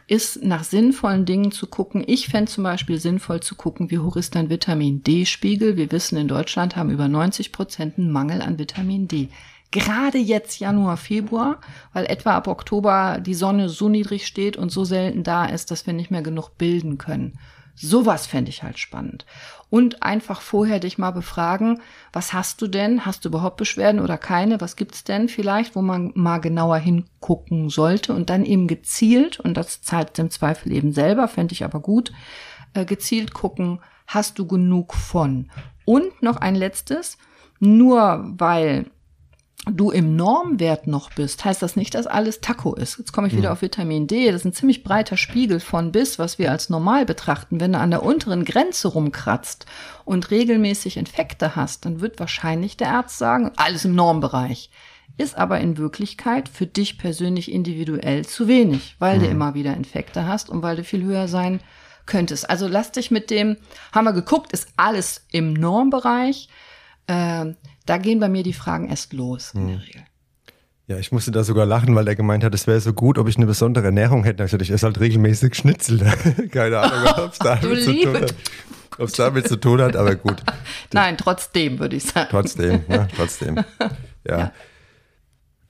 [0.06, 2.04] ist nach sinnvollen Dingen zu gucken.
[2.06, 5.76] Ich fände zum Beispiel sinnvoll zu gucken, wie hoch ist dein Vitamin D-Spiegel.
[5.76, 9.28] Wir wissen, in Deutschland haben über 90 Prozent einen Mangel an Vitamin D.
[9.72, 11.60] Gerade jetzt Januar, Februar,
[11.92, 15.86] weil etwa ab Oktober die Sonne so niedrig steht und so selten da ist, dass
[15.86, 17.38] wir nicht mehr genug bilden können.
[17.76, 19.24] Sowas fände ich halt spannend.
[19.70, 21.80] Und einfach vorher dich mal befragen,
[22.12, 23.06] was hast du denn?
[23.06, 24.60] Hast du überhaupt Beschwerden oder keine?
[24.60, 29.56] Was gibt's denn vielleicht, wo man mal genauer hingucken sollte und dann eben gezielt, und
[29.56, 32.12] das zahlt im Zweifel eben selber, fände ich aber gut,
[32.74, 35.48] äh, gezielt gucken, hast du genug von?
[35.84, 37.16] Und noch ein letztes,
[37.60, 38.90] nur weil
[39.66, 42.98] du im Normwert noch bist, heißt das nicht, dass alles Taco ist.
[42.98, 43.52] Jetzt komme ich wieder mhm.
[43.52, 44.26] auf Vitamin D.
[44.26, 47.60] Das ist ein ziemlich breiter Spiegel von bis, was wir als normal betrachten.
[47.60, 49.66] Wenn du an der unteren Grenze rumkratzt
[50.04, 54.70] und regelmäßig Infekte hast, dann wird wahrscheinlich der Arzt sagen, alles im Normbereich.
[55.18, 59.22] Ist aber in Wirklichkeit für dich persönlich individuell zu wenig, weil mhm.
[59.22, 61.60] du immer wieder Infekte hast und weil du viel höher sein
[62.06, 62.48] könntest.
[62.48, 63.58] Also lass dich mit dem,
[63.92, 66.48] haben wir geguckt, ist alles im Normbereich.
[67.06, 67.56] Ähm,
[67.86, 69.82] da gehen bei mir die Fragen erst los in der hm.
[69.82, 70.02] Regel.
[70.90, 73.28] Ja, ich musste da sogar lachen, weil er gemeint hat, es wäre so gut, ob
[73.28, 74.42] ich eine besondere Ernährung hätte.
[74.42, 76.00] Ich, ich esse halt regelmäßig Schnitzel.
[76.50, 78.34] Keine Ahnung, ob es damit, zu tun hat.
[78.98, 80.42] Ob's damit zu tun hat, aber gut.
[80.92, 82.26] Nein, trotzdem würde ich sagen.
[82.30, 83.56] Trotzdem, ja, trotzdem.
[84.26, 84.38] Ja.
[84.38, 84.52] ja.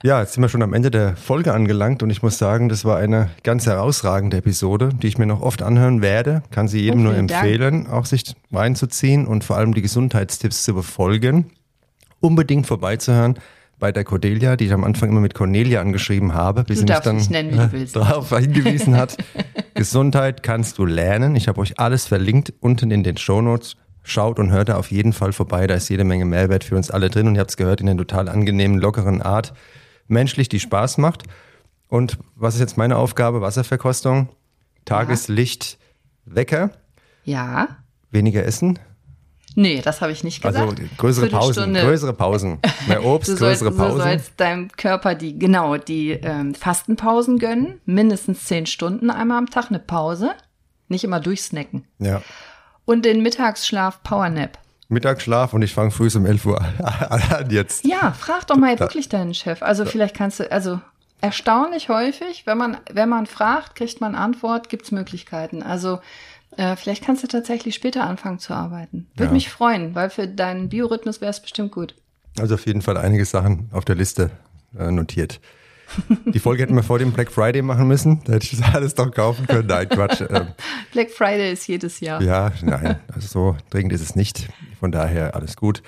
[0.02, 2.86] Ja, jetzt sind wir schon am Ende der Folge angelangt und ich muss sagen, das
[2.86, 6.42] war eine ganz herausragende Episode, die ich mir noch oft anhören werde.
[6.50, 7.92] Kann sie jedem oh, nur empfehlen, Dank.
[7.92, 11.50] auch sich reinzuziehen und vor allem die Gesundheitstipps zu befolgen.
[12.20, 13.38] Unbedingt vorbeizuhören
[13.78, 16.92] bei der Cordelia, die ich am Anfang immer mit Cornelia angeschrieben habe, bis du sie
[16.92, 19.16] mich dann nennen, darauf hingewiesen hat.
[19.74, 21.34] Gesundheit kannst du lernen.
[21.34, 23.76] Ich habe euch alles verlinkt unten in den Shownotes.
[24.02, 25.66] Schaut und hört da auf jeden Fall vorbei.
[25.66, 27.88] Da ist jede Menge Mehrwert für uns alle drin und ihr habt es gehört in
[27.88, 29.52] einer total angenehmen, lockeren Art
[30.08, 31.24] menschlich, die Spaß macht.
[31.88, 33.40] Und was ist jetzt meine Aufgabe?
[33.40, 34.28] Wasserverkostung,
[34.84, 35.78] Tageslicht,
[36.24, 36.70] Wecker.
[37.24, 37.68] Ja.
[38.10, 38.78] Weniger essen.
[39.60, 40.56] Nee, das habe ich nicht gesagt.
[40.56, 42.60] Also größere Pausen, größere Pausen.
[42.88, 43.98] Mehr Obst, sollst, größere Pausen.
[43.98, 47.78] Du sollst deinem Körper die, genau, die ähm, Fastenpausen gönnen.
[47.84, 50.30] Mindestens zehn Stunden einmal am Tag eine Pause.
[50.88, 51.84] Nicht immer durchsnacken.
[51.98, 52.22] Ja.
[52.86, 54.58] Und den Mittagsschlaf Powernap.
[54.88, 56.58] Mittagsschlaf und ich fange früh um 11 Uhr
[57.10, 57.84] an jetzt.
[57.84, 59.62] Ja, frag doch mal wirklich deinen Chef.
[59.62, 60.80] Also vielleicht kannst du, also
[61.20, 65.62] erstaunlich häufig, wenn man, wenn man fragt, kriegt man Antwort, gibt's Möglichkeiten.
[65.62, 66.00] Also
[66.60, 69.06] äh, vielleicht kannst du tatsächlich später anfangen zu arbeiten.
[69.14, 69.32] Würde ja.
[69.32, 71.94] mich freuen, weil für deinen Biorhythmus wäre es bestimmt gut.
[72.38, 74.30] Also auf jeden Fall einige Sachen auf der Liste
[74.78, 75.40] äh, notiert.
[76.26, 78.20] Die Folge hätten wir vor dem Black Friday machen müssen.
[78.24, 79.68] Da hätte ich das alles doch kaufen können.
[79.68, 80.20] Nein, Quatsch.
[80.20, 80.48] Ähm,
[80.92, 82.20] Black Friday ist jedes Jahr.
[82.22, 84.50] Ja, nein, also so dringend ist es nicht.
[84.78, 85.82] Von daher alles gut.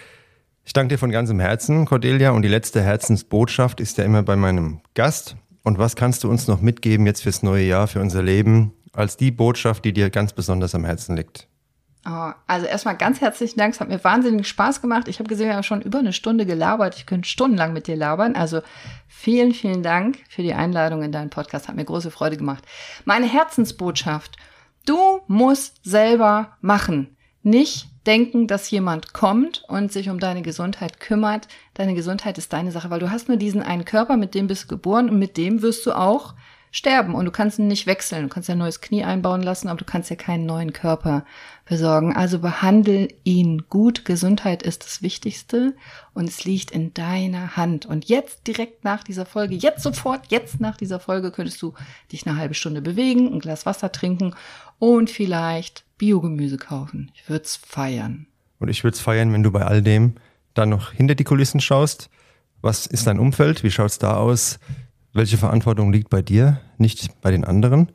[0.65, 2.31] Ich danke dir von ganzem Herzen, Cordelia.
[2.31, 5.37] Und die letzte Herzensbotschaft ist ja immer bei meinem Gast.
[5.63, 9.17] Und was kannst du uns noch mitgeben jetzt fürs neue Jahr, für unser Leben, als
[9.17, 11.49] die Botschaft, die dir ganz besonders am Herzen liegt?
[12.05, 13.75] Oh, also erstmal ganz herzlichen Dank.
[13.75, 15.07] Es hat mir wahnsinnig Spaß gemacht.
[15.07, 16.97] Ich habe gesehen, wir haben schon über eine Stunde gelabert.
[16.97, 18.35] Ich könnte stundenlang mit dir labern.
[18.35, 18.61] Also
[19.07, 21.69] vielen, vielen Dank für die Einladung in deinen Podcast.
[21.69, 22.65] Hat mir große Freude gemacht.
[23.05, 24.37] Meine Herzensbotschaft.
[24.85, 27.17] Du musst selber machen.
[27.45, 31.47] Nicht denken, dass jemand kommt und sich um deine Gesundheit kümmert.
[31.75, 34.65] Deine Gesundheit ist deine Sache, weil du hast nur diesen einen Körper, mit dem bist
[34.65, 36.35] du geboren und mit dem wirst du auch
[36.73, 38.23] sterben und du kannst ihn nicht wechseln.
[38.23, 41.25] Du kannst ja ein neues Knie einbauen lassen, aber du kannst ja keinen neuen Körper
[41.67, 42.17] besorgen.
[42.17, 44.07] Also behandle ihn gut.
[44.07, 45.75] Gesundheit ist das Wichtigste
[46.15, 47.85] und es liegt in deiner Hand.
[47.85, 51.75] Und jetzt direkt nach dieser Folge, jetzt sofort, jetzt nach dieser Folge könntest du
[52.11, 54.35] dich eine halbe Stunde bewegen, ein Glas Wasser trinken
[54.79, 57.13] und vielleicht Biogemüse kaufen.
[57.15, 58.27] Ich würde es feiern.
[58.59, 60.15] Und ich würde es feiern, wenn du bei all dem
[60.55, 62.09] dann noch hinter die Kulissen schaust.
[62.63, 63.63] Was ist dein Umfeld?
[63.63, 64.59] Wie schaut es da aus?
[65.13, 67.93] Welche Verantwortung liegt bei dir, nicht bei den anderen.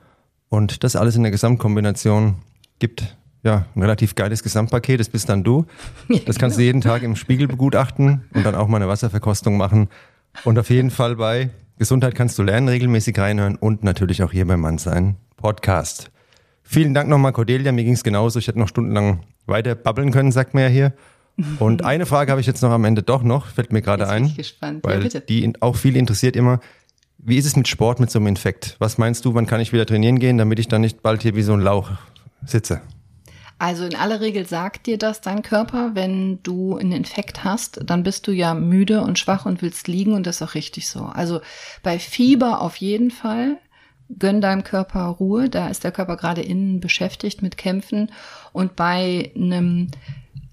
[0.49, 2.35] Und das alles in der Gesamtkombination
[2.80, 4.99] gibt ja ein relativ geiles Gesamtpaket.
[4.99, 5.65] Das bist dann du.
[6.26, 9.89] Das kannst du jeden Tag im Spiegel begutachten und dann auch mal eine Wasserverkostung machen.
[10.44, 14.45] Und auf jeden Fall bei Gesundheit kannst du lernen, regelmäßig reinhören und natürlich auch hier
[14.45, 16.11] beim Mann sein Podcast.
[16.64, 17.72] Vielen Dank nochmal, Cordelia.
[17.72, 18.39] Mir ging es genauso.
[18.39, 20.94] Ich hätte noch stundenlang weiter babbeln können, sagt mir ja hier.
[21.60, 24.23] Und eine Frage habe ich jetzt noch am Ende doch noch, fällt mir gerade ein.
[24.23, 24.84] Bin ich gespannt.
[24.84, 26.60] Weil ja, die auch viel interessiert immer.
[27.28, 28.78] Wie ist es mit Sport, mit so einem Infekt?
[28.80, 31.36] Was meinst du, wann kann ich wieder trainieren gehen, damit ich dann nicht bald hier
[31.36, 31.91] wie so ein Lauch
[32.45, 32.80] sitze?
[33.60, 38.04] Also in aller Regel sagt dir das dein Körper, wenn du einen Infekt hast, dann
[38.04, 41.02] bist du ja müde und schwach und willst liegen und das ist auch richtig so.
[41.02, 41.41] Also
[41.84, 43.58] bei Fieber auf jeden Fall.
[44.18, 48.10] Gönn deinem Körper Ruhe, da ist der Körper gerade innen beschäftigt mit Kämpfen.
[48.54, 49.91] Und bei einem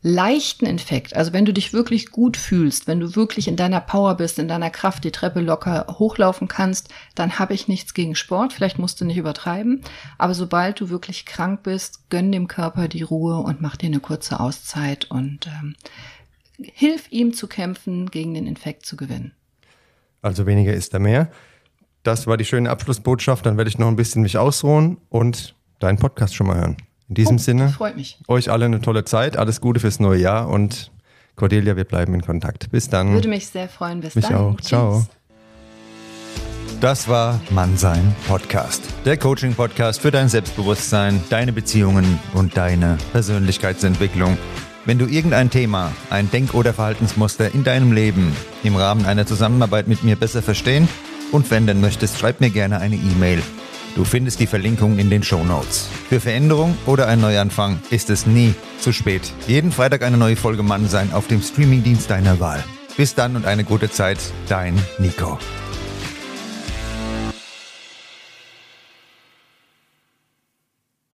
[0.06, 4.18] leichten Infekt, also wenn du dich wirklich gut fühlst, wenn du wirklich in deiner Power
[4.18, 8.52] bist, in deiner Kraft die Treppe locker hochlaufen kannst, dann habe ich nichts gegen Sport.
[8.52, 9.80] Vielleicht musst du nicht übertreiben,
[10.18, 14.00] aber sobald du wirklich krank bist, gönn dem Körper die Ruhe und mach dir eine
[14.00, 15.74] kurze Auszeit und ähm,
[16.58, 19.32] hilf ihm zu kämpfen, gegen den Infekt zu gewinnen.
[20.20, 21.30] Also weniger ist da mehr.
[22.02, 23.46] Das war die schöne Abschlussbotschaft.
[23.46, 26.76] Dann werde ich noch ein bisschen mich ausruhen und deinen Podcast schon mal hören.
[27.14, 28.18] In diesem oh, Sinne, freut mich.
[28.26, 30.90] euch alle eine tolle Zeit, alles Gute fürs neue Jahr und
[31.36, 32.72] Cordelia, wir bleiben in Kontakt.
[32.72, 33.12] Bis dann.
[33.12, 34.00] Würde mich sehr freuen.
[34.00, 34.34] Bis mich dann.
[34.34, 34.56] auch.
[34.56, 34.66] Tschüss.
[34.66, 35.06] Ciao.
[36.80, 38.82] Das war Mannsein Podcast.
[39.04, 44.36] Der Coaching-Podcast für dein Selbstbewusstsein, deine Beziehungen und deine Persönlichkeitsentwicklung.
[44.84, 48.34] Wenn du irgendein Thema, ein Denk- oder Verhaltensmuster in deinem Leben
[48.64, 50.88] im Rahmen einer Zusammenarbeit mit mir besser verstehen
[51.30, 53.40] und wenden möchtest, schreib mir gerne eine E-Mail
[53.94, 55.88] Du findest die Verlinkung in den Show Notes.
[56.08, 59.22] Für Veränderung oder ein Neuanfang ist es nie zu spät.
[59.46, 62.64] Jeden Freitag eine neue Folge Mann sein auf dem Streamingdienst deiner Wahl.
[62.96, 64.18] Bis dann und eine gute Zeit,
[64.48, 65.38] dein Nico.